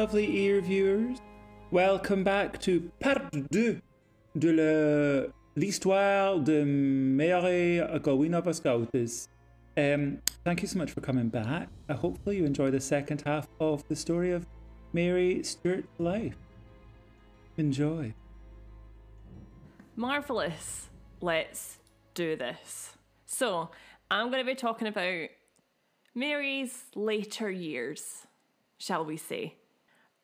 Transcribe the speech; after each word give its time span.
Lovely 0.00 0.34
ear 0.34 0.62
viewers. 0.62 1.18
Welcome 1.70 2.24
back 2.24 2.58
to 2.62 2.90
part 3.00 3.20
2 3.52 3.82
de 4.38 5.30
l'histoire 5.56 6.38
de 6.38 6.64
Mary 6.64 7.82
Gowina 7.98 8.40
Pascautis. 8.42 9.28
Um, 9.76 10.22
thank 10.42 10.62
you 10.62 10.68
so 10.68 10.78
much 10.78 10.90
for 10.90 11.02
coming 11.02 11.28
back. 11.28 11.68
I 11.90 11.92
hopefully 11.92 12.38
you 12.38 12.46
enjoy 12.46 12.70
the 12.70 12.80
second 12.80 13.24
half 13.26 13.46
of 13.60 13.86
the 13.88 13.94
story 13.94 14.32
of 14.32 14.46
Mary 14.94 15.42
Stuart's 15.42 15.86
life. 15.98 16.38
Enjoy. 17.58 18.14
Marvelous. 19.96 20.88
Let's 21.20 21.76
do 22.14 22.36
this. 22.36 22.94
So, 23.26 23.68
I'm 24.10 24.30
going 24.30 24.42
to 24.42 24.50
be 24.50 24.54
talking 24.54 24.88
about 24.88 25.28
Mary's 26.14 26.84
later 26.94 27.50
years, 27.50 28.26
shall 28.78 29.04
we 29.04 29.18
say. 29.18 29.56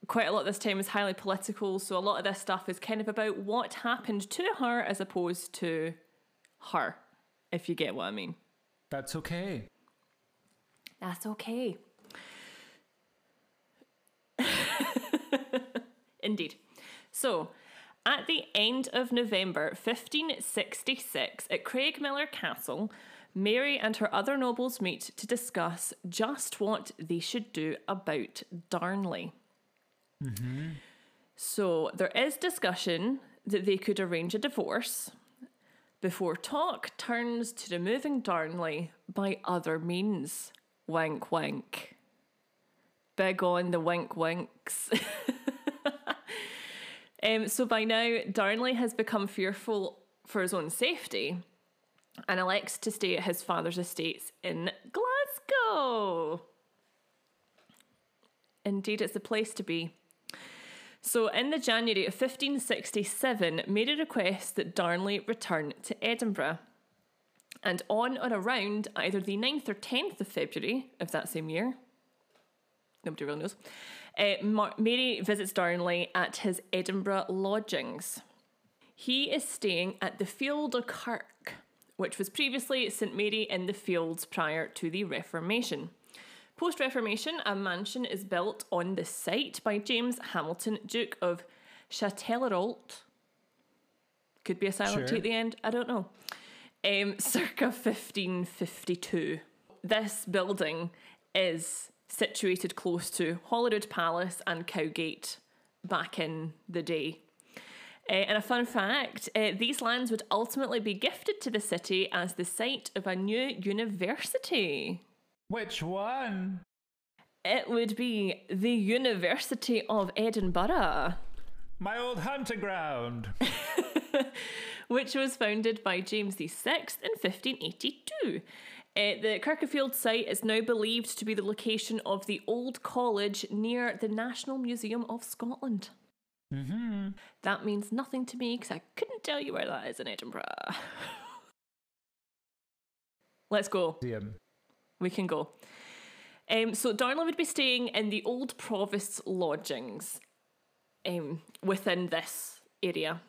Quite 0.07 0.29
a 0.29 0.33
lot 0.33 0.45
this 0.45 0.59
time 0.59 0.79
is 0.79 0.89
highly 0.89 1.15
political, 1.15 1.79
so 1.79 1.97
a 1.97 1.99
lot 1.99 2.19
of 2.19 2.25
this 2.25 2.41
stuff 2.41 2.69
is 2.69 2.79
kind 2.79 3.01
of 3.01 3.09
about 3.09 3.39
what 3.39 3.75
happened 3.75 4.29
to 4.31 4.45
her 4.59 4.81
as 4.81 5.01
opposed 5.01 5.53
to 5.55 5.95
her, 6.73 6.97
if 7.51 7.69
you 7.69 7.75
get 7.75 7.95
what 7.95 8.05
I 8.05 8.11
mean. 8.13 8.37
That's 8.91 9.17
okay. 9.17 9.69
That's 11.01 11.27
okay. 11.27 11.77
Indeed. 16.23 16.55
So, 17.11 17.51
at 18.05 18.27
the 18.27 18.45
end 18.55 18.89
of 18.93 19.11
November 19.11 19.71
1566, 19.83 21.49
at 21.51 21.65
Craigmillar 21.65 22.31
Castle, 22.31 22.93
Mary 23.35 23.79
and 23.79 23.97
her 23.97 24.15
other 24.15 24.37
nobles 24.37 24.81
meet 24.81 25.11
to 25.17 25.27
discuss 25.27 25.93
just 26.09 26.61
what 26.61 26.93
they 26.99 27.19
should 27.19 27.53
do 27.53 27.77
about 27.87 28.43
Darnley. 28.71 29.33
So, 31.37 31.91
there 31.95 32.13
is 32.15 32.37
discussion 32.37 33.21
that 33.47 33.67
they 33.67 33.77
could 33.77 34.01
arrange 34.01 34.35
a 34.35 34.39
divorce 34.39 35.11
before 36.01 36.37
talk 36.37 36.97
turns 36.97 37.53
to 37.53 37.75
removing 37.75 38.21
Darnley 38.21 38.93
by 39.13 39.39
other 39.45 39.79
means. 39.79 40.53
Wink, 40.87 41.31
wink. 41.33 41.97
Big 43.17 43.43
on 43.43 43.71
the 43.71 43.81
wink 43.81 44.17
winks. 44.17 44.91
um, 47.23 47.49
so 47.49 47.67
by 47.67 47.85
now, 47.85 48.19
Darnley 48.31 48.75
has 48.75 48.95
become 48.95 49.27
fearful 49.27 49.99
for 50.27 50.43
his 50.43 50.55
own 50.55 50.71
safety 50.71 51.39
and 52.29 52.41
elects 52.41 52.79
to 52.79 52.91
stay 52.91 53.17
at 53.17 53.25
his 53.25 53.43
father's 53.43 53.79
estates 53.79 54.33
in 54.43 54.71
Glasgow. 54.93 56.43
Indeed, 58.65 59.01
it's 59.01 59.13
the 59.13 59.21
place 59.21 59.55
to 59.55 59.63
be. 59.63 59.95
So, 61.07 61.29
in 61.29 61.51
the 61.51 61.61
January 61.61 62.05
of 62.05 62.21
1567, 62.21 63.63
Mary 63.69 63.95
requests 63.95 64.51
that 64.51 64.75
Darnley 64.75 65.21
return 65.21 65.73
to 65.85 66.05
Edinburgh. 66.05 66.59
And 67.63 67.81
on 67.89 68.19
or 68.19 68.37
around 68.37 68.89
either 68.97 69.21
the 69.21 69.37
9th 69.37 69.69
or 69.69 69.75
10th 69.75 70.21
of 70.21 70.27
February 70.27 70.91
of 70.99 71.13
that 71.13 71.29
same 71.29 71.49
year, 71.49 71.75
nobody 73.05 73.25
really 73.25 73.39
knows, 73.39 73.55
uh, 74.19 74.35
Mar- 74.43 74.75
Mary 74.79 75.21
visits 75.21 75.53
Darnley 75.53 76.09
at 76.13 76.39
his 76.39 76.61
Edinburgh 76.73 77.27
lodgings. 77.29 78.23
He 78.93 79.31
is 79.31 79.45
staying 79.45 79.99
at 80.03 80.19
the 80.19 80.27
Field 80.27 80.75
of 80.75 80.89
Kirk, 80.89 81.55
which 81.97 82.19
was 82.19 82.29
previously 82.29 82.91
St 82.91 83.15
Mary 83.15 83.43
in 83.43 83.67
the 83.67 83.73
Fields 83.73 84.25
prior 84.25 84.67
to 84.67 84.91
the 84.91 85.05
Reformation. 85.05 85.91
Post 86.57 86.81
Reformation, 86.81 87.39
a 87.45 87.55
mansion 87.55 88.07
is 88.07 88.25
built 88.25 88.65
on 88.73 88.95
the 88.95 89.05
site 89.05 89.61
by 89.63 89.77
James 89.77 90.19
Hamilton, 90.33 90.79
Duke 90.87 91.19
of 91.21 91.45
Châtellerault. 91.91 93.03
Could 94.43 94.59
be 94.59 94.67
a 94.67 94.73
silent 94.73 95.09
Sure. 95.09 95.19
at 95.19 95.23
the 95.23 95.33
end, 95.33 95.57
I 95.63 95.71
don't 95.71 95.87
know. 95.87 96.07
Um, 96.83 97.17
circa 97.19 97.67
1552. 97.67 99.41
This 99.85 100.25
building 100.25 100.91
is 101.35 101.91
situated 102.09 102.75
close 102.75 103.11
to 103.11 103.39
Holyrood 103.45 103.91
Palace 103.91 104.41
and 104.47 104.67
Cowgate 104.67 105.39
back 105.85 106.19
in 106.19 106.55
the 106.69 106.83
day. 106.83 107.21
Uh, 108.09 108.13
and 108.13 108.39
a 108.39 108.43
fun 108.43 108.65
fact 108.65 109.29
uh, 109.35 109.51
these 109.59 109.83
lands 109.83 110.11
would 110.11 110.23
ultimately 110.31 110.81
be 110.81 110.95
gifted 110.95 111.41
to 111.41 111.51
the 111.51 111.61
city 111.61 112.09
as 112.13 112.35
the 112.35 112.45
site 112.45 112.91
of 112.97 113.07
a 113.07 113.15
new 113.17 113.49
university. 113.61 115.03
Which 115.49 115.83
one? 115.83 116.61
It 117.45 117.71
would 117.71 117.95
be 117.95 118.43
the 118.51 118.73
University 118.73 119.87
of 119.89 120.11
Edinburgh, 120.17 121.15
My 121.79 121.99
old 121.99 122.19
hunting 122.19 122.59
ground. 122.59 123.29
which 124.89 125.15
was 125.15 125.37
founded 125.37 125.83
by 125.85 126.01
James 126.01 126.35
VI 126.37 126.87
in 127.03 127.11
1582. 127.21 128.41
Uh, 128.97 129.13
the 129.21 129.39
Kirk 129.41 129.63
o' 129.63 129.67
Field 129.67 129.95
site 129.95 130.27
is 130.27 130.43
now 130.43 130.61
believed 130.61 131.19
to 131.19 131.25
be 131.25 131.35
the 131.35 131.45
location 131.45 132.01
of 132.07 132.27
the 132.27 132.41
old 132.47 132.83
college 132.83 133.45
near 133.51 133.97
the 134.01 134.09
National 134.09 134.59
Museum 134.59 135.05
of 135.09 135.23
Scotland. 135.23 135.91
Mm-hmm. 136.53 137.09
That 137.43 137.65
means 137.65 137.93
nothing 137.93 138.25
to 138.27 138.37
me 138.37 138.57
because 138.57 138.71
I 138.71 138.81
couldn't 138.97 139.23
tell 139.23 139.41
you 139.41 139.53
where 139.53 139.67
that 139.67 139.87
is 139.89 140.01
in 140.01 140.09
Edinburgh. 140.09 140.43
Let's 143.51 143.69
go. 143.69 143.99
Museum. 144.01 144.35
We 145.01 145.11
can 145.11 145.27
go. 145.27 145.51
Um, 146.49 146.75
so 146.75 146.93
Darnley 146.93 147.25
would 147.25 147.37
be 147.37 147.45
staying 147.45 147.89
in 147.89 148.11
the 148.11 148.23
old 148.25 148.57
provost's 148.57 149.21
lodgings 149.27 150.21
um, 151.07 151.43
within 151.63 152.09
this 152.09 152.61
area. 152.83 153.21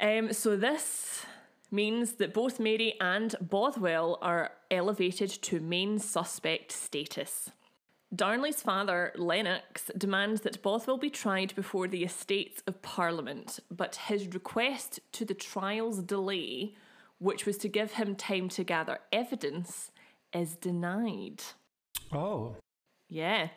Um, 0.00 0.32
so 0.32 0.56
this 0.56 1.24
means 1.70 2.14
that 2.14 2.34
both 2.34 2.60
Mary 2.60 2.94
and 3.00 3.34
Bothwell 3.40 4.18
are 4.20 4.52
elevated 4.70 5.30
to 5.30 5.60
main 5.60 5.98
suspect 5.98 6.72
status. 6.72 7.50
Darnley's 8.14 8.62
father, 8.62 9.12
Lennox, 9.16 9.90
demands 9.96 10.40
that 10.40 10.62
Bothwell 10.62 10.96
be 10.96 11.10
tried 11.10 11.54
before 11.54 11.86
the 11.86 12.04
Estates 12.04 12.62
of 12.66 12.80
Parliament, 12.80 13.60
but 13.70 13.96
his 13.96 14.28
request 14.28 15.00
to 15.12 15.26
the 15.26 15.34
trial's 15.34 15.98
delay, 16.02 16.74
which 17.18 17.44
was 17.44 17.58
to 17.58 17.68
give 17.68 17.92
him 17.92 18.16
time 18.16 18.48
to 18.50 18.64
gather 18.64 19.00
evidence, 19.12 19.90
is 20.32 20.56
denied. 20.56 21.42
Oh. 22.10 22.56
Yeah. 23.08 23.48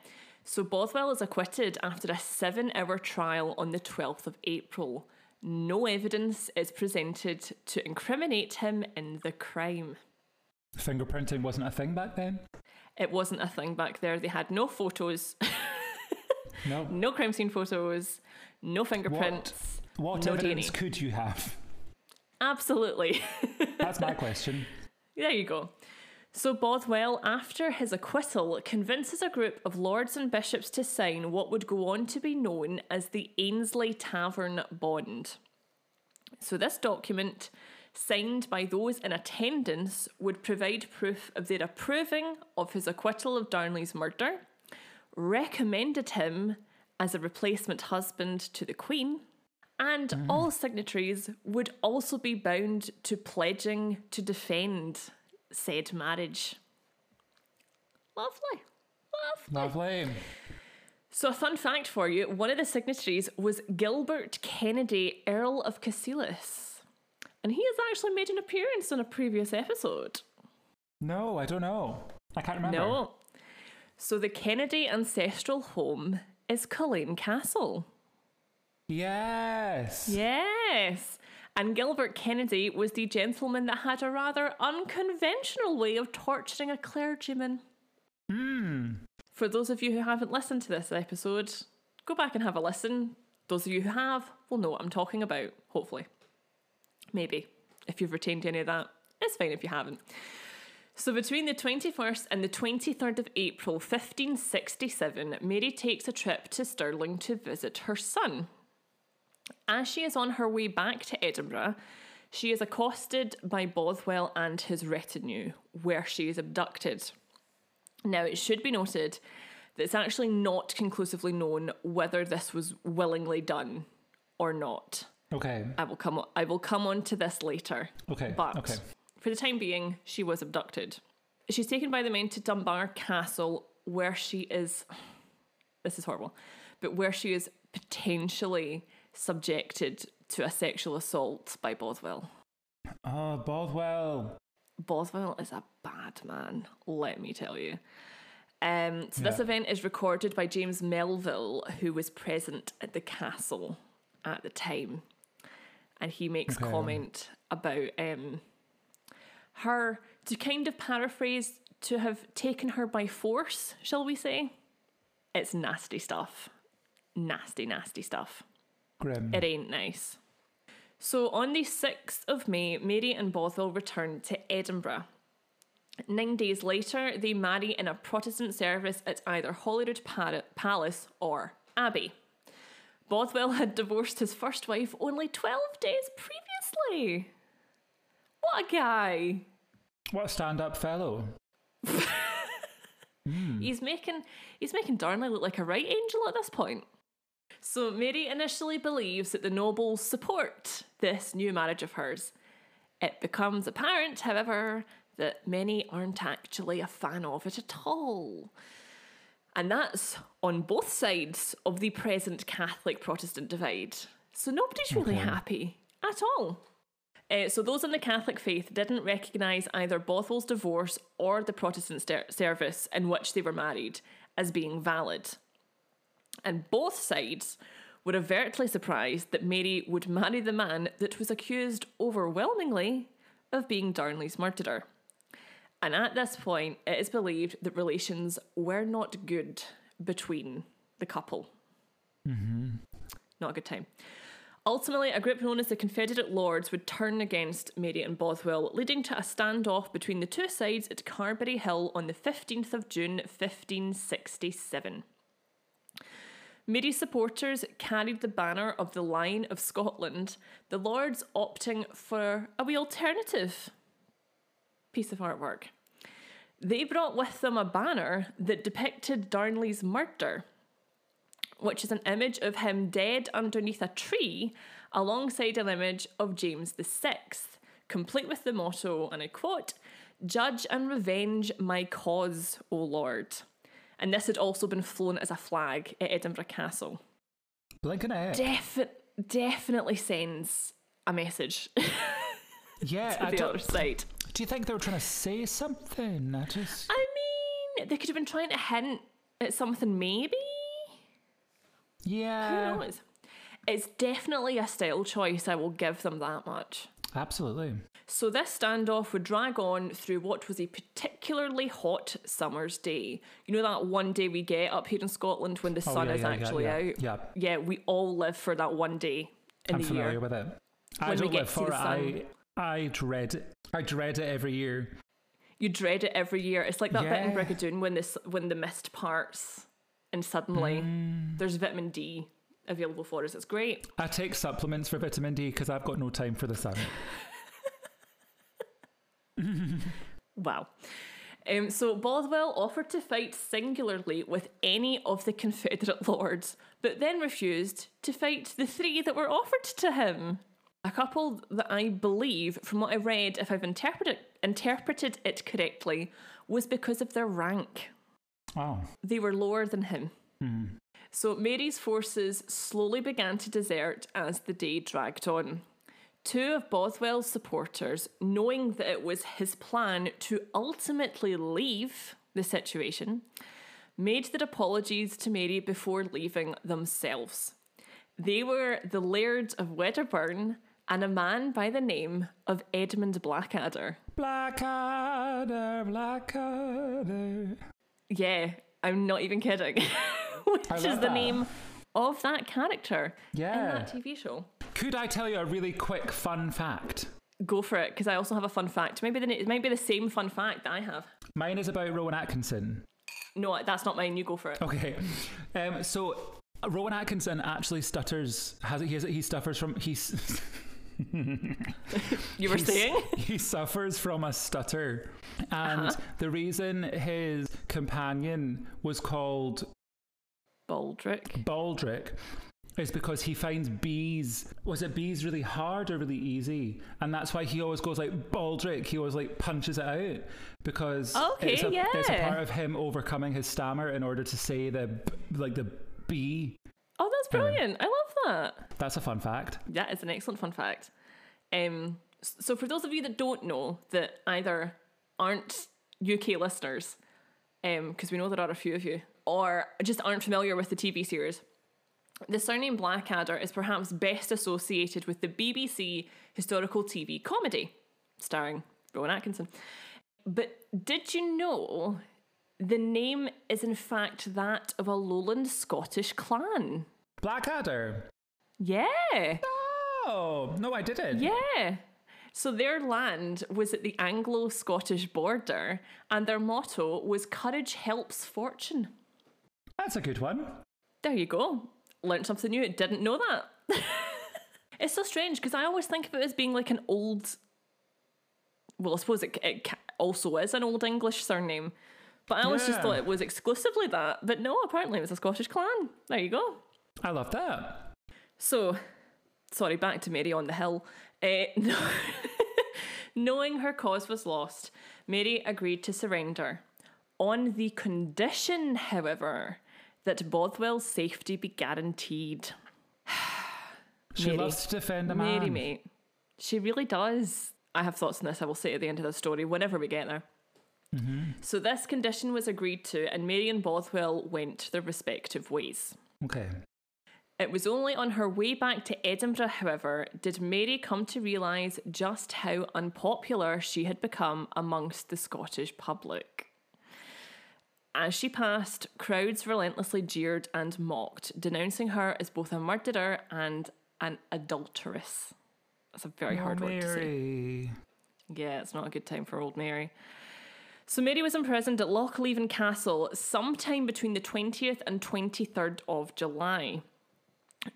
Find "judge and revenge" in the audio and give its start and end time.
280.24-281.52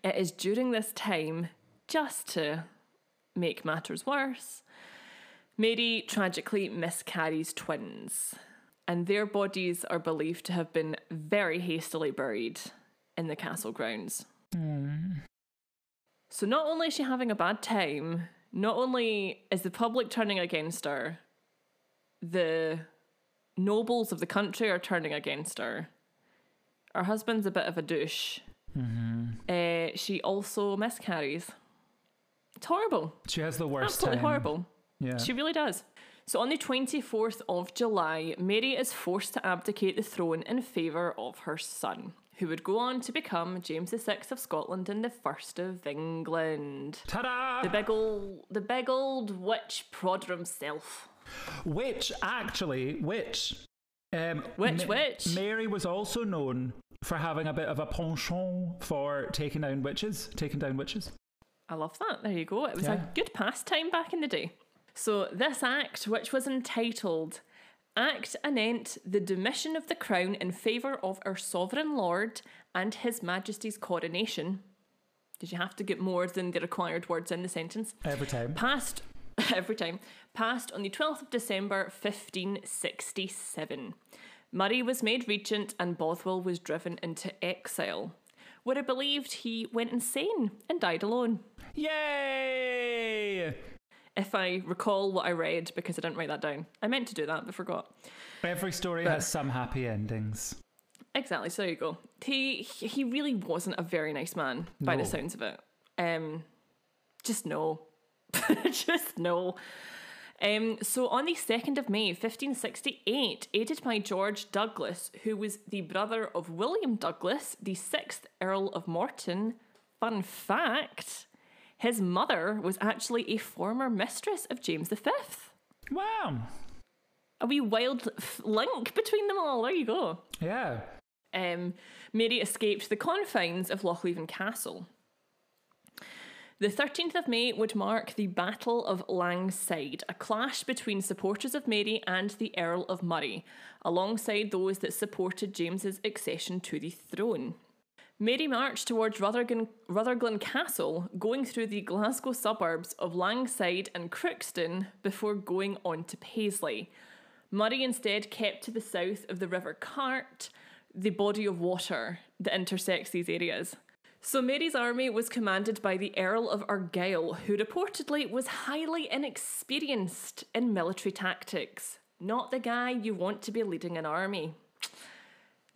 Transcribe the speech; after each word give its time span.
It 0.04 0.16
is 0.18 0.34
during 0.34 0.72
this 0.72 0.92
time, 0.92 1.48
just 1.88 2.28
to 2.34 2.66
make 3.34 3.64
matters 3.64 4.06
worse, 4.06 4.64
Mary 5.58 6.04
tragically 6.06 6.68
miscarries 6.68 7.54
twins, 7.54 8.36
and 8.86 9.08
their 9.08 9.26
bodies 9.26 9.86
are 9.86 9.98
believed 9.98 10.46
to 10.48 10.52
have 10.52 10.74
been 10.74 10.98
very 11.10 11.60
hastily 11.60 12.12
buried 12.12 12.60
in 13.18 13.28
the 13.28 13.38
castle 13.38 13.72
grounds. 13.72 14.26
Hmm. 14.54 15.20
So 16.30 16.46
not 16.46 16.66
only 16.66 16.88
is 16.88 16.96
she 16.96 17.04
having 17.04 17.32
a 17.32 17.36
bad 17.36 17.62
time, 17.62 18.24
not 18.52 18.76
only 18.76 19.46
is 19.50 19.62
the 19.62 19.72
public 19.72 20.10
turning 20.10 20.38
against 20.38 20.84
her, 20.84 21.20
the 22.22 22.80
nobles 23.58 24.12
of 24.12 24.20
the 24.20 24.26
country 24.26 24.70
are 24.70 24.80
turning 24.80 25.14
against 25.14 25.60
her. 25.60 25.90
Her 26.94 27.04
husband's 27.04 27.46
a 27.46 27.52
bit 27.52 27.66
of 27.66 27.78
a 27.78 27.82
douche. 27.82 28.40
Uh, 29.50 29.88
she 29.96 30.22
also 30.22 30.76
miscarries. 30.78 31.50
It's 32.56 32.66
horrible. 32.66 33.14
She 33.28 33.42
has 33.42 33.58
the 33.58 33.68
worst 33.68 33.96
Absolutely 33.96 34.18
time. 34.18 34.26
horrible. 34.26 34.66
Yeah. 35.00 35.18
She 35.18 35.34
really 35.34 35.54
does. 35.54 35.84
So 36.28 36.40
on 36.40 36.50
the 36.50 36.58
24th 36.58 37.42
of 37.48 37.74
July, 37.74 38.36
Mary 38.40 38.74
is 38.76 38.92
forced 38.92 39.34
to 39.34 39.46
abdicate 39.46 39.96
the 39.96 40.02
throne 40.04 40.42
in 40.44 40.62
favour 40.62 41.14
of 41.18 41.40
her 41.40 41.58
son, 41.58 42.14
who 42.38 42.48
would 42.48 42.64
go 42.64 42.78
on 42.80 43.00
to 43.02 43.12
become 43.12 43.62
James 43.62 43.92
VI 43.92 44.18
of 44.32 44.40
Scotland 44.40 44.90
and 44.90 45.04
the 45.04 45.10
first 45.10 45.60
of 45.60 45.86
England. 45.86 47.00
Ta-da! 47.08 47.62
The 47.62 47.70
big 47.70 47.90
old, 47.90 48.46
the 48.50 48.62
big 48.62 48.90
old 48.90 49.40
witch 49.40 49.86
prodder 49.92 50.30
himself. 50.30 51.10
Which 51.66 52.12
actually, 52.22 52.96
which, 53.02 53.56
um, 54.14 54.44
Which, 54.56 54.84
which? 54.86 55.36
Mary 55.36 55.68
was 55.68 55.86
also 55.86 56.24
known 56.24 56.74
for 57.04 57.18
having 57.18 57.48
a 57.48 57.54
bit 57.54 57.68
of 57.68 57.80
a 57.80 57.86
penchant 57.86 58.84
for 58.84 59.28
taking 59.32 59.62
down 59.62 59.84
witches, 59.84 60.30
taking 60.36 60.60
down 60.60 60.78
witches. 60.78 61.12
I 61.70 61.76
love 61.76 61.98
that. 62.00 62.24
There 62.24 62.32
you 62.32 62.46
go. 62.46 62.66
It 62.66 62.76
was 62.76 62.84
Yeah. 62.86 62.94
a 62.94 63.14
good 63.16 63.34
pastime 63.34 63.90
back 63.90 64.14
in 64.14 64.22
the 64.22 64.28
day. 64.28 64.54
So 64.94 65.26
this 65.32 65.62
act, 65.64 66.08
which 66.08 66.32
was 66.32 66.48
entitled 66.48 67.42
Act 67.98 68.36
anent 68.44 68.98
the 69.06 69.22
demission 69.22 69.78
of 69.78 69.88
the 69.88 69.96
crown 69.96 70.36
in 70.36 70.52
favour 70.52 70.96
of 70.96 71.18
our 71.26 71.38
sovereign 71.38 71.96
lord 71.96 72.42
and 72.74 72.94
his 72.94 73.24
majesty's 73.24 73.78
coronation. 73.78 74.62
Did 75.40 75.54
you 75.54 75.58
have 75.58 75.76
to 75.78 75.84
get 75.84 76.00
more 76.02 76.28
than 76.28 76.52
the 76.52 76.60
required 76.60 77.08
words 77.08 77.32
in 77.32 77.42
the 77.42 77.48
sentence? 77.48 77.96
Every 78.04 78.28
time. 78.28 78.54
Passed 78.54 79.02
every 79.54 79.76
time. 79.76 80.00
Passed 80.34 80.72
on 80.72 80.82
the 80.84 80.90
12th 80.90 81.22
of 81.24 81.30
December 81.30 81.92
1567. 82.02 83.94
Murray 84.52 84.82
was 84.82 85.04
made 85.04 85.28
regent 85.28 85.74
and 85.80 85.98
Bothwell 85.98 86.42
was 86.42 86.60
driven 86.60 86.98
into 87.04 87.32
exile, 87.44 88.14
where 88.64 88.78
it 88.78 88.88
believed 88.88 89.32
he 89.32 89.68
went 89.74 89.92
insane 89.92 90.52
and 90.70 90.80
died 90.80 91.04
alone. 91.04 91.40
Yay! 91.74 93.54
If 94.18 94.34
I 94.34 94.62
recall 94.66 95.12
what 95.12 95.26
I 95.26 95.32
read, 95.34 95.72
because 95.76 95.98
I 96.00 96.02
didn't 96.02 96.16
write 96.18 96.30
that 96.30 96.40
down. 96.42 96.66
I 96.82 96.88
meant 96.88 97.08
to 97.10 97.14
do 97.14 97.26
that, 97.26 97.46
but 97.46 97.54
forgot. 97.54 97.94
Every 98.44 98.72
story 98.72 99.04
has 99.04 99.28
some 99.28 99.50
happy 99.50 99.88
endings. 99.88 100.56
Exactly, 101.16 101.50
so 101.50 101.64
there 101.64 101.72
you 101.72 101.78
go. 101.78 101.98
He 102.24 102.62
he 102.64 103.04
really 103.04 103.36
wasn't 103.36 103.76
a 103.78 103.84
very 103.84 104.14
nice 104.14 104.36
man 104.36 104.68
by 104.82 104.96
No. 104.96 105.04
the 105.04 105.10
sounds 105.10 105.34
of 105.34 105.42
it. 105.42 105.60
Um 105.98 106.44
just 107.24 107.46
no. 107.46 107.82
just 108.72 109.18
no. 109.18 109.56
Um, 110.42 110.78
so 110.82 111.08
on 111.08 111.26
the 111.26 111.34
2nd 111.36 111.78
of 111.78 111.90
May 111.90 112.08
1568, 112.08 113.48
aided 113.54 113.82
by 113.84 114.00
George 114.00 114.52
Douglas, 114.52 115.12
who 115.24 115.38
was 115.38 115.60
the 115.68 115.82
brother 115.82 116.30
of 116.36 116.50
William 116.50 116.96
Douglas, 116.96 117.56
the 117.62 117.76
sixth 117.76 118.28
Earl 118.42 118.68
of 118.70 118.88
Morton, 118.88 119.54
fun 120.02 120.22
fact, 120.22 121.28
his 121.78 122.02
mother 122.02 122.60
was 122.62 122.78
actually 122.82 123.30
a 123.32 123.38
former 123.38 123.90
mistress 123.90 124.46
of 124.50 124.62
James 124.62 124.90
V. 124.90 125.12
Wow. 125.92 126.38
A 127.42 127.46
wee 127.46 127.62
wild 127.62 128.10
f- 128.18 128.42
link 128.44 128.94
between 128.94 129.28
them 129.28 129.38
all. 129.40 129.62
There 129.64 129.72
you 129.74 129.86
go. 129.86 130.20
Yeah. 130.42 130.82
um, 131.34 131.74
Mary 132.14 132.40
escaped 132.40 132.90
the 132.90 132.96
confines 132.96 133.70
of 133.70 133.82
Lochleven 133.82 134.28
Castle. 134.28 134.88
The 136.58 136.70
13th 136.70 137.16
of 137.16 137.28
May 137.28 137.52
would 137.52 137.76
mark 137.76 138.16
the 138.16 138.28
Battle 138.28 138.86
of 138.86 139.04
Langside, 139.10 140.06
a 140.08 140.14
clash 140.14 140.64
between 140.64 141.02
supporters 141.02 141.54
of 141.54 141.68
Mary 141.68 142.02
and 142.08 142.30
the 142.30 142.58
Earl 142.58 142.84
of 142.84 143.04
Murray, 143.04 143.44
alongside 143.82 144.52
those 144.52 144.78
that 144.80 144.94
supported 144.94 145.54
James's 145.54 146.00
accession 146.06 146.62
to 146.62 146.80
the 146.80 146.92
throne. 146.92 147.56
Mary 148.20 148.48
marched 148.48 148.88
towards 148.88 149.20
Rutherglen, 149.20 149.68
Rutherglen 149.90 150.40
Castle, 150.40 151.10
going 151.20 151.44
through 151.44 151.68
the 151.68 151.82
Glasgow 151.82 152.32
suburbs 152.32 152.94
of 152.94 153.16
Langside 153.16 153.90
and 153.94 154.10
Crookston 154.10 154.88
before 155.04 155.36
going 155.36 155.78
on 155.84 156.06
to 156.06 156.16
Paisley. 156.16 156.90
Murray 157.52 157.84
instead 157.84 158.32
kept 158.32 158.64
to 158.64 158.72
the 158.72 158.80
south 158.80 159.26
of 159.28 159.40
the 159.40 159.50
River 159.50 159.74
Cart, 159.74 160.50
the 160.94 161.10
body 161.10 161.46
of 161.46 161.60
water 161.60 162.20
that 162.40 162.56
intersects 162.56 163.10
these 163.10 163.28
areas. 163.28 163.76
So 164.28 164.42
Mary's 164.42 164.74
army 164.74 165.12
was 165.12 165.30
commanded 165.30 165.84
by 165.84 165.98
the 165.98 166.12
Earl 166.18 166.50
of 166.50 166.66
Argyll, 166.68 167.36
who 167.46 167.56
reportedly 167.56 168.28
was 168.28 168.48
highly 168.48 169.08
inexperienced 169.12 170.46
in 170.52 170.74
military 170.74 171.12
tactics. 171.12 172.00
Not 172.20 172.50
the 172.50 172.58
guy 172.58 172.90
you 172.90 173.14
want 173.14 173.44
to 173.44 173.52
be 173.52 173.62
leading 173.62 174.00
an 174.00 174.06
army. 174.08 174.56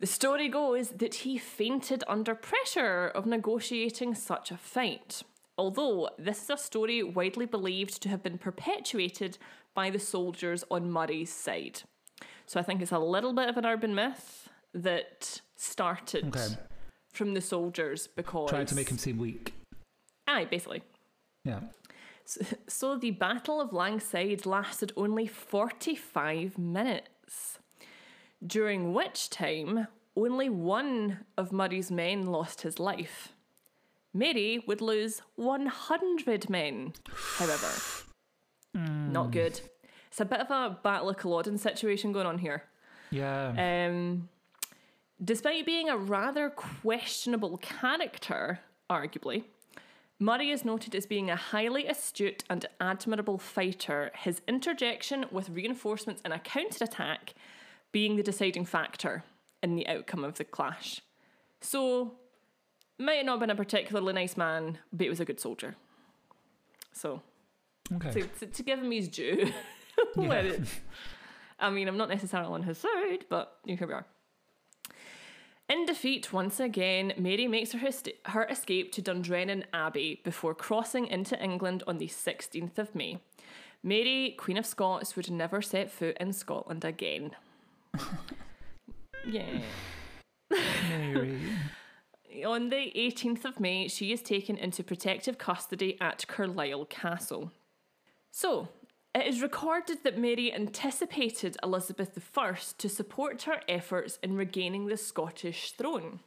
The 0.00 0.08
story 0.08 0.48
goes 0.48 0.88
that 0.88 1.14
he 1.14 1.38
fainted 1.38 2.02
under 2.08 2.34
pressure 2.34 3.06
of 3.14 3.24
negotiating 3.24 4.16
such 4.16 4.50
a 4.50 4.56
fight. 4.56 5.22
Although 5.56 6.10
this 6.18 6.42
is 6.42 6.50
a 6.50 6.56
story 6.56 7.04
widely 7.04 7.46
believed 7.46 8.02
to 8.02 8.08
have 8.08 8.24
been 8.24 8.36
perpetuated 8.36 9.38
by 9.74 9.90
the 9.90 10.00
soldiers 10.00 10.64
on 10.72 10.90
Murray's 10.90 11.32
side. 11.32 11.82
So 12.46 12.58
I 12.58 12.64
think 12.64 12.82
it's 12.82 12.90
a 12.90 12.98
little 12.98 13.32
bit 13.32 13.48
of 13.48 13.56
an 13.56 13.64
urban 13.64 13.94
myth 13.94 14.48
that 14.74 15.40
started 15.54 16.36
Okay. 16.36 16.56
From 17.12 17.34
the 17.34 17.40
soldiers 17.40 18.06
because 18.06 18.50
Trying 18.50 18.66
to 18.66 18.74
make 18.74 18.88
him 18.90 18.98
seem 18.98 19.18
weak. 19.18 19.52
aye 20.28 20.44
basically. 20.44 20.82
Yeah. 21.44 21.60
So 22.68 22.96
the 22.96 23.10
Battle 23.10 23.60
of 23.60 23.72
Langside 23.72 24.46
lasted 24.46 24.92
only 24.96 25.26
45 25.26 26.56
minutes, 26.58 27.58
during 28.46 28.92
which 28.92 29.30
time 29.30 29.88
only 30.16 30.48
one 30.48 31.24
of 31.36 31.50
Murray's 31.52 31.90
men 31.90 32.26
lost 32.26 32.62
his 32.62 32.78
life. 32.78 33.32
Mary 34.14 34.62
would 34.66 34.80
lose 34.80 35.22
100 35.36 36.48
men, 36.48 36.92
however. 37.38 37.72
Not 38.74 39.32
good. 39.32 39.60
It's 40.08 40.20
a 40.20 40.24
bit 40.24 40.40
of 40.40 40.50
a 40.50 40.78
Battle 40.82 41.10
of 41.10 41.16
Culloden 41.16 41.58
situation 41.58 42.12
going 42.12 42.26
on 42.26 42.38
here. 42.38 42.64
Yeah. 43.10 43.88
Um, 43.88 44.28
despite 45.22 45.66
being 45.66 45.88
a 45.88 45.96
rather 45.96 46.50
questionable 46.50 47.58
character, 47.58 48.60
arguably, 48.88 49.44
Murray 50.18 50.50
is 50.50 50.64
noted 50.64 50.94
as 50.94 51.06
being 51.06 51.30
a 51.30 51.36
highly 51.36 51.86
astute 51.86 52.44
and 52.50 52.66
admirable 52.78 53.38
fighter, 53.38 54.10
his 54.14 54.42
interjection 54.46 55.24
with 55.30 55.48
reinforcements 55.48 56.20
in 56.24 56.32
a 56.32 56.38
counterattack 56.38 57.32
being 57.90 58.16
the 58.16 58.22
deciding 58.22 58.66
factor 58.66 59.24
in 59.62 59.76
the 59.76 59.86
outcome 59.88 60.22
of 60.24 60.34
the 60.34 60.44
clash. 60.44 61.00
So, 61.62 62.14
might 62.98 63.24
not 63.24 63.32
have 63.32 63.40
been 63.40 63.50
a 63.50 63.54
particularly 63.54 64.12
nice 64.12 64.36
man, 64.36 64.78
but 64.92 65.04
he 65.04 65.08
was 65.08 65.20
a 65.20 65.24
good 65.24 65.40
soldier. 65.40 65.74
So, 66.92 67.22
Okay. 67.92 68.10
to, 68.12 68.22
to, 68.26 68.46
to 68.46 68.62
give 68.62 68.78
him 68.78 68.90
his 68.90 69.08
due. 69.08 69.50
Yeah. 70.16 70.52
I 71.58 71.68
mean, 71.68 71.86
I'm 71.86 71.98
not 71.98 72.08
necessarily 72.08 72.50
on 72.54 72.62
his 72.62 72.78
side, 72.78 73.26
but 73.28 73.58
here 73.66 73.86
we 73.86 73.92
are. 73.92 74.06
In 75.70 75.86
defeat, 75.86 76.32
once 76.32 76.58
again, 76.58 77.12
Mary 77.16 77.46
makes 77.46 77.70
her, 77.70 77.78
his- 77.78 78.02
her 78.24 78.44
escape 78.46 78.90
to 78.90 79.00
Dundrennan 79.00 79.64
Abbey 79.72 80.20
before 80.24 80.52
crossing 80.52 81.06
into 81.06 81.40
England 81.40 81.84
on 81.86 81.98
the 81.98 82.08
16th 82.08 82.76
of 82.76 82.92
May. 82.92 83.20
Mary, 83.80 84.34
Queen 84.36 84.56
of 84.56 84.66
Scots, 84.66 85.14
would 85.14 85.30
never 85.30 85.62
set 85.62 85.92
foot 85.92 86.16
in 86.18 86.32
Scotland 86.32 86.84
again. 86.84 87.36
yeah. 89.24 89.60
Mary. 90.50 91.38
On 92.44 92.68
the 92.68 92.92
18th 92.96 93.44
of 93.44 93.60
May, 93.60 93.86
she 93.86 94.12
is 94.12 94.22
taken 94.22 94.56
into 94.56 94.82
protective 94.82 95.38
custody 95.38 95.96
at 96.00 96.26
Carlisle 96.26 96.86
Castle. 96.86 97.52
So, 98.30 98.68
it 99.14 99.26
is 99.26 99.42
recorded 99.42 100.04
that 100.04 100.18
Mary 100.18 100.52
anticipated 100.52 101.56
Elizabeth 101.62 102.18
I 102.36 102.54
to 102.78 102.88
support 102.88 103.42
her 103.42 103.60
efforts 103.68 104.18
in 104.22 104.36
regaining 104.36 104.86
the 104.86 104.96
Scottish 104.96 105.72
throne. 105.72 106.20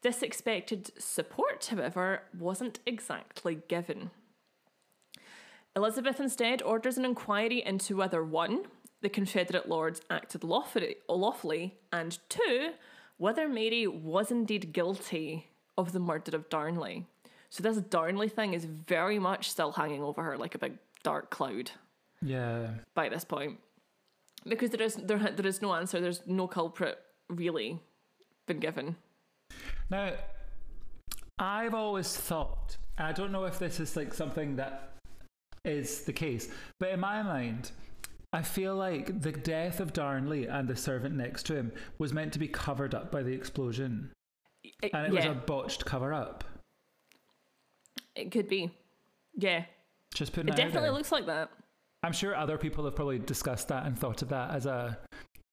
This 0.00 0.22
expected 0.22 0.90
support, 0.98 1.66
however, 1.66 2.22
wasn't 2.36 2.80
exactly 2.86 3.58
given. 3.68 4.10
Elizabeth 5.76 6.18
instead 6.18 6.62
orders 6.62 6.98
an 6.98 7.04
inquiry 7.04 7.62
into 7.64 7.96
whether 7.96 8.24
one, 8.24 8.64
the 9.00 9.08
Confederate 9.08 9.68
lords 9.68 10.00
acted 10.10 10.44
lawfully, 10.44 11.76
and 11.92 12.18
two, 12.28 12.70
whether 13.18 13.48
Mary 13.48 13.86
was 13.86 14.30
indeed 14.30 14.72
guilty 14.72 15.48
of 15.76 15.92
the 15.92 16.00
murder 16.00 16.36
of 16.36 16.48
Darnley. 16.48 17.06
So 17.50 17.62
this 17.62 17.76
Darnley 17.76 18.28
thing 18.28 18.54
is 18.54 18.64
very 18.64 19.18
much 19.18 19.50
still 19.50 19.72
hanging 19.72 20.02
over 20.02 20.22
her 20.22 20.38
like 20.38 20.54
a 20.54 20.58
big 20.58 20.78
dark 21.02 21.30
cloud 21.30 21.70
Yeah. 22.20 22.70
by 22.94 23.08
this 23.08 23.24
point, 23.24 23.58
because 24.46 24.70
there 24.70 24.82
is 24.82 24.94
there 24.96 25.18
there 25.18 25.46
is 25.46 25.60
no 25.62 25.74
answer. 25.74 26.00
There's 26.00 26.26
no 26.26 26.46
culprit 26.46 26.98
really 27.28 27.80
been 28.46 28.60
given. 28.60 28.96
Now, 29.90 30.12
I've 31.38 31.74
always 31.74 32.16
thought, 32.16 32.76
I 32.98 33.12
don't 33.12 33.32
know 33.32 33.44
if 33.44 33.58
this 33.58 33.80
is 33.80 33.96
like 33.96 34.14
something 34.14 34.56
that 34.56 34.92
is 35.64 36.02
the 36.04 36.12
case, 36.12 36.48
but 36.80 36.90
in 36.90 37.00
my 37.00 37.22
mind, 37.22 37.70
I 38.32 38.42
feel 38.42 38.74
like 38.76 39.20
the 39.20 39.32
death 39.32 39.78
of 39.80 39.92
Darnley 39.92 40.46
and 40.46 40.66
the 40.66 40.76
servant 40.76 41.14
next 41.14 41.44
to 41.46 41.54
him 41.54 41.72
was 41.98 42.12
meant 42.12 42.32
to 42.32 42.38
be 42.38 42.48
covered 42.48 42.94
up 42.94 43.12
by 43.12 43.22
the 43.22 43.32
explosion. 43.32 44.10
It, 44.82 44.90
And 44.94 45.06
it 45.08 45.12
yeah, 45.12 45.28
was 45.28 45.36
a 45.36 45.40
botched 45.40 45.84
cover 45.84 46.12
up. 46.14 46.44
it 48.14 48.30
could 48.30 48.48
be. 48.48 48.70
Yeah, 49.36 49.64
Just 50.14 50.32
putting 50.32 50.48
it 50.48 50.58
it, 50.58 50.62
definitely 50.62 50.90
looks 50.90 51.12
like 51.12 51.26
that. 51.26 51.50
I'm 52.02 52.12
sure 52.12 52.34
other 52.34 52.58
people 52.58 52.84
have 52.84 52.96
probably 52.96 53.18
discussed 53.18 53.68
that 53.68 53.86
and 53.86 53.98
thought 53.98 54.22
of 54.22 54.28
that 54.30 54.50
as 54.54 54.66
a 54.66 54.98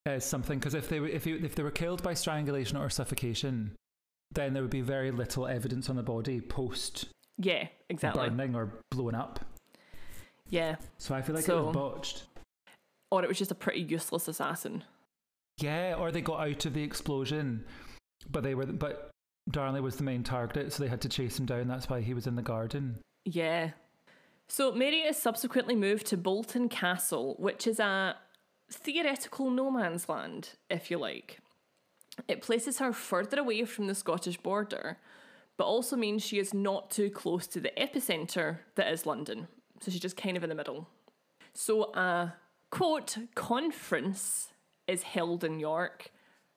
as 0.05 0.25
something 0.25 0.57
because 0.59 0.73
if 0.73 0.89
they 0.89 0.99
were 0.99 1.07
if, 1.07 1.25
you, 1.25 1.39
if 1.43 1.55
they 1.55 1.63
were 1.63 1.71
killed 1.71 2.01
by 2.01 2.13
strangulation 2.13 2.77
or 2.77 2.89
suffocation, 2.89 3.75
then 4.31 4.53
there 4.53 4.63
would 4.63 4.71
be 4.71 4.81
very 4.81 5.11
little 5.11 5.45
evidence 5.47 5.89
on 5.89 5.95
the 5.95 6.03
body 6.03 6.41
post 6.41 7.07
Yeah, 7.37 7.67
exactly. 7.89 8.29
burning 8.29 8.55
or 8.55 8.73
blowing 8.91 9.15
up. 9.15 9.39
Yeah, 10.49 10.77
So 10.97 11.13
I 11.13 11.21
feel 11.21 11.35
like 11.35 11.47
it 11.47 11.53
was 11.53 11.75
botched. 11.75 12.23
or 13.11 13.23
it 13.23 13.27
was 13.27 13.37
just 13.37 13.51
a 13.51 13.55
pretty 13.55 13.81
useless 13.81 14.27
assassin. 14.27 14.83
Yeah, 15.61 15.93
or 15.99 16.11
they 16.11 16.21
got 16.21 16.39
out 16.39 16.65
of 16.65 16.73
the 16.73 16.81
explosion, 16.81 17.65
but 18.31 18.41
they 18.43 18.55
were 18.55 18.65
but 18.65 19.11
Darnley 19.51 19.81
was 19.81 19.97
the 19.97 20.03
main 20.03 20.23
target, 20.23 20.73
so 20.73 20.81
they 20.83 20.89
had 20.89 21.01
to 21.01 21.09
chase 21.09 21.37
him 21.37 21.45
down. 21.45 21.67
That's 21.67 21.87
why 21.89 22.01
he 22.01 22.15
was 22.15 22.25
in 22.25 22.35
the 22.35 22.41
garden. 22.41 22.97
Yeah. 23.25 23.71
So 24.51 24.71
Mary 24.71 25.01
is 25.01 25.15
subsequently 25.15 25.75
moved 25.75 26.07
to 26.07 26.17
Bolton 26.17 26.69
Castle, 26.69 27.35
which 27.37 27.67
is 27.67 27.79
a 27.79 28.15
theoretical 28.71 29.51
no 29.51 29.69
man's 29.69 30.09
land, 30.09 30.49
if 30.71 30.89
you 30.89 30.97
like. 30.97 31.37
It 32.27 32.41
places 32.41 32.79
her 32.79 32.91
further 32.91 33.39
away 33.39 33.63
from 33.65 33.85
the 33.85 33.93
Scottish 33.93 34.37
border, 34.37 34.97
but 35.55 35.65
also 35.65 35.95
means 35.95 36.23
she 36.23 36.39
is 36.39 36.51
not 36.51 36.89
too 36.89 37.11
close 37.11 37.45
to 37.45 37.59
the 37.59 37.71
epicentre 37.77 38.57
that 38.73 38.91
is 38.91 39.05
London. 39.05 39.47
So 39.81 39.91
she's 39.91 40.01
just 40.01 40.17
kind 40.17 40.35
of 40.35 40.43
in 40.43 40.49
the 40.49 40.55
middle. 40.55 40.87
So 41.53 41.93
a 41.93 42.33
quote 42.71 43.17
conference 43.35 44.47
is 44.87 45.03
held 45.03 45.43
in 45.43 45.59
York, 45.59 46.11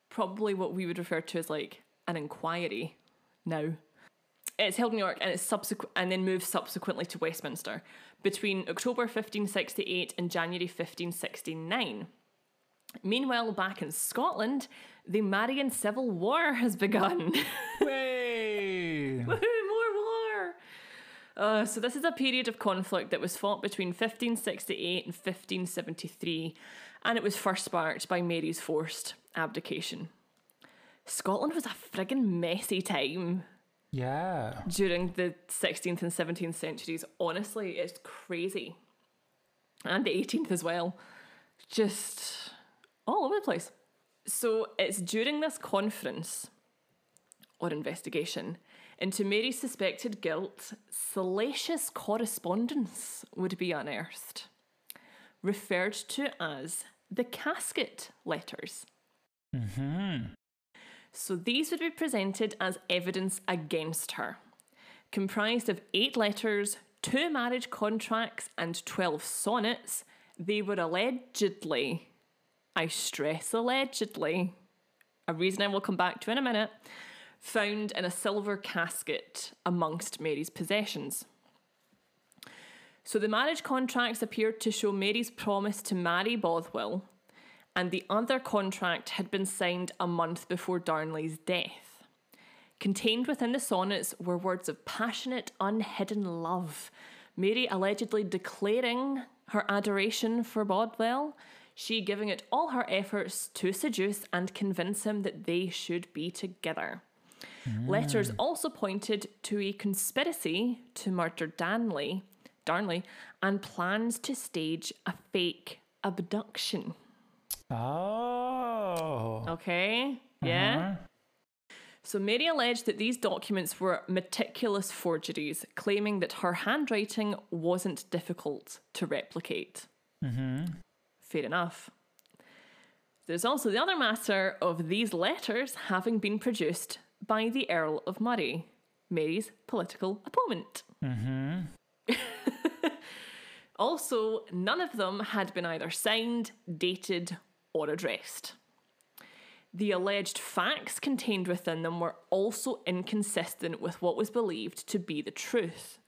probably 0.09 0.55
what 0.55 0.73
we 0.73 0.87
would 0.87 0.99
refer 0.99 1.21
to 1.21 1.39
as 1.39 1.51
like 1.51 1.83
an 2.09 2.17
inquiry 2.17 2.97
now. 3.45 3.75
It's 4.67 4.77
held 4.77 4.93
in 4.93 4.99
York 4.99 5.19
and 5.21 5.31
it's 5.31 5.43
subsequent 5.43 5.91
and 5.97 6.11
then 6.11 6.25
moves 6.25 6.47
subsequently 6.47 7.05
to 7.07 7.19
Westminster 7.19 7.83
between 8.23 8.69
October 8.69 9.03
1568 9.03 10.15
and 10.17 10.31
January 10.31 10.67
1569. 10.67 12.07
Meanwhile, 13.03 13.53
back 13.53 13.83
in 13.83 13.91
Scotland, 13.91 14.69
the 15.07 15.23
Marian 15.23 15.71
Civil 15.71 16.11
War 16.11 16.55
has 16.55 16.77
begun. 16.77 17.33
Way! 17.81 19.25
More 19.27 19.37
war! 19.37 20.55
Uh, 21.37 21.65
so 21.65 21.81
this 21.81 21.97
is 21.97 22.05
a 22.05 22.13
period 22.13 22.49
of 22.49 22.59
conflict 22.59 23.11
that 23.11 23.21
was 23.21 23.37
fought 23.37 23.63
between 23.63 23.89
1568 23.89 25.07
and 25.07 25.15
1573, 25.15 26.55
and 27.05 27.17
it 27.17 27.25
was 27.25 27.37
first 27.37 27.65
sparked 27.65 28.09
by 28.09 28.21
Mary's 28.21 28.61
forced 28.61 29.15
abdication. 29.35 30.11
Scotland 31.07 31.55
was 31.55 31.67
a 31.67 31.71
friggin' 31.71 32.27
messy 32.27 32.83
time 32.83 33.43
yeah. 33.93 34.63
during 34.67 35.13
the 35.13 35.35
16th 35.49 36.03
and 36.03 36.11
17th 36.11 36.55
centuries. 36.55 37.05
Honestly, 37.21 37.73
it's 37.73 37.99
crazy. 38.03 38.75
And 39.85 40.05
the 40.05 40.11
18th 40.11 40.51
as 40.51 40.65
well. 40.65 40.97
Just 41.69 42.51
all 43.07 43.27
over 43.27 43.37
the 43.37 43.43
place. 43.43 43.71
So 44.27 44.69
it's 44.79 44.99
during 44.99 45.41
this 45.41 45.59
conference 45.59 46.49
or 47.61 47.71
investigation 47.71 48.59
into 48.99 49.25
Mary's 49.25 49.59
suspected 49.59 50.21
guilt, 50.21 50.75
salacious 50.89 51.91
correspondence 51.91 53.25
would 53.35 53.59
be 53.59 53.73
unearthed, 53.73 54.47
referred 55.43 55.93
to 55.93 56.31
as 56.41 56.85
the 57.11 57.25
casket 57.25 58.11
letters. 58.25 58.87
Hmm. 59.53 60.35
So 61.13 61.37
these 61.37 61.71
would 61.71 61.81
be 61.81 61.91
presented 61.91 62.57
as 62.61 62.79
evidence 62.89 63.41
against 63.47 64.13
her. 64.13 64.39
Comprised 65.11 65.69
of 65.69 65.83
eight 65.93 66.17
letters, 66.17 66.79
two 67.03 67.31
marriage 67.31 67.69
contracts, 67.71 68.49
and 68.57 68.85
12 68.87 69.23
sonnets, 69.23 70.05
they 70.39 70.63
were 70.63 70.75
allegedly, 70.75 72.09
I 72.75 72.87
stress 72.87 73.53
allegedly, 73.53 74.55
a 75.29 75.35
reason 75.35 75.63
I 75.63 75.67
will 75.69 75.83
come 75.83 75.97
back 75.97 76.21
to 76.23 76.31
in 76.31 76.39
a 76.39 76.43
minute, 76.43 76.71
found 77.39 77.93
in 77.93 78.05
a 78.05 78.11
silver 78.11 78.57
casket 78.57 79.53
amongst 79.67 80.21
Mary's 80.21 80.51
possessions. 80.51 81.27
So 83.05 83.19
the 83.19 83.29
marriage 83.29 83.63
contracts 83.63 84.23
appeared 84.23 84.61
to 84.61 84.71
show 84.71 84.93
Mary's 84.93 85.31
promise 85.31 85.83
to 85.83 85.95
marry 85.95 86.37
Bothwell, 86.37 87.05
and 87.75 87.91
the 87.91 88.05
other 88.11 88.39
contract 88.39 89.11
had 89.11 89.31
been 89.31 89.47
signed 89.47 89.93
a 89.99 90.07
month 90.07 90.49
before 90.49 90.79
Darnley's 90.79 91.39
death. 91.39 92.05
Contained 92.81 93.27
within 93.27 93.53
the 93.53 93.61
sonnets 93.61 94.15
were 94.19 94.37
words 94.37 94.69
of 94.69 94.85
passionate, 94.85 95.53
unhidden 95.61 96.43
love, 96.43 96.91
Mary 97.37 97.67
allegedly 97.71 98.25
declaring 98.25 99.23
her 99.51 99.65
adoration 99.69 100.43
for 100.43 100.65
Bodwell, 100.65 101.37
she 101.75 102.01
giving 102.01 102.29
it 102.29 102.43
all 102.53 102.69
her 102.69 102.85
efforts 102.89 103.49
to 103.55 103.73
seduce 103.73 104.25
and 104.33 104.53
convince 104.53 105.05
him 105.05 105.23
that 105.23 105.45
they 105.45 105.69
should 105.69 106.13
be 106.13 106.31
together. 106.31 107.03
Mm. 107.69 107.89
Letters 107.89 108.33
also 108.39 108.69
pointed 108.69 109.29
to 109.45 109.61
a 109.61 109.73
conspiracy 109.73 110.81
to 110.95 111.11
murder 111.11 111.47
Danley, 111.47 112.23
Darnley, 112.65 113.05
and 113.43 113.63
plans 113.63 114.19
to 114.21 114.35
stage 114.35 114.93
a 115.07 115.15
fake 115.33 115.81
abduction. 116.05 116.95
Oh. 117.73 119.45
Okay. 119.49 120.21
Yeah. 120.43 120.79
Uh-huh. 120.79 121.07
So 122.05 122.19
Mary 122.19 122.49
alleged 122.49 122.87
that 122.87 122.99
these 122.99 123.17
documents 123.17 123.81
were 123.81 124.03
meticulous 124.09 124.91
forgeries, 124.91 125.65
claiming 125.77 126.19
that 126.21 126.33
her 126.35 126.53
handwriting 126.53 127.37
wasn't 127.51 128.11
difficult 128.11 128.81
to 128.95 129.07
replicate. 129.07 129.87
Fair 131.21 131.45
enough. 131.45 131.91
There's 133.29 133.45
also 133.45 133.71
the 133.71 133.81
other 133.81 133.97
matter 133.97 134.57
of 134.61 134.89
these 134.89 135.15
letters 135.15 135.75
having 135.87 136.19
been 136.19 136.39
produced 136.39 136.99
by 137.25 137.49
the 137.49 137.71
Earl 137.71 138.03
of 138.07 138.21
Murray, 138.21 138.67
Mary's 139.09 139.53
political 139.69 140.21
opponent. 140.27 140.83
Mm-hmm. 141.05 141.61
also, 143.79 144.45
none 144.53 144.81
of 144.81 144.93
them 144.93 145.21
had 145.21 145.55
been 145.55 145.65
either 145.65 145.89
signed, 145.89 146.51
dated, 146.79 147.37
or 147.73 147.91
addressed. 147.91 148.55
The 149.75 149.93
alleged 149.93 150.39
facts 150.39 151.01
contained 151.01 151.49
within 151.49 151.83
them 151.83 151.99
were 151.99 152.17
also 152.31 152.81
inconsistent 152.87 153.81
with 153.81 154.03
what 154.03 154.17
was 154.17 154.29
believed 154.29 154.87
to 154.89 154.99
be 154.99 155.23
the 155.23 155.31
truth. 155.31 155.99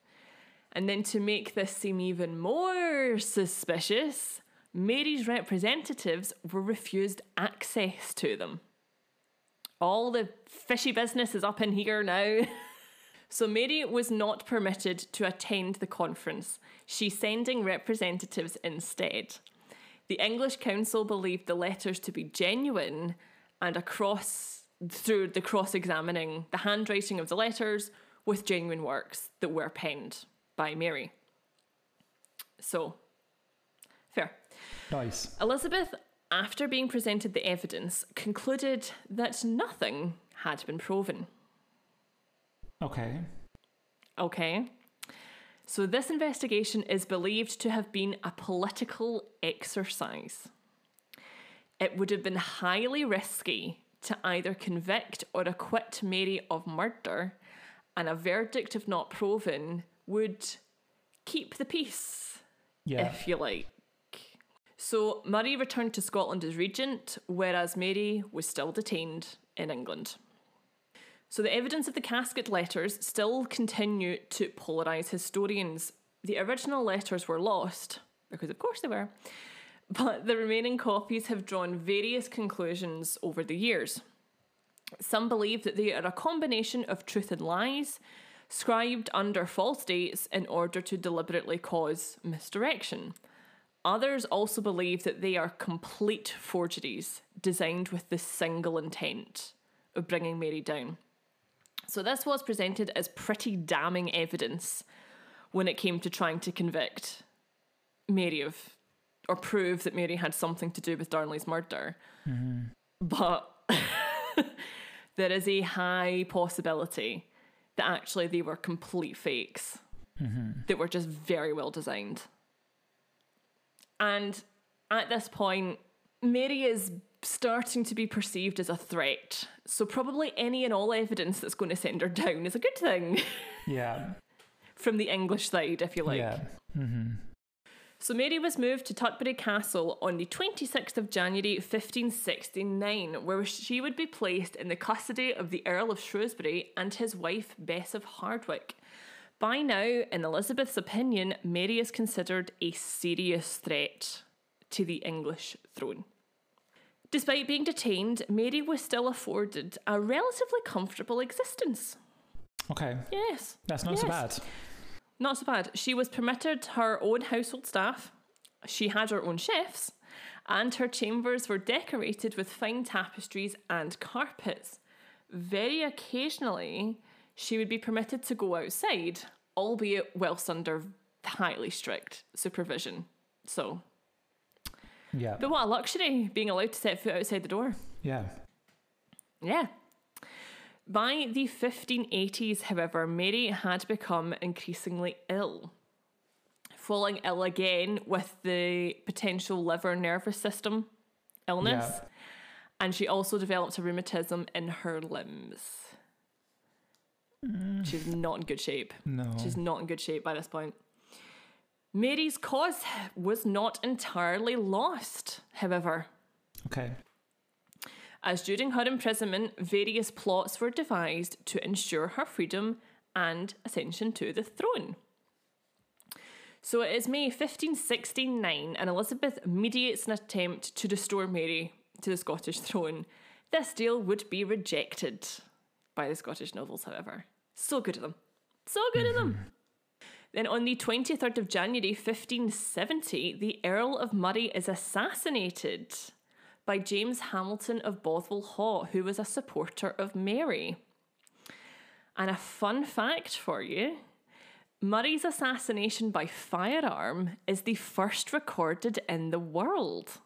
And 0.72 0.88
then 0.88 1.02
to 1.04 1.20
make 1.20 1.54
this 1.54 1.70
seem 1.70 2.00
even 2.00 2.38
more 2.38 3.18
suspicious, 3.18 4.42
Mary's 4.74 5.26
representatives 5.26 6.32
were 6.52 6.60
refused 6.60 7.22
access 7.36 8.12
to 8.14 8.36
them. 8.36 8.60
All 9.80 10.10
the 10.10 10.28
fishy 10.46 10.92
business 10.92 11.34
is 11.34 11.44
up 11.44 11.60
in 11.60 11.72
here 11.72 12.02
now. 12.02 12.40
so 13.28 13.46
Mary 13.46 13.84
was 13.84 14.10
not 14.10 14.46
permitted 14.46 14.98
to 15.12 15.26
attend 15.26 15.76
the 15.76 15.86
conference. 15.86 16.58
She's 16.86 17.18
sending 17.18 17.62
representatives 17.62 18.56
instead. 18.64 19.36
The 20.08 20.20
English 20.24 20.56
Council 20.56 21.04
believed 21.04 21.46
the 21.46 21.54
letters 21.54 21.98
to 22.00 22.12
be 22.12 22.24
genuine 22.24 23.14
and 23.60 23.76
across 23.76 24.62
through 24.88 25.28
the 25.28 25.40
cross-examining 25.40 26.46
the 26.50 26.58
handwriting 26.58 27.20
of 27.20 27.28
the 27.28 27.36
letters 27.36 27.90
with 28.26 28.44
genuine 28.44 28.82
works 28.82 29.30
that 29.40 29.50
were 29.50 29.68
penned 29.68 30.24
by 30.56 30.74
Mary. 30.74 31.12
So, 32.60 32.94
fair. 34.14 34.32
Nice. 34.90 35.34
Elizabeth, 35.40 35.94
after 36.30 36.68
being 36.68 36.88
presented 36.88 37.32
the 37.32 37.46
evidence, 37.46 38.04
concluded 38.14 38.90
that 39.08 39.44
nothing 39.44 40.14
had 40.34 40.64
been 40.66 40.78
proven. 40.78 41.26
Okay. 42.82 43.20
Okay. 44.18 44.70
So, 45.66 45.86
this 45.86 46.10
investigation 46.10 46.82
is 46.82 47.04
believed 47.06 47.58
to 47.60 47.70
have 47.70 47.90
been 47.90 48.16
a 48.22 48.30
political 48.36 49.24
exercise. 49.42 50.48
It 51.80 51.96
would 51.96 52.10
have 52.10 52.22
been 52.22 52.36
highly 52.36 53.04
risky 53.04 53.80
to 54.02 54.16
either 54.22 54.52
convict 54.54 55.24
or 55.32 55.42
acquit 55.42 56.00
Mary 56.02 56.40
of 56.50 56.66
murder, 56.66 57.34
and 57.96 58.08
a 58.08 58.14
verdict, 58.14 58.76
if 58.76 58.86
not 58.86 59.08
proven, 59.10 59.84
would 60.06 60.46
keep 61.24 61.54
the 61.54 61.64
peace, 61.64 62.40
Yeah. 62.84 63.06
if 63.08 63.26
you 63.26 63.36
like. 63.36 63.68
So 64.76 65.22
Murray 65.24 65.56
returned 65.56 65.94
to 65.94 66.02
Scotland 66.02 66.44
as 66.44 66.56
regent, 66.56 67.16
whereas 67.26 67.74
Mary 67.76 68.22
was 68.30 68.46
still 68.46 68.70
detained 68.70 69.38
in 69.56 69.70
England. 69.70 70.16
So 71.34 71.42
the 71.42 71.52
evidence 71.52 71.88
of 71.88 71.94
the 71.94 72.00
casket 72.00 72.48
letters 72.48 72.96
still 73.04 73.44
continue 73.46 74.18
to 74.30 74.50
polarise 74.50 75.08
historians. 75.08 75.92
The 76.22 76.38
original 76.38 76.84
letters 76.84 77.26
were 77.26 77.40
lost, 77.40 77.98
because 78.30 78.50
of 78.50 78.60
course 78.60 78.82
they 78.82 78.86
were, 78.86 79.08
but 79.90 80.26
the 80.26 80.36
remaining 80.36 80.78
copies 80.78 81.26
have 81.26 81.44
drawn 81.44 81.74
various 81.74 82.28
conclusions 82.28 83.18
over 83.20 83.42
the 83.42 83.56
years. 83.56 84.00
Some 85.00 85.28
believe 85.28 85.64
that 85.64 85.74
they 85.74 85.92
are 85.92 86.06
a 86.06 86.12
combination 86.12 86.84
of 86.84 87.04
truth 87.04 87.32
and 87.32 87.40
lies, 87.40 87.98
scribed 88.48 89.10
under 89.12 89.44
false 89.44 89.84
dates 89.84 90.28
in 90.30 90.46
order 90.46 90.80
to 90.82 90.96
deliberately 90.96 91.58
cause 91.58 92.16
misdirection. 92.22 93.12
Others 93.84 94.24
also 94.26 94.60
believe 94.60 95.02
that 95.02 95.20
they 95.20 95.36
are 95.36 95.48
complete 95.48 96.32
forgeries 96.38 97.22
designed 97.42 97.88
with 97.88 98.08
the 98.08 98.18
single 98.18 98.78
intent 98.78 99.54
of 99.96 100.06
bringing 100.06 100.38
Mary 100.38 100.60
down. 100.60 100.96
So, 101.86 102.02
this 102.02 102.26
was 102.26 102.42
presented 102.42 102.90
as 102.96 103.08
pretty 103.08 103.56
damning 103.56 104.14
evidence 104.14 104.84
when 105.52 105.68
it 105.68 105.76
came 105.76 106.00
to 106.00 106.10
trying 106.10 106.40
to 106.40 106.52
convict 106.52 107.22
Mary 108.08 108.40
of, 108.40 108.56
or 109.28 109.36
prove 109.36 109.84
that 109.84 109.94
Mary 109.94 110.16
had 110.16 110.34
something 110.34 110.70
to 110.72 110.80
do 110.80 110.96
with 110.96 111.10
Darnley's 111.10 111.46
murder. 111.46 111.96
Mm-hmm. 112.28 112.64
But 113.00 113.50
there 115.16 115.30
is 115.30 115.46
a 115.46 115.60
high 115.60 116.26
possibility 116.28 117.26
that 117.76 117.86
actually 117.86 118.26
they 118.26 118.42
were 118.42 118.56
complete 118.56 119.16
fakes 119.16 119.78
mm-hmm. 120.20 120.62
that 120.66 120.78
were 120.78 120.88
just 120.88 121.08
very 121.08 121.52
well 121.52 121.70
designed. 121.70 122.22
And 124.00 124.42
at 124.90 125.08
this 125.08 125.28
point, 125.28 125.78
Mary 126.22 126.64
is 126.64 126.90
starting 127.24 127.84
to 127.84 127.94
be 127.94 128.06
perceived 128.06 128.60
as 128.60 128.68
a 128.68 128.76
threat. 128.76 129.48
So, 129.66 129.84
probably 129.86 130.32
any 130.36 130.64
and 130.64 130.72
all 130.74 130.92
evidence 130.92 131.40
that's 131.40 131.54
going 131.54 131.70
to 131.70 131.76
send 131.76 132.00
her 132.02 132.08
down 132.08 132.46
is 132.46 132.54
a 132.54 132.58
good 132.58 132.76
thing 132.76 133.20
Yeah. 133.66 134.10
from 134.74 134.96
the 134.98 135.08
English 135.08 135.48
side, 135.50 135.82
if 135.82 135.96
you 135.96 136.04
like. 136.04 136.18
yeah. 136.18 136.40
Mm-hmm. 136.76 137.12
So 138.00 138.12
Mary 138.12 138.38
was 138.38 138.58
moved 138.58 138.84
to 138.86 138.94
Tutbury 138.94 139.32
Castle 139.38 139.96
on 140.02 140.18
the 140.18 140.26
26th 140.26 140.98
of 140.98 141.08
January 141.08 141.54
1569, 141.58 143.24
where 143.24 143.44
she 143.46 143.80
would 143.80 143.96
be 143.96 144.06
placed 144.06 144.56
in 144.56 144.68
the 144.68 144.76
custody 144.76 145.32
of 145.32 145.48
the 145.50 145.62
Earl 145.66 145.90
of 145.90 145.98
Shrewsbury 146.00 146.70
and 146.76 146.92
his 146.92 147.16
wife 147.16 147.54
Bess 147.58 147.94
of 147.94 148.04
Hardwick. 148.04 148.74
By 149.38 149.62
now, 149.62 150.02
in 150.12 150.24
Elizabeth's 150.24 150.76
opinion, 150.76 151.34
Mary 151.42 151.78
is 151.78 151.90
considered 151.90 152.52
a 152.60 152.72
serious 152.72 153.56
threat 153.56 154.22
to 154.70 154.84
the 154.84 154.96
English 154.96 155.56
throne. 155.74 156.04
Despite 157.14 157.46
being 157.46 157.62
detained, 157.62 158.24
Mary 158.28 158.60
was 158.60 158.80
still 158.82 159.06
afforded 159.06 159.78
a 159.86 160.00
relatively 160.00 160.58
comfortable 160.64 161.20
existence. 161.20 161.96
Okay. 162.72 162.96
Yes. 163.12 163.56
That's 163.68 163.84
not 163.84 164.00
so 164.00 164.08
bad. 164.08 164.36
Not 165.20 165.38
so 165.38 165.46
bad. 165.46 165.70
She 165.74 165.94
was 165.94 166.08
permitted 166.08 166.64
her 166.74 167.00
own 167.00 167.20
household 167.20 167.68
staff, 167.68 168.10
she 168.66 168.88
had 168.88 169.10
her 169.10 169.22
own 169.22 169.36
chefs, 169.36 169.92
and 170.48 170.74
her 170.74 170.88
chambers 170.88 171.48
were 171.48 171.56
decorated 171.56 172.34
with 172.34 172.52
fine 172.52 172.82
tapestries 172.82 173.54
and 173.70 174.00
carpets. 174.00 174.80
Very 175.30 175.84
occasionally, 175.84 176.98
she 177.36 177.58
would 177.58 177.68
be 177.68 177.78
permitted 177.78 178.24
to 178.24 178.34
go 178.34 178.56
outside, 178.56 179.20
albeit 179.56 180.10
whilst 180.16 180.50
under 180.50 180.82
highly 181.24 181.70
strict 181.70 182.24
supervision. 182.34 183.04
So, 183.46 183.82
Yeah. 185.16 185.36
but 185.40 185.50
what 185.50 185.64
a 185.64 185.66
luxury 185.66 186.30
being 186.32 186.50
allowed 186.50 186.72
to 186.72 186.78
set 186.78 187.02
foot 187.02 187.14
outside 187.14 187.42
the 187.42 187.48
door. 187.48 187.76
Yeah. 188.02 188.24
Yeah. 189.42 189.66
By 190.86 191.28
the 191.32 191.48
1580s, 191.48 192.62
however, 192.62 193.06
Mary 193.06 193.46
had 193.48 193.86
become 193.88 194.34
increasingly 194.42 195.16
ill, 195.30 195.72
falling 196.76 197.20
ill 197.24 197.42
again 197.42 198.00
with 198.06 198.36
the 198.42 198.94
potential 199.06 199.64
liver 199.64 199.96
nervous 199.96 200.36
system 200.36 200.86
illness, 201.48 201.86
Yeah. 202.02 202.08
and 202.80 202.94
she 202.94 203.08
also 203.08 203.38
developed 203.38 203.78
a 203.78 203.82
rheumatism 203.82 204.46
in 204.54 204.68
her 204.68 205.00
limbs. 205.00 205.60
Mm. 207.44 207.86
She's 207.86 208.06
not 208.06 208.36
in 208.40 208.46
good 208.46 208.60
shape. 208.60 208.92
No. 209.04 209.30
She's 209.42 209.56
not 209.56 209.80
in 209.80 209.86
good 209.86 210.00
shape 210.00 210.24
by 210.24 210.34
this 210.34 210.48
point. 210.48 210.74
Mary's 211.94 212.36
cause 212.36 212.82
was 213.14 213.46
not 213.46 213.78
entirely 213.84 214.56
lost, 214.56 215.40
however 215.52 216.06
Okay. 216.66 216.92
as 218.22 218.42
during 218.42 218.72
her 218.72 218.82
imprisonment, 218.82 219.52
various 219.58 220.10
plots 220.10 220.60
were 220.60 220.70
devised 220.70 221.36
to 221.46 221.64
ensure 221.64 222.08
her 222.08 222.26
freedom 222.26 222.78
and 223.14 223.54
ascension 223.64 224.10
to 224.12 224.32
the 224.32 224.42
throne. 224.42 224.96
So 226.62 226.80
it 226.80 226.92
is 226.96 227.06
May 227.06 227.26
1569, 227.28 228.74
and 228.76 228.88
Elizabeth 228.90 229.46
mediates 229.46 230.06
an 230.06 230.12
attempt 230.12 230.74
to 230.76 230.88
restore 230.88 231.26
Mary 231.28 231.74
to 232.00 232.10
the 232.10 232.16
Scottish 232.16 232.58
throne. 232.58 233.04
This 233.52 233.72
deal 233.74 234.00
would 234.02 234.28
be 234.30 234.42
rejected 234.42 235.28
by 235.94 236.08
the 236.08 236.16
Scottish 236.16 236.54
nobles, 236.54 236.84
however. 236.84 237.26
So 237.54 237.80
good 237.80 237.96
of 237.96 238.02
them. 238.02 238.14
So 238.66 238.80
good 238.94 239.06
of 239.06 239.14
them. 239.14 239.38
Then 240.34 240.48
on 240.48 240.64
the 240.64 240.74
23rd 240.74 241.38
of 241.38 241.48
January 241.48 241.92
1570, 241.92 243.36
the 243.38 243.60
Earl 243.64 243.96
of 243.96 244.12
Murray 244.12 244.50
is 244.52 244.68
assassinated 244.68 245.94
by 246.66 246.78
James 246.78 247.20
Hamilton 247.20 247.80
of 247.82 248.02
Bothwell 248.02 248.42
Haugh, 248.42 248.88
who 248.88 249.04
was 249.04 249.20
a 249.20 249.24
supporter 249.24 249.90
of 249.90 250.16
Mary. 250.16 250.76
And 252.16 252.30
a 252.30 252.36
fun 252.36 252.84
fact 252.84 253.36
for 253.36 253.62
you 253.62 253.98
Murray's 254.80 255.24
assassination 255.24 256.10
by 256.10 256.26
firearm 256.26 257.36
is 257.46 257.62
the 257.62 257.76
first 257.76 258.32
recorded 258.32 258.98
in 259.08 259.30
the 259.30 259.38
world. 259.38 260.18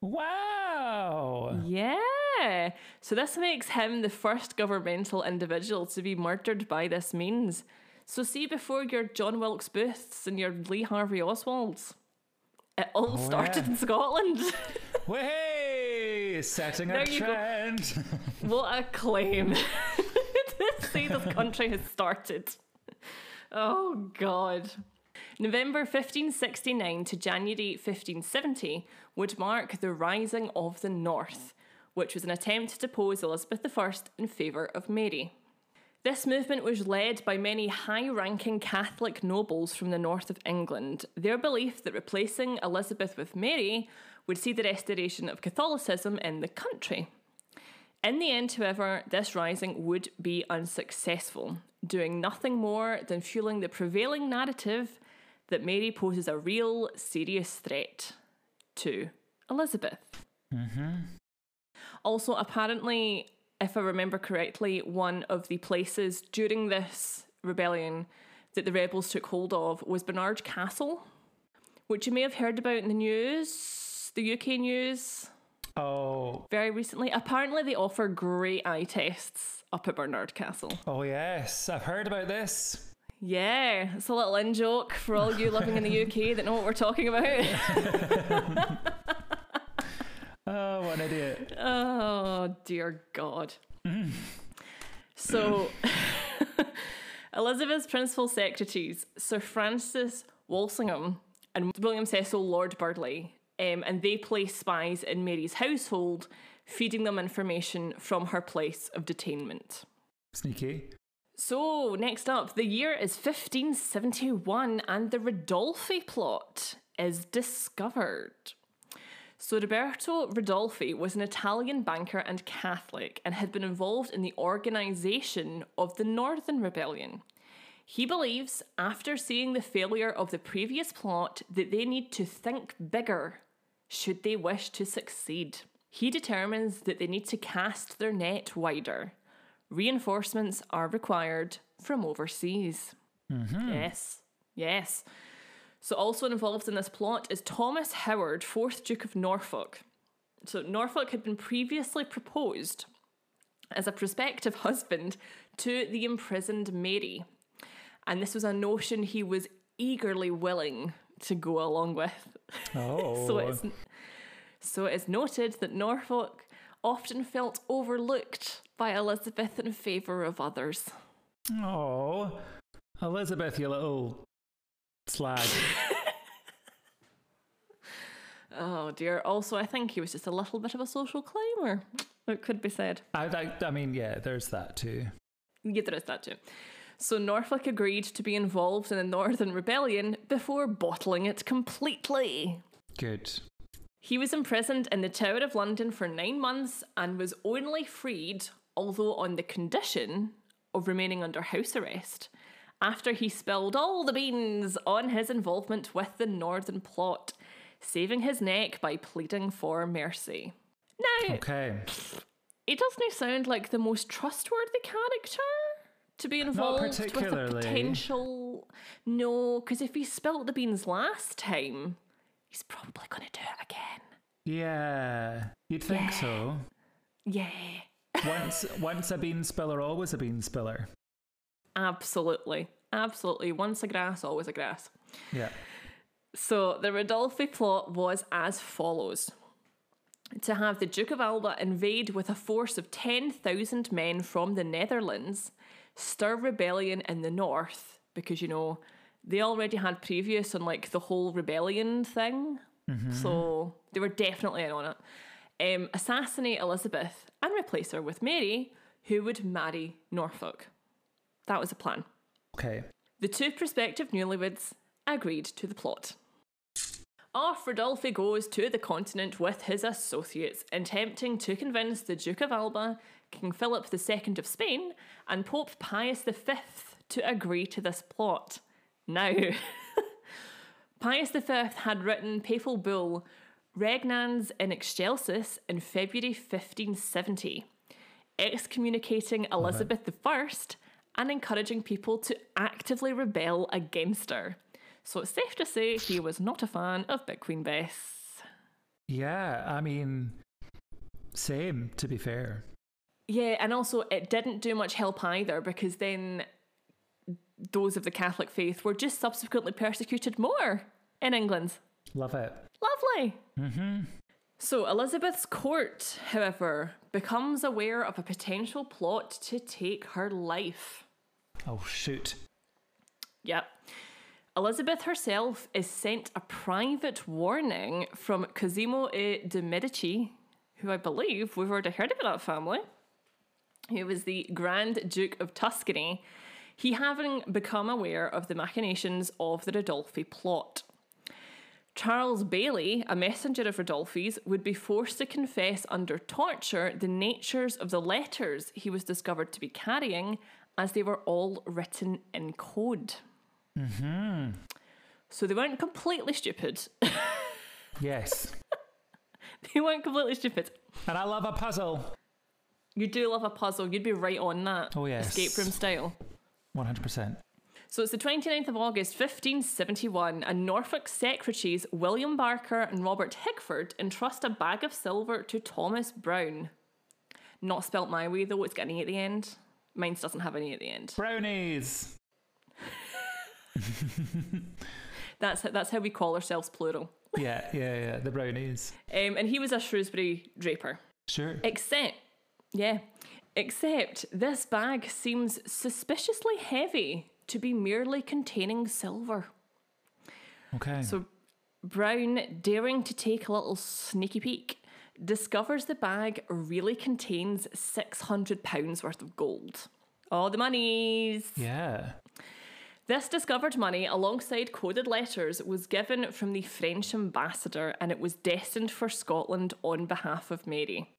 Wow. 0.00 1.60
Yeah. 1.64 2.70
So 3.00 3.14
this 3.14 3.38
makes 3.38 3.68
him 3.68 4.02
the 4.02 4.10
first 4.10 4.56
governmental 4.56 5.22
individual 5.22 5.86
to 5.86 6.02
be 6.02 6.14
murdered 6.14 6.68
by 6.68 6.88
this 6.88 7.14
means. 7.14 7.64
So 8.06 8.22
see 8.22 8.46
before 8.46 8.84
your 8.84 9.04
John 9.04 9.40
Wilkes 9.40 9.68
Booths 9.68 10.26
and 10.26 10.38
your 10.38 10.52
Lee 10.52 10.82
Harvey 10.82 11.20
Oswalds. 11.20 11.94
It 12.76 12.88
all 12.94 13.14
oh, 13.14 13.16
started 13.16 13.64
yeah. 13.64 13.70
in 13.70 13.76
Scotland. 13.76 14.40
Way 15.06 16.40
setting 16.42 16.90
a 16.90 16.94
There 16.94 17.06
trend. 17.06 18.04
what 18.40 18.78
a 18.78 18.82
claim 18.84 19.54
to 19.54 20.86
say 20.90 21.08
this 21.08 21.34
country 21.34 21.68
has 21.70 21.80
started. 21.90 22.56
Oh, 23.52 24.10
God. 24.18 24.70
November 25.38 25.80
1569 25.80 27.04
to 27.04 27.16
January 27.16 27.72
1570 27.72 28.86
would 29.14 29.38
mark 29.38 29.80
the 29.80 29.92
Rising 29.92 30.50
of 30.56 30.80
the 30.80 30.88
North, 30.88 31.54
which 31.94 32.14
was 32.14 32.24
an 32.24 32.30
attempt 32.30 32.72
to 32.72 32.78
depose 32.78 33.22
Elizabeth 33.22 33.78
I 33.78 33.92
in 34.18 34.26
favour 34.26 34.66
of 34.74 34.88
Mary. 34.88 35.34
This 36.04 36.26
movement 36.26 36.62
was 36.64 36.86
led 36.86 37.24
by 37.24 37.38
many 37.38 37.68
high 37.68 38.10
ranking 38.10 38.60
Catholic 38.60 39.24
nobles 39.24 39.74
from 39.74 39.90
the 39.90 39.98
north 39.98 40.28
of 40.28 40.38
England. 40.44 41.06
Their 41.16 41.38
belief 41.38 41.82
that 41.82 41.94
replacing 41.94 42.58
Elizabeth 42.62 43.16
with 43.16 43.34
Mary 43.34 43.88
would 44.26 44.36
see 44.36 44.52
the 44.52 44.64
restoration 44.64 45.30
of 45.30 45.40
Catholicism 45.40 46.18
in 46.18 46.40
the 46.40 46.48
country. 46.48 47.08
In 48.02 48.18
the 48.18 48.30
end, 48.30 48.52
however, 48.52 49.02
this 49.08 49.34
rising 49.34 49.86
would 49.86 50.10
be 50.20 50.44
unsuccessful, 50.50 51.56
doing 51.82 52.20
nothing 52.20 52.54
more 52.56 53.00
than 53.08 53.22
fueling 53.22 53.60
the 53.60 53.70
prevailing 53.70 54.28
narrative 54.28 55.00
that 55.48 55.64
Mary 55.64 55.90
poses 55.90 56.28
a 56.28 56.36
real, 56.36 56.90
serious 56.96 57.54
threat 57.54 58.12
to 58.76 59.08
Elizabeth. 59.50 59.98
Mm-hmm. 60.52 60.96
Also, 62.04 62.34
apparently, 62.34 63.30
if 63.64 63.76
I 63.76 63.80
remember 63.80 64.18
correctly, 64.18 64.78
one 64.80 65.24
of 65.24 65.48
the 65.48 65.58
places 65.58 66.22
during 66.32 66.68
this 66.68 67.24
rebellion 67.42 68.06
that 68.54 68.64
the 68.64 68.72
rebels 68.72 69.08
took 69.10 69.26
hold 69.26 69.52
of 69.52 69.82
was 69.86 70.02
Barnard 70.02 70.44
Castle, 70.44 71.06
which 71.88 72.06
you 72.06 72.12
may 72.12 72.20
have 72.20 72.34
heard 72.34 72.58
about 72.58 72.76
in 72.76 72.88
the 72.88 72.94
news, 72.94 74.12
the 74.14 74.32
UK 74.34 74.46
news, 74.60 75.30
Oh, 75.76 76.46
very 76.52 76.70
recently. 76.70 77.10
Apparently, 77.10 77.64
they 77.64 77.74
offer 77.74 78.06
great 78.06 78.64
eye 78.64 78.84
tests 78.84 79.64
up 79.72 79.88
at 79.88 79.96
Barnard 79.96 80.32
Castle. 80.34 80.72
oh 80.86 81.02
yes, 81.02 81.68
I've 81.68 81.82
heard 81.82 82.06
about 82.06 82.28
this. 82.28 82.92
Yeah, 83.20 83.88
it's 83.96 84.08
a 84.08 84.14
little 84.14 84.36
in 84.36 84.54
joke 84.54 84.92
for 84.92 85.16
all 85.16 85.34
you 85.34 85.50
living 85.50 85.76
in 85.76 85.82
the 85.82 86.02
UK 86.02 86.36
that 86.36 86.44
know 86.44 86.52
what 86.54 86.64
we're 86.64 86.74
talking 86.74 87.08
about. 87.08 87.44
Oh, 90.56 90.82
what 90.82 91.00
an 91.00 91.06
idiot. 91.06 91.52
Oh, 91.58 92.54
dear 92.64 93.02
God. 93.12 93.54
So, 95.16 95.68
Elizabeth's 97.36 97.88
principal 97.88 98.28
secretaries, 98.28 99.04
Sir 99.18 99.40
Francis 99.40 100.22
Walsingham 100.46 101.18
and 101.56 101.72
William 101.80 102.06
Cecil 102.06 102.46
Lord 102.46 102.78
Burghley, 102.78 103.34
um, 103.58 103.82
and 103.84 104.00
they 104.00 104.16
place 104.16 104.54
spies 104.54 105.02
in 105.02 105.24
Mary's 105.24 105.54
household, 105.54 106.28
feeding 106.64 107.02
them 107.02 107.18
information 107.18 107.92
from 107.98 108.26
her 108.26 108.40
place 108.40 108.90
of 108.94 109.04
detainment. 109.04 109.82
Sneaky. 110.34 110.84
So, 111.36 111.96
next 111.98 112.28
up, 112.28 112.54
the 112.54 112.64
year 112.64 112.92
is 112.92 113.16
1571 113.16 114.82
and 114.86 115.10
the 115.10 115.18
Ridolfi 115.18 116.06
plot 116.06 116.76
is 116.96 117.24
discovered. 117.24 118.52
So, 119.46 119.58
Roberto 119.58 120.26
Ridolfi 120.28 120.96
was 120.96 121.14
an 121.14 121.20
Italian 121.20 121.82
banker 121.82 122.16
and 122.16 122.46
Catholic 122.46 123.20
and 123.26 123.34
had 123.34 123.52
been 123.52 123.62
involved 123.62 124.10
in 124.10 124.22
the 124.22 124.32
organisation 124.38 125.66
of 125.76 125.94
the 125.96 126.02
Northern 126.02 126.62
Rebellion. 126.62 127.20
He 127.84 128.06
believes, 128.06 128.62
after 128.78 129.18
seeing 129.18 129.52
the 129.52 129.60
failure 129.60 130.08
of 130.08 130.30
the 130.30 130.38
previous 130.38 130.94
plot, 130.94 131.42
that 131.50 131.70
they 131.70 131.84
need 131.84 132.10
to 132.12 132.24
think 132.24 132.74
bigger 132.90 133.40
should 133.86 134.22
they 134.22 134.34
wish 134.34 134.70
to 134.70 134.86
succeed. 134.86 135.58
He 135.90 136.10
determines 136.10 136.78
that 136.86 136.98
they 136.98 137.06
need 137.06 137.26
to 137.26 137.36
cast 137.36 137.98
their 137.98 138.14
net 138.14 138.56
wider. 138.56 139.12
Reinforcements 139.68 140.62
are 140.70 140.88
required 140.88 141.58
from 141.82 142.06
overseas. 142.06 142.94
Mm-hmm. 143.30 143.74
Yes, 143.74 144.22
yes. 144.54 145.04
So, 145.84 145.94
also 145.96 146.24
involved 146.24 146.66
in 146.66 146.76
this 146.76 146.88
plot 146.88 147.26
is 147.28 147.42
Thomas 147.42 147.92
Howard, 147.92 148.40
4th 148.40 148.82
Duke 148.84 149.04
of 149.04 149.14
Norfolk. 149.14 149.80
So, 150.46 150.62
Norfolk 150.62 151.10
had 151.10 151.22
been 151.22 151.36
previously 151.36 152.06
proposed 152.06 152.86
as 153.70 153.86
a 153.86 153.92
prospective 153.92 154.54
husband 154.54 155.18
to 155.58 155.86
the 155.90 156.06
imprisoned 156.06 156.72
Mary. 156.72 157.26
And 158.06 158.22
this 158.22 158.32
was 158.32 158.44
a 158.44 158.52
notion 158.54 159.02
he 159.02 159.22
was 159.22 159.46
eagerly 159.76 160.30
willing 160.30 160.94
to 161.20 161.34
go 161.34 161.62
along 161.62 161.96
with. 161.96 162.28
Oh. 162.74 163.26
So 163.26 163.36
it's 163.36 163.60
oh. 163.62 163.72
so 164.60 164.86
it 164.86 164.94
is 164.94 165.06
noted 165.06 165.60
that 165.60 165.74
Norfolk 165.74 166.46
often 166.82 167.24
felt 167.24 167.60
overlooked 167.68 168.62
by 168.78 168.96
Elizabeth 168.96 169.58
in 169.58 169.70
favour 169.72 170.24
of 170.24 170.40
others. 170.40 170.88
Oh, 171.52 172.32
Elizabeth, 173.02 173.58
you 173.58 173.68
little 173.68 174.26
slag. 175.06 175.46
Oh 178.56 178.92
dear. 178.92 179.20
Also, 179.24 179.56
I 179.56 179.66
think 179.66 179.90
he 179.90 180.00
was 180.00 180.12
just 180.12 180.26
a 180.26 180.30
little 180.30 180.60
bit 180.60 180.74
of 180.74 180.80
a 180.80 180.86
social 180.86 181.22
climber. 181.22 181.82
It 182.26 182.42
could 182.42 182.62
be 182.62 182.68
said. 182.68 183.00
I, 183.12 183.24
I, 183.26 183.52
I 183.66 183.70
mean, 183.70 183.94
yeah, 183.94 184.18
there's 184.18 184.48
that 184.48 184.76
too. 184.76 185.06
Yeah, 185.62 185.82
there 185.84 185.96
is 185.96 186.04
that 186.04 186.22
too. 186.22 186.34
So 186.98 187.18
Norfolk 187.18 187.66
agreed 187.66 188.04
to 188.04 188.22
be 188.22 188.36
involved 188.36 188.92
in 188.92 188.98
the 188.98 189.04
Northern 189.04 189.52
Rebellion 189.52 190.16
before 190.28 190.66
bottling 190.66 191.26
it 191.26 191.44
completely. 191.44 192.60
Good. 192.96 193.40
He 194.00 194.18
was 194.18 194.32
imprisoned 194.32 194.88
in 194.92 195.00
the 195.00 195.08
Tower 195.08 195.38
of 195.38 195.54
London 195.54 195.90
for 195.90 196.06
nine 196.06 196.40
months 196.40 196.84
and 196.96 197.18
was 197.18 197.34
only 197.44 197.84
freed, 197.84 198.46
although 198.76 199.14
on 199.14 199.36
the 199.36 199.42
condition 199.42 200.30
of 200.74 200.86
remaining 200.86 201.24
under 201.24 201.42
house 201.42 201.74
arrest, 201.74 202.28
after 202.84 203.12
he 203.12 203.28
spilled 203.30 203.74
all 203.74 204.04
the 204.04 204.12
beans 204.12 204.76
on 204.86 205.08
his 205.08 205.30
involvement 205.30 205.94
with 205.94 206.18
the 206.18 206.26
Northern 206.26 206.80
plot, 206.82 207.32
saving 207.80 208.20
his 208.20 208.42
neck 208.42 208.78
by 208.82 208.96
pleading 208.98 209.50
for 209.50 209.86
mercy. 209.86 210.52
Now, 211.00 211.34
Okay. 211.36 211.80
it 212.66 212.78
doesn't 212.78 213.12
sound 213.12 213.46
like 213.46 213.70
the 213.70 213.78
most 213.78 214.08
trustworthy 214.10 214.80
character 214.82 215.40
to 216.18 216.28
be 216.28 216.40
involved 216.42 216.82
with 216.82 217.00
a 217.16 217.48
potential. 217.48 218.68
No, 219.06 219.60
because 219.60 219.80
if 219.80 219.94
he 219.94 220.04
spilled 220.04 220.46
the 220.46 220.52
beans 220.52 220.86
last 220.86 221.38
time, 221.38 221.96
he's 222.50 222.62
probably 222.62 223.04
going 223.08 223.26
to 223.30 223.40
do 223.40 223.44
it 223.58 223.64
again. 223.64 224.00
Yeah, 224.44 225.44
you'd 225.70 225.82
think 225.82 226.12
so. 226.12 226.58
Yeah, 227.24 227.48
Once, 228.26 228.66
once 228.78 229.10
a 229.10 229.16
bean 229.18 229.42
spiller, 229.42 229.80
always 229.80 230.12
a 230.12 230.18
bean 230.18 230.42
spiller. 230.42 230.88
Absolutely. 231.76 232.68
Absolutely. 232.92 233.52
Once 233.52 233.82
a 233.82 233.86
grass, 233.86 234.24
always 234.24 234.48
a 234.48 234.52
grass. 234.52 234.90
Yeah. 235.32 235.48
So 236.34 236.78
the 236.80 236.88
Rodolphi 236.88 237.50
plot 237.50 237.92
was 237.92 238.24
as 238.32 238.60
follows 238.60 239.30
to 240.42 240.54
have 240.54 240.78
the 240.78 240.86
Duke 240.86 241.10
of 241.10 241.20
Alba 241.20 241.56
invade 241.60 242.10
with 242.10 242.28
a 242.28 242.34
force 242.34 242.78
of 242.78 242.90
10,000 242.90 243.92
men 243.92 244.20
from 244.20 244.54
the 244.54 244.64
Netherlands, 244.64 245.52
stir 245.94 246.36
rebellion 246.36 247.02
in 247.02 247.22
the 247.22 247.30
north, 247.30 247.98
because, 248.14 248.42
you 248.42 248.48
know, 248.48 248.78
they 249.22 249.40
already 249.40 249.76
had 249.76 250.02
previous 250.02 250.54
on 250.54 250.62
like 250.64 250.90
the 250.90 250.98
whole 250.98 251.32
rebellion 251.32 252.04
thing. 252.04 252.58
So 253.12 253.74
they 253.92 254.00
were 254.00 254.08
definitely 254.08 254.64
in 254.64 254.70
on 254.70 254.94
it. 255.58 255.74
Um, 255.74 255.88
assassinate 255.94 256.60
Elizabeth 256.60 257.30
and 257.42 257.52
replace 257.58 257.92
her 257.92 258.02
with 258.02 258.22
Mary, 258.22 258.72
who 259.04 259.22
would 259.22 259.44
marry 259.44 259.96
Norfolk. 260.10 260.68
That 261.46 261.60
was 261.60 261.70
the 261.70 261.74
plan. 261.74 262.04
Okay. 262.56 262.84
The 263.20 263.28
two 263.28 263.50
prospective 263.50 264.10
newlyweds 264.10 264.72
agreed 265.06 265.44
to 265.46 265.66
the 265.66 265.74
plot. 265.74 266.14
Off 267.34 267.66
Rodolphe 267.66 268.12
goes 268.12 268.46
to 268.48 268.70
the 268.70 268.78
continent 268.78 269.40
with 269.40 269.62
his 269.62 269.82
associates, 269.82 270.64
attempting 270.72 271.36
to 271.38 271.56
convince 271.56 272.00
the 272.02 272.14
Duke 272.14 272.40
of 272.40 272.52
Alba, 272.52 273.00
King 273.32 273.50
Philip 273.50 273.88
II 273.92 274.34
of 274.38 274.46
Spain, 274.46 274.92
and 275.28 275.44
Pope 275.44 275.76
Pius 275.80 276.22
V 276.22 276.54
to 277.08 277.28
agree 277.28 277.66
to 277.66 277.80
this 277.80 278.04
plot. 278.08 278.60
Now, 279.08 279.32
Pius 281.00 281.30
V 281.32 281.42
had 281.74 282.04
written 282.04 282.40
papal 282.40 282.76
bull 282.76 283.26
Regnans 283.76 284.52
in 284.60 284.70
Excelsis 284.70 285.58
in 285.68 285.80
February 285.80 286.32
1570, 286.32 287.64
excommunicating 288.38 289.48
Elizabeth 289.50 290.08
I 290.24 290.48
and 291.16 291.30
encouraging 291.30 291.82
people 291.82 292.18
to 292.18 292.36
actively 292.56 293.12
rebel 293.12 293.68
against 293.72 294.30
her. 294.30 294.56
So 295.04 295.20
it's 295.20 295.30
safe 295.30 295.54
to 295.56 295.66
say 295.66 295.98
he 295.98 296.18
was 296.18 296.40
not 296.40 296.62
a 296.62 296.66
fan 296.66 297.04
of 297.08 297.26
Big 297.26 297.40
Queen 297.40 297.62
Bess. 297.62 298.42
Yeah, 299.06 299.62
I 299.66 299.80
mean, 299.80 300.32
same, 301.34 301.90
to 301.98 302.08
be 302.08 302.16
fair. 302.16 302.64
Yeah, 303.28 303.56
and 303.60 303.72
also 303.72 304.02
it 304.10 304.30
didn't 304.30 304.60
do 304.60 304.74
much 304.74 304.94
help 304.94 305.22
either 305.22 305.60
because 305.60 305.96
then 305.96 306.44
those 307.72 307.96
of 307.96 308.02
the 308.02 308.10
Catholic 308.10 308.50
faith 308.50 308.84
were 308.84 308.94
just 308.94 309.20
subsequently 309.20 309.72
persecuted 309.72 310.38
more 310.38 310.82
in 311.22 311.34
England. 311.34 311.74
Love 312.14 312.34
it. 312.34 312.52
Lovely. 312.82 313.34
Mm-hmm. 313.58 314.00
So 314.58 314.86
Elizabeth's 314.86 315.46
court, 315.46 316.18
however, 316.30 316.92
becomes 317.12 317.64
aware 317.64 318.04
of 318.04 318.18
a 318.18 318.22
potential 318.22 318.84
plot 318.84 319.30
to 319.42 319.58
take 319.58 320.04
her 320.06 320.30
life. 320.30 321.03
Oh, 321.66 321.82
shoot. 321.86 322.34
Yep. 323.42 323.66
Elizabeth 324.56 325.02
herself 325.02 325.68
is 325.74 325.86
sent 325.88 326.30
a 326.36 326.40
private 326.40 327.26
warning 327.26 328.06
from 328.14 328.46
Cosimo 328.54 329.08
de 329.08 329.62
Medici, 329.62 330.32
who 330.76 330.92
I 330.92 330.96
believe 330.96 331.56
we've 331.56 331.70
already 331.70 331.90
heard 331.90 332.12
about 332.12 332.38
that 332.38 332.44
family. 332.44 332.78
who 333.88 334.06
was 334.06 334.24
the 334.24 334.48
Grand 334.54 335.08
Duke 335.08 335.36
of 335.40 335.54
Tuscany, 335.54 336.22
he 336.76 336.92
having 336.92 337.42
become 337.50 337.90
aware 337.90 338.28
of 338.28 338.48
the 338.48 338.54
machinations 338.54 339.30
of 339.38 339.64
the 339.64 339.72
Ridolfi 339.72 340.28
plot. 340.28 340.82
Charles 341.94 342.42
Baillie, 342.42 343.04
a 343.08 343.14
messenger 343.14 343.62
of 343.68 343.76
Ridolfi's, 343.76 344.38
would 344.44 344.64
be 344.64 344.74
forced 344.74 345.18
to 345.18 345.26
confess 345.26 345.86
under 345.88 346.18
torture 346.18 346.92
the 346.96 347.06
natures 347.06 347.76
of 347.76 347.90
the 347.90 348.00
letters 348.00 348.72
he 348.74 348.90
was 348.90 349.04
discovered 349.04 349.52
to 349.52 349.60
be 349.60 349.68
carrying, 349.68 350.38
as 350.76 350.92
they 350.92 351.02
were 351.02 351.20
all 351.20 351.62
written 351.66 352.20
in 352.32 352.52
code. 352.52 353.14
Mm-hmm. 353.78 354.50
So 355.30 355.46
they 355.46 355.54
weren't 355.54 355.78
completely 355.78 356.32
stupid. 356.32 356.80
Yes. 358.00 358.52
they 359.74 359.80
weren't 359.80 360.02
completely 360.02 360.34
stupid. 360.34 360.70
And 361.06 361.16
I 361.16 361.24
love 361.24 361.44
a 361.44 361.52
puzzle. 361.52 362.14
You 362.94 363.06
do 363.06 363.30
love 363.30 363.44
a 363.44 363.50
puzzle. 363.50 363.92
You'd 363.92 364.02
be 364.02 364.12
right 364.12 364.38
on 364.38 364.64
that. 364.64 364.96
Oh, 364.96 365.06
yes. 365.06 365.36
Escape 365.36 365.58
room 365.58 365.72
style. 365.72 366.16
100%. 366.76 367.36
So 367.88 368.02
it's 368.02 368.10
the 368.10 368.18
29th 368.18 368.68
of 368.68 368.76
August 368.76 369.12
1571, 369.12 370.42
and 370.42 370.66
Norfolk 370.66 371.06
secretaries 371.06 371.86
William 371.92 372.36
Barker 372.36 372.80
and 372.80 373.04
Robert 373.04 373.34
Hickford 373.34 373.94
entrust 374.00 374.42
a 374.42 374.50
bag 374.50 374.82
of 374.82 374.92
silver 374.92 375.44
to 375.44 375.60
Thomas 375.60 376.10
Browne. 376.10 376.70
Not 377.62 377.84
spelt 377.84 378.10
my 378.10 378.26
way 378.26 378.44
though, 378.44 378.64
it's 378.64 378.76
E 378.76 379.00
at 379.00 379.06
the 379.06 379.16
end. 379.16 379.54
Mine 379.94 380.16
doesn't 380.20 380.40
have 380.40 380.54
an 380.54 380.62
E 380.62 380.72
at 380.72 380.80
the 380.80 380.88
end. 380.90 381.14
Brownies. 381.16 382.16
That's 385.40 385.62
that's 385.62 385.90
how 385.90 385.98
we 385.98 386.10
call 386.10 386.34
ourselves 386.34 386.68
plural. 386.68 387.10
Yeah, 387.36 387.64
yeah, 387.72 387.94
yeah. 387.96 388.18
The 388.20 388.30
brownies. 388.30 388.92
Um, 389.12 389.36
and 389.36 389.48
he 389.48 389.58
was 389.58 389.72
a 389.72 389.80
Shrewsbury 389.80 390.52
draper. 390.56 391.00
Sure. 391.26 391.56
Except, 391.64 392.14
yeah, 392.72 392.98
except 393.56 394.24
this 394.32 394.64
bag 394.66 395.10
seems 395.10 395.58
suspiciously 395.66 396.58
heavy 396.58 397.32
to 397.48 397.58
be 397.58 397.74
merely 397.74 398.22
containing 398.22 398.86
silver. 398.86 399.46
Okay. 400.76 401.02
So 401.02 401.24
Browne, 401.82 402.60
daring 402.62 403.02
to 403.02 403.12
take 403.12 403.48
a 403.48 403.52
little 403.52 403.74
sneaky 403.74 404.38
peek, 404.38 404.83
discovers 405.22 405.84
the 405.84 405.94
bag 405.94 406.44
really 406.48 406.94
contains 406.94 407.66
£600 407.74 409.02
worth 409.02 409.22
of 409.22 409.36
gold. 409.36 409.88
All 410.30 410.50
the 410.50 410.58
monies. 410.58 411.52
yeah. 411.56 412.12
This 413.06 413.28
discovered 413.28 413.76
money, 413.76 414.06
alongside 414.06 414.72
coded 414.72 415.06
letters, 415.06 415.62
was 415.62 415.86
given 415.86 416.32
from 416.32 416.54
the 416.54 416.62
French 416.62 417.14
ambassador 417.14 417.94
and 418.00 418.10
it 418.10 418.18
was 418.18 418.32
destined 418.32 418.90
for 418.90 419.10
Scotland 419.10 419.74
on 419.82 420.06
behalf 420.06 420.50
of 420.50 420.66
Mary. 420.66 421.10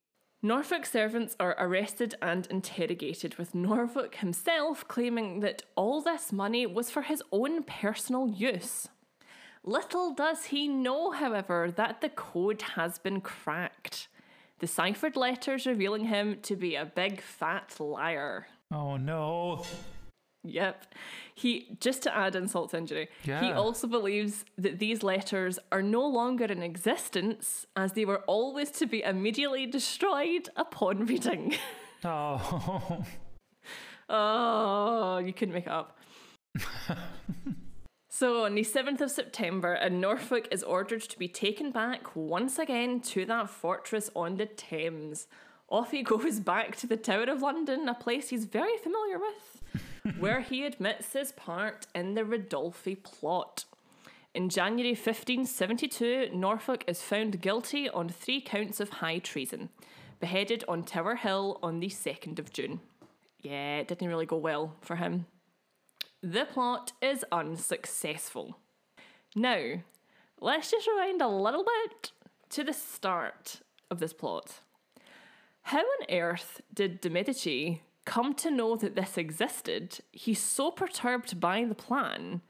Norfolk 0.42 0.86
servants 0.86 1.36
are 1.40 1.56
arrested 1.60 2.16
and 2.22 2.48
interrogated, 2.48 3.36
with 3.36 3.56
Norfolk 3.56 4.16
himself 4.16 4.88
claiming 4.88 5.40
that 5.40 5.64
all 5.76 6.02
this 6.02 6.32
money 6.32 6.66
was 6.66 6.90
for 6.92 7.04
his 7.04 7.24
own 7.32 7.64
personal 7.64 8.28
use. 8.28 8.90
Little 9.68 10.12
does 10.14 10.46
he 10.46 10.68
know, 10.68 11.10
however, 11.10 11.72
that 11.76 12.02
the 12.02 12.10
code 12.10 12.62
has 12.76 13.00
been 13.00 13.20
cracked. 13.20 14.08
The 14.60 14.68
ciphered 14.68 15.16
letters 15.16 15.66
revealing 15.66 16.06
him 16.06 16.38
to 16.44 16.56
be 16.56 16.76
a 16.76 16.86
big 16.86 17.20
fat 17.20 17.76
liar. 17.80 18.48
Oh 18.72 18.98
no. 18.98 19.66
Yep. 20.44 20.94
He 21.34 21.76
just 21.80 22.04
to 22.04 22.16
add 22.16 22.36
insult 22.36 22.70
to 22.72 22.78
injury. 22.78 23.10
yeah. 23.24 23.42
He 23.44 23.52
also 23.52 23.88
believes 23.88 24.46
that 24.60 24.78
these 24.78 25.02
letters 25.02 25.58
are 25.72 25.82
no 25.82 26.06
longer 26.08 26.46
in 26.46 26.62
existence 26.62 27.66
as 27.76 27.94
they 27.94 28.06
were 28.06 28.22
always 28.28 28.70
to 28.72 28.86
be 28.86 29.02
immediately 29.02 29.66
destroyed 29.66 30.50
upon 30.56 31.06
reading. 31.06 31.56
Oh. 32.08 33.04
oh, 34.10 35.18
you 35.18 35.34
couldn't 35.34 35.56
make 35.56 35.66
it 35.66 35.72
up. 35.72 35.98
so 38.18 38.46
on 38.46 38.56
the 38.56 38.62
7th 38.62 39.02
of 39.02 39.12
September, 39.12 39.74
and 39.74 40.00
Norfolk 40.00 40.48
is 40.50 40.64
ordered 40.64 41.02
to 41.02 41.20
be 41.20 41.28
taken 41.28 41.70
back 41.70 42.16
once 42.16 42.58
again 42.58 43.02
to 43.02 43.26
that 43.26 43.50
fortress 43.50 44.10
on 44.16 44.38
the 44.38 44.46
Thames. 44.46 45.28
Off 45.68 45.92
he 45.92 46.02
goes 46.02 46.40
back 46.40 46.78
to 46.78 46.88
the 46.88 46.96
Tower 46.96 47.26
of 47.26 47.42
London, 47.42 47.90
a 47.90 47.94
place 47.94 48.30
he's 48.30 48.46
very 48.46 48.78
familiar 48.78 49.20
with, 49.20 50.18
where 50.18 50.40
he 50.40 50.66
admits 50.66 51.12
his 51.12 51.34
part 51.34 51.88
in 51.94 52.14
the 52.14 52.22
Ridolfi 52.22 53.04
plot. 53.04 53.66
In 54.34 54.48
January 54.48 54.92
1572, 54.92 56.30
Norfolk 56.34 56.86
is 56.88 57.02
found 57.02 57.42
guilty 57.42 57.90
on 57.90 58.08
three 58.08 58.40
counts 58.40 58.80
of 58.80 58.90
high 58.92 59.20
treason, 59.20 59.68
beheaded 60.22 60.64
on 60.70 60.84
Tower 60.84 61.16
Hill 61.16 61.60
on 61.62 61.82
the 61.82 61.90
2nd 61.90 62.40
of 62.40 62.54
June. 62.54 62.80
Yeah, 63.42 63.80
it 63.80 63.90
didn't 63.90 64.08
really 64.08 64.26
go 64.26 64.38
well 64.38 64.78
for 64.80 64.96
him. 64.96 65.26
The 66.26 66.46
plot 66.46 66.92
is 67.04 67.24
unsuccessful. 67.32 68.58
Now, 69.36 69.84
let's 70.42 70.72
just 70.72 70.88
rewind 70.88 71.22
a 71.22 71.28
little 71.28 71.64
bit 71.64 72.14
to 72.50 72.64
the 72.64 72.74
start 72.74 73.62
of 73.92 74.00
this 74.00 74.12
plot. 74.12 74.62
How 75.62 75.82
on 75.82 76.10
earth 76.10 76.62
did 76.74 77.00
de 77.00 77.12
Medici 77.12 77.84
come 78.06 78.34
to 78.36 78.50
know 78.50 78.76
that 78.76 78.96
this 78.96 79.20
existed? 79.20 80.00
He's 80.12 80.42
so 80.42 80.72
perturbed 80.72 81.40
by 81.40 81.64
the 81.64 81.76
plan, 81.76 82.42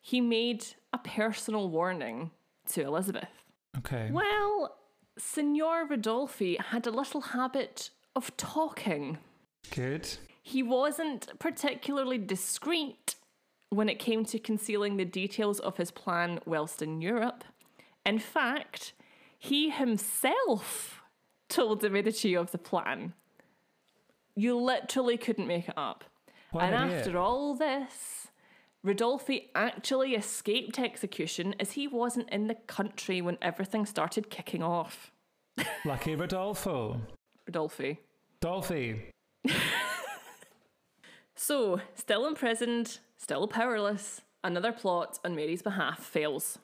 he 0.00 0.20
made 0.20 0.66
a 0.92 0.98
personal 0.98 1.68
warning 1.68 2.30
to 2.68 2.82
Elizabeth. 2.82 3.46
Okay. 3.78 4.10
Well, 4.12 4.76
Signor 5.18 5.88
Rodolfi 5.88 6.60
had 6.60 6.86
a 6.86 6.92
little 6.92 7.20
habit 7.20 7.90
of 8.14 8.36
talking. 8.36 9.18
Good. 9.74 10.08
He 10.40 10.62
wasn't 10.62 11.36
particularly 11.40 12.18
discreet 12.18 13.13
when 13.76 13.88
it 13.88 13.98
came 13.98 14.24
to 14.26 14.38
concealing 14.38 14.96
the 14.96 15.04
details 15.04 15.60
of 15.60 15.76
his 15.76 15.90
plan 15.90 16.40
whilst 16.44 16.82
in 16.82 17.00
Europe. 17.00 17.44
In 18.04 18.18
fact, 18.18 18.92
he 19.38 19.70
himself 19.70 21.02
told 21.48 21.80
the 21.80 21.90
Medici 21.90 22.34
of 22.34 22.50
the 22.50 22.58
plan. 22.58 23.14
You 24.34 24.56
literally 24.58 25.16
couldn't 25.16 25.46
make 25.46 25.68
it 25.68 25.74
up. 25.76 26.04
What 26.50 26.64
and 26.64 26.74
after 26.74 27.18
all 27.18 27.54
this, 27.54 28.28
Rodolfi 28.84 29.48
actually 29.54 30.14
escaped 30.14 30.78
execution 30.78 31.54
as 31.58 31.72
he 31.72 31.88
wasn't 31.88 32.28
in 32.30 32.48
the 32.48 32.54
country 32.54 33.20
when 33.22 33.38
everything 33.40 33.86
started 33.86 34.30
kicking 34.30 34.62
off. 34.62 35.10
Lucky 35.84 36.14
Rodolfo. 36.14 37.00
Rodolfi. 37.48 37.98
Dolphy. 38.40 39.10
So, 41.36 41.80
still 41.94 42.26
imprisoned, 42.26 42.98
still 43.16 43.48
powerless, 43.48 44.22
another 44.42 44.72
plot 44.72 45.18
on 45.24 45.34
Mary's 45.34 45.62
behalf 45.62 45.98
fails. 45.98 46.58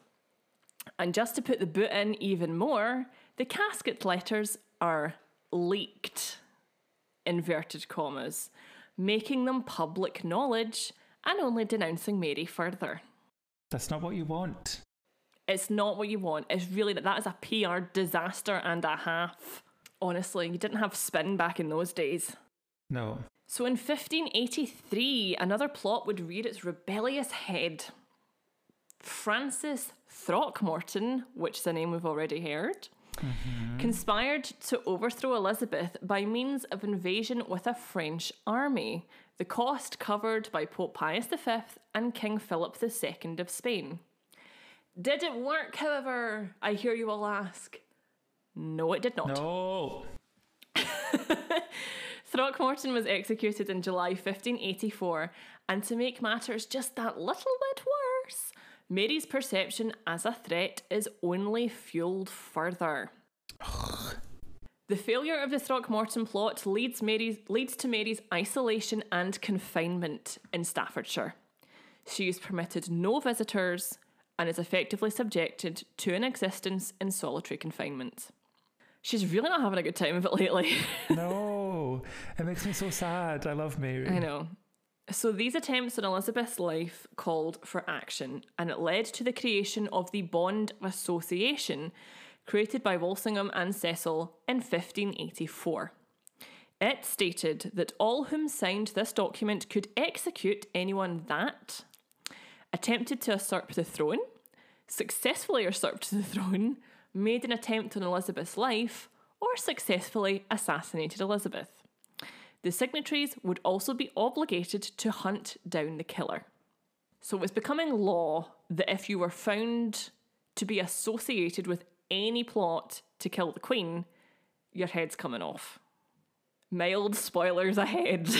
And 0.99 1.13
just 1.15 1.35
to 1.37 1.43
put 1.43 1.61
the 1.61 1.67
boot 1.67 1.91
in 1.91 2.21
even 2.23 2.57
more, 2.57 3.07
the 3.37 3.45
casket 3.45 4.05
letters 4.05 4.59
are 4.81 5.15
leaked, 5.53 6.39
inverted 7.27 7.89
commas, 7.89 8.51
making 8.97 9.45
them 9.45 9.63
public 9.63 10.25
knowledge 10.25 10.93
and 11.25 11.41
only 11.41 11.65
denouncing 11.65 12.21
Mary 12.21 12.45
further. 12.45 13.01
That's 13.71 13.91
not 13.91 14.03
what 14.03 14.15
you 14.15 14.25
want. 14.25 14.83
It's 15.47 15.71
not 15.71 15.97
what 15.97 16.09
you 16.09 16.19
want. 16.19 16.47
It's 16.49 16.71
really 16.71 16.93
that 16.93 17.05
that 17.05 17.19
is 17.19 17.27
a 17.27 17.37
PR 17.41 17.81
disaster 17.93 18.61
and 18.65 18.85
a 18.85 18.97
half. 18.97 19.63
Honestly, 20.01 20.49
you 20.49 20.59
didn't 20.59 20.79
have 20.79 20.95
spin 20.95 21.37
back 21.37 21.61
in 21.61 21.69
those 21.69 21.93
days. 21.93 22.37
No. 22.89 23.19
So 23.53 23.67
in 23.67 23.73
1583, 23.73 25.35
another 25.41 25.67
plot 25.67 26.07
would 26.07 26.21
rear 26.21 26.47
its 26.47 26.65
rebellious 26.65 27.33
head. 27.33 27.87
Francis 29.01 29.91
Throckmorton, 30.09 31.25
which 31.35 31.59
is 31.59 31.67
a 31.67 31.73
name 31.73 31.91
we've 31.91 32.07
already 32.07 32.41
heard, 32.49 32.87
mm-hmm. 33.17 33.77
conspired 33.79 34.45
to 34.45 34.81
overthrow 34.87 35.35
Elizabeth 35.35 35.97
by 36.01 36.25
means 36.25 36.63
of 36.67 36.85
invasion 36.85 37.43
with 37.49 37.67
a 37.67 37.75
French 37.75 38.33
army, 38.47 39.09
the 39.39 39.45
cost 39.45 39.99
covered 39.99 40.49
by 40.53 40.65
Pope 40.65 40.95
Pius 40.95 41.27
V 41.27 41.57
and 41.93 42.15
King 42.15 42.39
Philip 42.39 42.79
II 42.81 43.35
of 43.41 43.51
Spain. 43.51 43.99
Did 45.03 45.25
it 45.25 45.35
work, 45.35 45.75
however? 45.75 46.55
I 46.63 46.75
hear 46.75 46.95
you 46.95 47.09
will 47.09 47.27
ask. 47.27 47.81
No, 48.55 48.93
it 48.93 49.03
did 49.03 49.17
not. 49.17 49.35
No. 49.35 50.05
Throckmorton 52.31 52.93
was 52.93 53.07
executed 53.07 53.69
in 53.69 53.83
July 53.83 54.11
1584, 54.11 55.33
and 55.69 55.83
to 55.83 55.97
make 55.97 56.23
matters 56.23 56.65
just 56.65 56.95
that 56.95 57.19
little 57.19 57.57
bit 57.75 57.85
worse, 57.85 58.53
Mary's 58.89 59.27
perception 59.27 59.93
as 60.07 60.25
a 60.25 60.33
threat 60.33 60.83
is 60.91 61.09
only 61.25 61.67
fueled 61.67 62.31
further. 62.31 63.11
the 64.87 64.97
failure 64.97 65.41
of 65.41 65.51
the 65.51 65.59
Throckmorton 65.59 66.25
plot 66.25 66.65
leads, 66.65 67.03
Mary's, 67.03 67.39
leads 67.49 67.75
to 67.75 67.89
Mary's 67.89 68.23
isolation 68.33 69.03
and 69.11 69.41
confinement 69.41 70.39
in 70.53 70.63
Staffordshire. 70.63 71.35
She 72.09 72.29
is 72.29 72.39
permitted 72.39 72.89
no 72.89 73.19
visitors 73.19 73.99
and 74.39 74.49
is 74.49 74.59
effectively 74.59 75.11
subjected 75.11 75.83
to 75.97 76.15
an 76.15 76.23
existence 76.23 76.93
in 77.01 77.11
solitary 77.11 77.59
confinement. 77.59 78.29
She's 79.03 79.33
really 79.33 79.49
not 79.49 79.63
having 79.63 79.79
a 79.79 79.83
good 79.83 79.97
time 79.97 80.17
of 80.17 80.27
it 80.27 80.33
lately. 80.33 80.73
no, 81.11 81.60
it 82.39 82.47
makes 82.47 82.65
me 82.67 82.73
so 82.73 82.91
sad. 82.91 83.47
I 83.47 83.53
love 83.53 83.79
Mary. 83.79 84.09
I 84.09 84.19
know. 84.19 84.49
So 85.11 85.33
these 85.33 85.57
attempts 85.57 85.99
on 85.99 86.05
Elizabeth's 86.05 86.61
life 86.61 87.07
called 87.17 87.59
for 87.65 87.89
action, 87.89 88.45
and 88.59 88.71
it 88.71 88.79
led 88.79 89.05
to 89.07 89.25
the 89.25 89.33
creation 89.33 89.89
of 89.93 90.11
the 90.13 90.23
Bond 90.23 90.73
Association, 90.83 91.91
created 92.47 92.83
by 92.83 92.97
Walsingham 92.97 93.51
and 93.53 93.75
Cecil 93.75 94.37
in 94.47 94.59
1584. 94.59 95.93
It 96.81 97.05
stated 97.05 97.73
that 97.75 97.93
all 97.99 98.25
whom 98.25 98.49
signed 98.49 98.89
this 98.89 99.13
document 99.13 99.69
could 99.69 99.89
execute 99.97 100.67
anyone 100.75 101.25
that 101.27 101.85
attempted 102.73 103.21
to 103.23 103.33
usurp 103.33 103.73
the 103.73 103.85
throne, 103.85 104.19
successfully 104.87 105.65
usurped 105.65 106.11
the 106.11 106.23
throne, 106.23 106.77
made 107.13 107.45
an 107.45 107.53
attempt 107.53 107.97
on 107.97 108.03
Elizabeth's 108.03 108.57
life, 108.57 109.11
or 109.41 109.57
successfully 109.57 110.45
assassinated 110.51 111.21
Elizabeth. 111.21 111.80
The 112.63 112.71
signatories 112.71 113.37
would 113.43 113.61
also 113.65 113.95
be 113.95 114.11
obligated 114.17 114.83
to 114.83 115.11
hunt 115.11 115.57
down 115.69 115.97
the 115.97 116.05
killer. 116.05 116.45
So 117.21 117.37
it 117.37 117.41
was 117.41 117.51
becoming 117.51 117.93
law 117.93 118.49
that 118.69 118.93
if 118.93 119.09
you 119.09 119.19
were 119.19 119.31
found 119.31 120.11
to 120.57 120.65
be 120.65 120.81
associated 120.81 121.67
with 121.67 121.85
any 122.11 122.45
plot 122.45 123.03
to 123.21 123.29
kill 123.29 123.53
the 123.53 123.61
Queen, 123.61 124.05
your 124.73 124.89
head's 124.89 125.17
coming 125.17 125.43
off. 125.43 125.79
Mild 126.71 127.17
spoilers 127.17 127.79
ahead. 127.79 128.29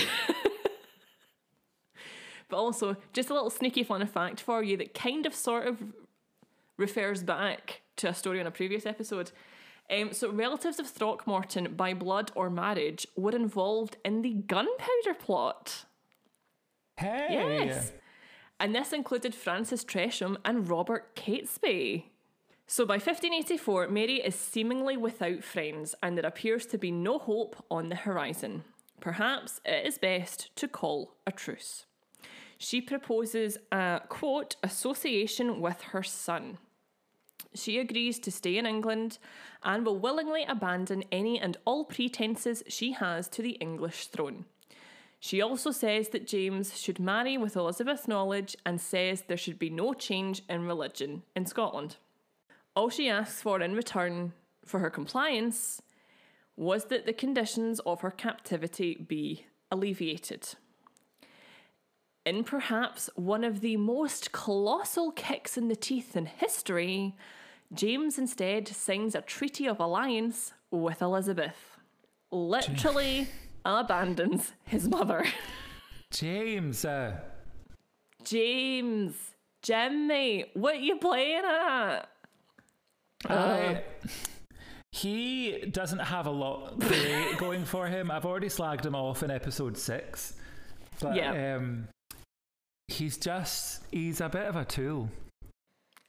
but 2.49 2.57
also, 2.57 2.97
just 3.13 3.31
a 3.31 3.35
little 3.35 3.51
sneaky 3.51 3.83
fun 3.83 4.07
fact 4.07 4.41
for 4.41 4.63
you 4.63 4.77
that 4.77 4.95
kind 4.95 5.27
of 5.27 5.35
sort 5.35 5.67
of 5.67 5.83
refers 6.77 7.23
back 7.23 7.83
to 7.97 8.09
a 8.09 8.15
story 8.15 8.41
on 8.41 8.47
a 8.47 8.51
previous 8.51 8.87
episode. 8.87 9.33
Um, 9.91 10.13
so, 10.13 10.31
relatives 10.31 10.79
of 10.79 10.87
Throckmorton 10.87 11.75
by 11.75 11.95
blood 11.95 12.31
or 12.35 12.49
marriage 12.49 13.07
were 13.17 13.35
involved 13.35 13.97
in 14.05 14.23
the 14.23 14.33
gunpowder 14.33 15.15
plot. 15.19 15.85
Hey. 16.97 17.29
Yes. 17.31 17.93
And 18.61 18.75
this 18.75 18.93
included 18.93 19.35
Francis 19.35 19.85
Tresham 19.85 20.37
and 20.45 20.69
Robert 20.69 21.17
Catesby. 21.17 22.05
So 22.67 22.87
by 22.87 22.95
1584, 22.95 23.89
Mary 23.89 24.21
is 24.21 24.37
seemingly 24.37 24.97
without 24.97 25.43
friends, 25.43 25.97
and 26.05 26.17
there 26.17 26.25
appears 26.25 26.67
to 26.67 26.79
be 26.79 26.93
no 26.93 27.19
hope 27.19 27.65
on 27.69 27.89
the 27.89 27.97
horizon. 27.97 28.63
Perhaps 29.01 29.61
it 29.65 29.87
is 29.87 29.99
best 29.99 30.55
to 30.55 30.69
call 30.69 31.17
a 31.27 31.33
truce. 31.33 31.87
She 32.59 32.81
proposes 32.81 33.59
a 33.73 34.03
quote 34.09 34.55
association 34.63 35.61
with 35.61 35.81
her 35.91 36.05
son. 36.05 36.59
She 37.55 37.79
agrees 37.79 38.19
to 38.21 38.31
stay 38.31 38.59
in 38.59 38.67
England 38.67 39.19
and 39.63 39.85
will 39.85 39.99
willingly 39.99 40.45
abandon 40.45 41.05
any 41.11 41.39
and 41.39 41.57
all 41.65 41.85
pretences 41.85 42.63
she 42.69 42.93
has 42.93 43.29
to 43.29 43.43
the 43.43 43.59
English 43.61 44.07
throne. 44.07 44.45
She 45.19 45.43
also 45.43 45.71
says 45.71 46.09
that 46.11 46.27
James 46.27 46.79
should 46.79 46.99
marry 46.99 47.37
with 47.37 47.57
Elizabeth's 47.57 48.09
knowledge 48.09 48.57
and 48.65 48.81
says 48.81 49.23
there 49.23 49.37
should 49.37 49.59
be 49.59 49.69
no 49.69 49.93
change 49.93 50.43
in 50.49 50.65
religion 50.65 51.23
in 51.37 51.45
Scotland. 51.45 51.97
All 52.75 52.89
she 52.89 53.11
asks 53.11 53.43
for 53.43 53.61
in 53.61 53.75
return 53.75 54.33
for 54.65 54.79
her 54.79 54.89
compliance 54.89 55.83
was 56.57 56.87
that 56.87 57.05
the 57.05 57.13
conditions 57.13 57.81
of 57.81 58.01
her 58.01 58.11
captivity 58.11 58.95
be 58.95 59.45
alleviated. 59.71 60.55
In 62.25 62.45
perhaps 62.45 63.11
one 63.15 63.45
of 63.45 63.61
the 63.61 63.77
most 63.77 64.33
colossal 64.33 65.11
kicks 65.11 65.57
in 65.57 65.69
the 65.69 65.77
teeth 65.77 66.17
in 66.17 66.27
history, 66.27 67.17
James 67.73 68.19
instead 68.19 68.69
signs 68.69 69.15
a 69.15 69.21
treaty 69.23 69.67
of 69.69 69.79
alliance 69.81 70.53
with 70.71 71.01
Elizabeth. 71.03 71.79
Literally 72.33 73.29
abandons 73.65 74.53
his 74.65 74.89
mother. 74.89 75.25
James. 76.11 76.85
Uh, 76.85 77.17
James, 78.25 79.15
Jimmy, 79.63 80.47
what 80.55 80.81
you 80.81 80.97
playing 80.99 81.43
at? 81.45 82.09
I, 83.29 83.83
he 84.93 85.67
doesn't 85.71 85.99
have 86.01 86.27
a 86.27 86.31
lot 86.31 86.79
going 87.39 87.65
for 87.65 87.87
him. 87.87 88.11
I've 88.11 88.27
already 88.27 88.49
slagged 88.49 88.85
him 88.85 88.95
off 88.95 89.23
in 89.23 89.31
episode 89.31 89.77
six. 89.77 90.35
But 91.01 91.17
Yeah. 91.17 91.57
um, 91.57 91.89
he's 92.89 93.17
just, 93.17 93.83
he's 93.91 94.21
a 94.21 94.29
bit 94.29 94.47
of 94.47 94.57
a 94.57 94.65
tool. 94.65 95.09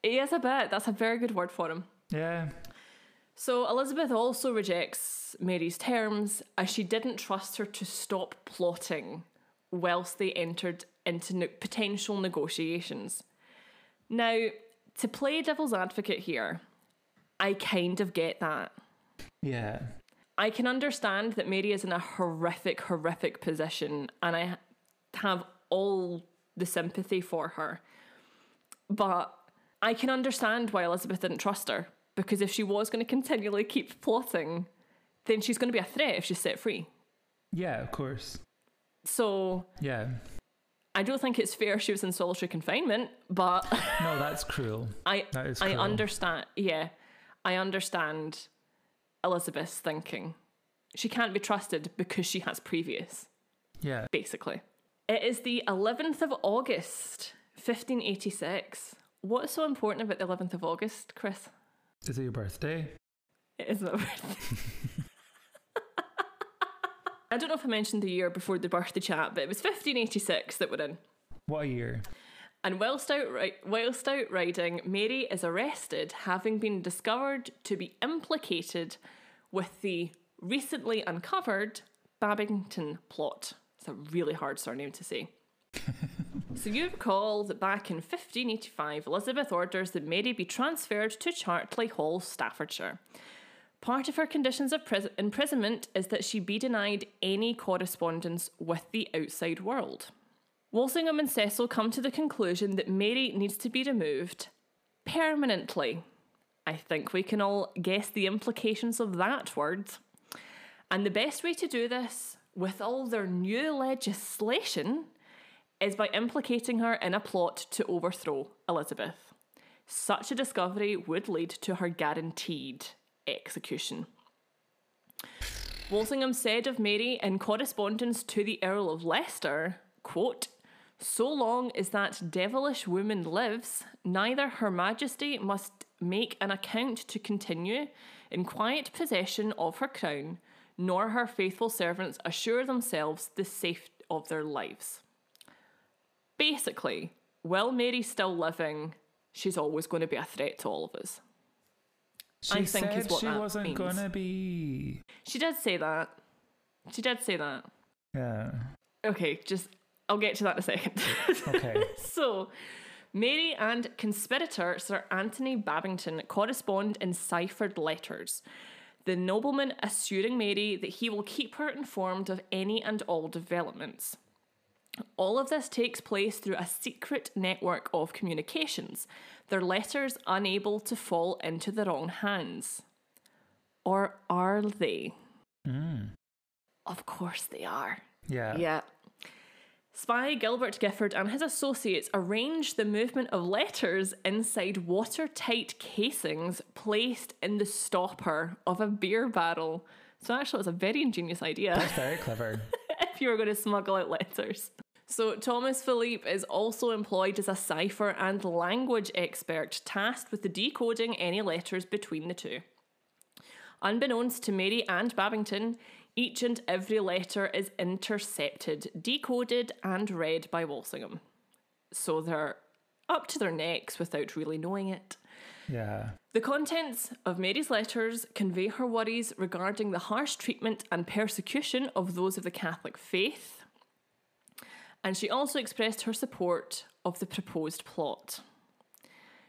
He 0.03 0.19
is 0.19 0.33
a 0.33 0.39
bit. 0.39 0.71
That's 0.71 0.87
a 0.87 0.91
very 0.91 1.17
good 1.17 1.35
word 1.35 1.51
for 1.51 1.69
him. 1.69 1.85
Yeah. 2.09 2.49
So 3.35 3.67
Elizabeth 3.69 4.11
also 4.11 4.51
rejects 4.51 5.35
Mary's 5.39 5.77
terms 5.77 6.43
as 6.57 6.69
she 6.69 6.83
didn't 6.83 7.17
trust 7.17 7.57
her 7.57 7.65
to 7.65 7.85
stop 7.85 8.35
plotting 8.45 9.23
whilst 9.71 10.17
they 10.17 10.31
entered 10.33 10.85
into 11.05 11.47
potential 11.47 12.19
negotiations. 12.19 13.23
Now, 14.09 14.47
to 14.97 15.07
play 15.07 15.41
devil's 15.41 15.73
advocate 15.73 16.19
here, 16.19 16.61
I 17.39 17.53
kind 17.53 17.99
of 18.01 18.13
get 18.13 18.39
that. 18.41 18.73
Yeah. 19.41 19.79
I 20.37 20.49
can 20.49 20.67
understand 20.67 21.33
that 21.33 21.47
Mary 21.47 21.71
is 21.71 21.83
in 21.83 21.91
a 21.91 21.99
horrific, 21.99 22.81
horrific 22.81 23.41
position, 23.41 24.11
and 24.21 24.35
I 24.35 24.57
have 25.15 25.43
all 25.69 26.25
the 26.57 26.65
sympathy 26.65 27.21
for 27.21 27.49
her. 27.49 27.81
But 28.89 29.33
I 29.81 29.93
can 29.93 30.09
understand 30.09 30.71
why 30.71 30.83
Elizabeth 30.83 31.21
didn't 31.21 31.39
trust 31.39 31.69
her, 31.69 31.87
because 32.15 32.41
if 32.41 32.51
she 32.51 32.63
was 32.63 32.89
going 32.89 33.03
to 33.03 33.09
continually 33.09 33.63
keep 33.63 34.01
plotting, 34.01 34.67
then 35.25 35.41
she's 35.41 35.57
going 35.57 35.69
to 35.69 35.73
be 35.73 35.79
a 35.79 35.83
threat 35.83 36.15
if 36.15 36.25
she's 36.25 36.39
set 36.39 36.59
free. 36.59 36.87
Yeah, 37.51 37.81
of 37.81 37.91
course. 37.91 38.39
So 39.05 39.65
Yeah. 39.79 40.07
I 40.93 41.03
don't 41.03 41.21
think 41.21 41.39
it's 41.39 41.55
fair 41.55 41.79
she 41.79 41.93
was 41.93 42.03
in 42.03 42.11
solitary 42.11 42.49
confinement, 42.49 43.09
but 43.29 43.65
No, 44.01 44.19
that's 44.19 44.43
cruel. 44.43 44.87
I 45.05 45.25
That 45.31 45.47
is 45.47 45.59
cruel. 45.59 45.79
I 45.79 45.83
understand. 45.83 46.45
Yeah, 46.55 46.89
I 47.45 47.55
understand 47.55 48.47
Elizabeth's 49.23 49.79
thinking. 49.79 50.35
She 50.95 51.07
can't 51.07 51.33
be 51.33 51.39
trusted 51.39 51.91
because 51.97 52.25
she 52.25 52.39
has 52.39 52.59
previous. 52.59 53.27
Yeah. 53.81 54.05
basically. 54.11 54.61
It 55.09 55.23
is 55.23 55.39
the 55.39 55.63
11th 55.67 56.21
of 56.21 56.33
August, 56.43 57.33
1586. 57.55 58.95
What's 59.21 59.53
so 59.53 59.65
important 59.65 60.01
about 60.03 60.17
the 60.17 60.25
11th 60.25 60.55
of 60.55 60.63
August, 60.63 61.13
Chris? 61.13 61.47
Is 62.07 62.17
it 62.17 62.23
your 62.23 62.31
birthday? 62.31 62.87
It 63.59 63.67
is 63.67 63.81
my 63.81 63.91
birthday. 63.91 64.35
I 67.31 67.37
don't 67.37 67.47
know 67.47 67.55
if 67.55 67.63
I 67.63 67.69
mentioned 67.69 68.01
the 68.01 68.09
year 68.09 68.31
before 68.31 68.57
the 68.57 68.67
birthday 68.67 68.99
chat, 68.99 69.35
but 69.35 69.43
it 69.43 69.47
was 69.47 69.57
1586 69.57 70.57
that 70.57 70.71
we're 70.71 70.83
in. 70.83 70.97
What 71.45 71.65
a 71.65 71.67
year. 71.67 72.01
And 72.63 72.79
whilst 72.79 73.11
out, 73.11 73.31
ri- 73.31 73.53
whilst 73.65 74.07
out 74.07 74.31
riding, 74.31 74.81
Mary 74.85 75.27
is 75.31 75.43
arrested, 75.43 76.13
having 76.23 76.57
been 76.57 76.81
discovered 76.81 77.51
to 77.65 77.77
be 77.77 77.95
implicated 78.01 78.97
with 79.51 79.81
the 79.81 80.11
recently 80.41 81.03
uncovered 81.05 81.81
Babington 82.19 82.97
plot. 83.07 83.53
It's 83.77 83.87
a 83.87 83.93
really 83.93 84.33
hard 84.33 84.59
surname 84.59 84.91
to 84.93 85.03
say. 85.03 85.29
so 86.55 86.69
you 86.69 86.85
recall 86.85 87.43
that 87.45 87.59
back 87.59 87.89
in 87.89 87.97
1585, 87.97 89.07
Elizabeth 89.07 89.51
orders 89.51 89.91
that 89.91 90.07
Mary 90.07 90.33
be 90.33 90.45
transferred 90.45 91.11
to 91.19 91.31
Chartley 91.31 91.87
Hall, 91.87 92.19
Staffordshire. 92.19 92.99
Part 93.81 94.07
of 94.07 94.15
her 94.15 94.27
conditions 94.27 94.71
of 94.71 94.85
pris- 94.85 95.07
imprisonment 95.17 95.87
is 95.95 96.07
that 96.07 96.23
she 96.23 96.39
be 96.39 96.59
denied 96.59 97.05
any 97.21 97.53
correspondence 97.53 98.51
with 98.59 98.85
the 98.91 99.07
outside 99.13 99.61
world. 99.61 100.07
Walsingham 100.71 101.19
and 101.19 101.29
Cecil 101.29 101.67
come 101.67 101.91
to 101.91 102.01
the 102.01 102.11
conclusion 102.11 102.75
that 102.75 102.87
Mary 102.87 103.31
needs 103.35 103.57
to 103.57 103.69
be 103.69 103.83
removed 103.83 104.47
permanently. 105.05 106.03
I 106.67 106.73
think 106.75 107.11
we 107.11 107.23
can 107.23 107.41
all 107.41 107.71
guess 107.81 108.07
the 108.07 108.27
implications 108.27 108.99
of 108.99 109.17
that 109.17 109.57
word. 109.57 109.89
And 110.91 111.05
the 111.05 111.09
best 111.09 111.43
way 111.43 111.53
to 111.55 111.67
do 111.67 111.87
this, 111.87 112.37
with 112.55 112.81
all 112.81 113.07
their 113.07 113.25
new 113.25 113.73
legislation, 113.73 115.05
is 115.81 115.95
by 115.95 116.07
implicating 116.13 116.79
her 116.79 116.93
in 116.93 117.13
a 117.13 117.19
plot 117.19 117.65
to 117.71 117.83
overthrow 117.85 118.47
Elizabeth. 118.69 119.33
Such 119.87 120.31
a 120.31 120.35
discovery 120.35 120.95
would 120.95 121.27
lead 121.27 121.49
to 121.49 121.75
her 121.75 121.89
guaranteed 121.89 122.85
execution. 123.27 124.05
Walsingham 125.89 126.31
said 126.31 126.67
of 126.67 126.79
Mary 126.79 127.19
in 127.21 127.37
correspondence 127.37 128.23
to 128.23 128.45
the 128.45 128.63
Earl 128.63 128.89
of 128.89 129.03
Leicester, 129.03 129.81
quote, 130.03 130.47
So 130.99 131.27
long 131.27 131.71
as 131.75 131.89
that 131.89 132.31
devilish 132.31 132.87
woman 132.87 133.23
lives, 133.23 133.83
neither 134.05 134.47
Her 134.47 134.71
Majesty 134.71 135.37
must 135.37 135.85
make 135.99 136.37
an 136.39 136.51
account 136.51 136.99
to 137.09 137.19
continue 137.19 137.87
in 138.31 138.45
quiet 138.45 138.91
possession 138.93 139.53
of 139.57 139.79
her 139.79 139.87
crown, 139.89 140.39
nor 140.77 141.09
her 141.09 141.27
faithful 141.27 141.69
servants 141.69 142.17
assure 142.23 142.65
themselves 142.65 143.29
the 143.35 143.43
safety 143.43 143.91
of 144.09 144.29
their 144.29 144.43
lives. 144.43 145.01
Basically, 146.41 147.13
while 147.43 147.71
Mary's 147.71 148.09
still 148.09 148.35
living, 148.35 148.95
she's 149.31 149.57
always 149.57 149.85
going 149.85 150.01
to 150.01 150.07
be 150.07 150.15
a 150.15 150.23
threat 150.23 150.57
to 150.59 150.69
all 150.69 150.85
of 150.85 150.99
us. 150.99 151.21
She 152.41 152.53
I 152.53 152.65
think 152.65 152.67
said 152.67 152.97
is 152.97 153.07
what 153.07 153.19
she 153.19 153.27
wasn't 153.27 153.65
means. 153.65 153.77
gonna 153.77 154.09
be. 154.09 155.03
She 155.27 155.37
did 155.37 155.55
say 155.57 155.77
that. 155.77 156.09
She 156.91 157.03
did 157.03 157.21
say 157.21 157.37
that. 157.37 157.65
Yeah. 158.15 158.53
Okay, 159.05 159.39
just 159.45 159.69
I'll 160.09 160.17
get 160.17 160.33
to 160.37 160.45
that 160.45 160.55
in 160.55 160.59
a 160.59 160.63
second. 160.63 160.93
Okay. 161.47 161.83
so, 161.97 162.49
Mary 163.13 163.53
and 163.53 163.95
conspirator 163.97 164.79
Sir 164.79 165.05
Anthony 165.11 165.55
Babington 165.55 166.23
correspond 166.27 166.97
in 166.99 167.13
ciphered 167.13 167.77
letters. 167.77 168.41
The 169.05 169.15
nobleman 169.15 169.73
assuring 169.83 170.39
Mary 170.39 170.75
that 170.75 170.89
he 170.89 171.07
will 171.11 171.23
keep 171.23 171.55
her 171.55 171.69
informed 171.69 172.31
of 172.31 172.41
any 172.51 172.81
and 172.81 173.03
all 173.03 173.27
developments. 173.27 174.17
All 175.17 175.39
of 175.39 175.49
this 175.49 175.69
takes 175.69 176.01
place 176.01 176.37
through 176.37 176.55
a 176.55 176.65
secret 176.65 177.31
network 177.35 177.89
of 177.93 178.13
communications, 178.13 179.07
their 179.49 179.61
letters 179.61 180.17
unable 180.27 180.79
to 180.81 180.95
fall 180.95 181.39
into 181.43 181.71
the 181.71 181.85
wrong 181.85 182.09
hands. 182.09 182.81
Or 183.85 184.15
are 184.29 184.61
they? 184.61 185.13
Mm. 185.67 186.11
Of 186.85 187.05
course 187.05 187.43
they 187.43 187.63
are. 187.63 187.99
Yeah. 188.27 188.57
Yeah. 188.57 188.81
Spy 189.93 190.35
Gilbert 190.35 190.79
Gifford 190.79 191.13
and 191.13 191.29
his 191.29 191.41
associates 191.41 192.09
arranged 192.13 192.77
the 192.77 192.85
movement 192.85 193.29
of 193.31 193.43
letters 193.43 194.13
inside 194.23 194.77
watertight 194.77 195.77
casings 195.79 196.61
placed 196.75 197.33
in 197.43 197.57
the 197.57 197.65
stopper 197.65 198.57
of 198.65 198.79
a 198.79 198.87
beer 198.87 199.27
barrel. 199.27 199.85
So, 200.23 200.33
actually, 200.35 200.61
it's 200.61 200.67
a 200.67 200.71
very 200.71 201.01
ingenious 201.01 201.41
idea 201.41 201.75
That's 201.75 201.93
very 201.93 202.17
clever. 202.17 202.61
you 203.21 203.29
were 203.29 203.37
going 203.37 203.49
to 203.49 203.55
smuggle 203.55 203.95
out 203.95 204.09
letters. 204.09 204.71
So, 205.05 205.35
Thomas 205.35 205.83
Philippe 205.83 206.29
is 206.29 206.45
also 206.45 206.91
employed 206.91 207.37
as 207.37 207.49
a 207.49 207.55
cipher 207.55 208.11
and 208.11 208.43
language 208.45 209.11
expert 209.13 209.81
tasked 209.83 210.31
with 210.31 210.53
decoding 210.53 211.17
any 211.17 211.41
letters 211.41 211.85
between 211.85 212.29
the 212.29 212.33
two. 212.33 212.59
Unbeknownst 213.81 214.43
to 214.43 214.51
Mary 214.51 214.87
and 214.87 215.13
Babington, 215.15 215.77
each 216.15 216.43
and 216.43 216.61
every 216.67 216.99
letter 216.99 217.47
is 217.47 217.71
intercepted, 217.79 218.91
decoded, 219.01 219.71
and 219.83 220.09
read 220.09 220.49
by 220.51 220.63
Walsingham. 220.65 221.19
So 221.91 222.21
they're 222.21 222.55
up 223.09 223.27
to 223.27 223.39
their 223.39 223.51
necks 223.51 223.99
without 223.99 224.35
really 224.35 224.57
knowing 224.57 224.87
it. 224.87 225.17
Yeah. 225.67 226.09
The 226.33 226.41
contents 226.41 227.11
of 227.25 227.39
Mary's 227.39 227.69
letters 227.69 228.25
convey 228.35 228.67
her 228.67 228.85
worries 228.85 229.33
regarding 229.37 229.91
the 229.91 229.99
harsh 229.99 230.35
treatment 230.35 230.83
and 230.91 231.07
persecution 231.07 231.89
of 231.95 232.15
those 232.15 232.37
of 232.37 232.43
the 232.43 232.51
Catholic 232.51 232.97
faith. 232.97 233.63
And 235.03 235.17
she 235.17 235.29
also 235.29 235.59
expressed 235.59 236.03
her 236.03 236.13
support 236.13 236.85
of 237.03 237.19
the 237.19 237.25
proposed 237.25 237.85
plot. 237.85 238.41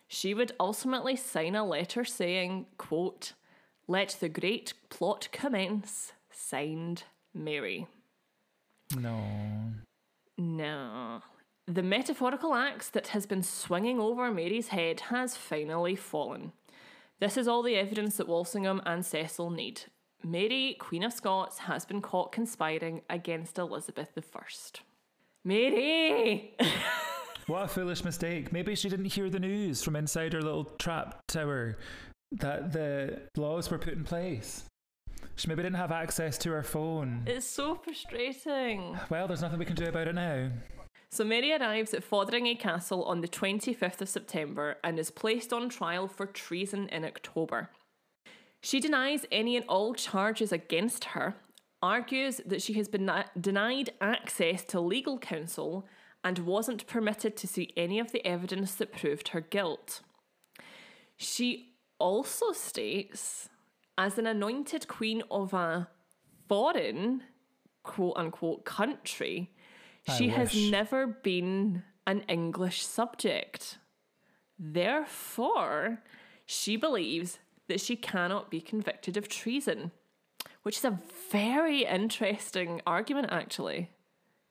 She 0.08 0.34
would 0.34 0.52
ultimately 0.58 1.16
sign 1.16 1.54
a 1.54 1.64
letter 1.64 2.04
saying, 2.04 2.66
quote, 2.78 3.32
Let 3.86 4.16
the 4.20 4.28
great 4.28 4.74
plot 4.90 5.28
commence, 5.32 6.12
signed 6.30 7.04
Mary. 7.34 7.86
No. 8.96 9.22
No. 10.36 11.22
The 11.68 11.82
metaphorical 11.82 12.54
axe 12.54 12.90
that 12.90 13.08
has 13.08 13.24
been 13.24 13.42
swinging 13.42 14.00
over 14.00 14.30
Mary's 14.32 14.68
head 14.68 15.00
has 15.00 15.36
finally 15.36 15.94
fallen. 15.94 16.52
This 17.20 17.36
is 17.36 17.46
all 17.46 17.62
the 17.62 17.76
evidence 17.76 18.16
that 18.16 18.26
Walsingham 18.26 18.82
and 18.84 19.06
Cecil 19.06 19.50
need. 19.50 19.82
Mary, 20.24 20.76
Queen 20.78 21.04
of 21.04 21.12
Scots, 21.12 21.58
has 21.58 21.84
been 21.84 22.00
caught 22.00 22.32
conspiring 22.32 23.02
against 23.08 23.58
Elizabeth 23.58 24.10
I. 24.16 24.40
Mary! 25.44 26.56
What 27.48 27.64
a 27.64 27.68
foolish 27.68 28.04
mistake. 28.04 28.52
Maybe 28.52 28.76
she 28.76 28.88
didn't 28.88 29.06
hear 29.06 29.28
the 29.28 29.40
news 29.40 29.82
from 29.82 29.96
inside 29.96 30.32
her 30.32 30.40
little 30.40 30.64
trap 30.64 31.26
tower 31.26 31.76
that 32.30 32.72
the 32.72 33.22
laws 33.36 33.68
were 33.68 33.78
put 33.78 33.94
in 33.94 34.04
place. 34.04 34.64
She 35.34 35.48
maybe 35.48 35.64
didn't 35.64 35.76
have 35.76 35.90
access 35.90 36.38
to 36.38 36.50
her 36.50 36.62
phone. 36.62 37.24
it's 37.26 37.44
so 37.46 37.74
frustrating. 37.74 38.96
Well, 39.10 39.26
there's 39.26 39.42
nothing 39.42 39.58
we 39.58 39.64
can 39.64 39.74
do 39.74 39.86
about 39.86 40.06
it 40.06 40.14
now. 40.14 40.50
So 41.12 41.24
Mary 41.24 41.52
arrives 41.52 41.92
at 41.92 42.08
Fotheringay 42.08 42.58
Castle 42.58 43.04
on 43.04 43.20
the 43.20 43.28
25th 43.28 44.00
of 44.00 44.08
September 44.08 44.78
and 44.82 44.98
is 44.98 45.10
placed 45.10 45.52
on 45.52 45.68
trial 45.68 46.08
for 46.08 46.24
treason 46.24 46.88
in 46.88 47.04
October. 47.04 47.68
She 48.62 48.80
denies 48.80 49.26
any 49.30 49.54
and 49.58 49.66
all 49.68 49.92
charges 49.92 50.52
against 50.52 51.04
her, 51.04 51.34
argues 51.82 52.40
that 52.46 52.62
she 52.62 52.72
has 52.74 52.88
been 52.88 53.10
denied 53.38 53.90
access 54.00 54.64
to 54.64 54.80
legal 54.80 55.18
counsel 55.18 55.86
and 56.24 56.38
wasn't 56.38 56.86
permitted 56.86 57.36
to 57.36 57.46
see 57.46 57.74
any 57.76 57.98
of 57.98 58.12
the 58.12 58.26
evidence 58.26 58.74
that 58.76 58.96
proved 58.96 59.28
her 59.28 59.42
guilt. 59.42 60.00
She 61.18 61.74
also 61.98 62.52
states, 62.52 63.50
as 63.98 64.16
an 64.16 64.26
anointed 64.26 64.88
queen 64.88 65.22
of 65.30 65.52
a 65.52 65.88
foreign, 66.48 67.24
quote 67.82 68.16
unquote, 68.16 68.64
country, 68.64 69.50
I 70.08 70.16
she 70.16 70.28
has 70.28 70.54
never 70.54 71.06
been 71.06 71.82
an 72.06 72.20
English 72.28 72.84
subject. 72.84 73.78
Therefore, 74.58 76.02
she 76.46 76.76
believes 76.76 77.38
that 77.68 77.80
she 77.80 77.96
cannot 77.96 78.50
be 78.50 78.60
convicted 78.60 79.16
of 79.16 79.28
treason, 79.28 79.92
which 80.62 80.78
is 80.78 80.84
a 80.84 81.00
very 81.30 81.84
interesting 81.84 82.80
argument, 82.86 83.28
actually, 83.30 83.90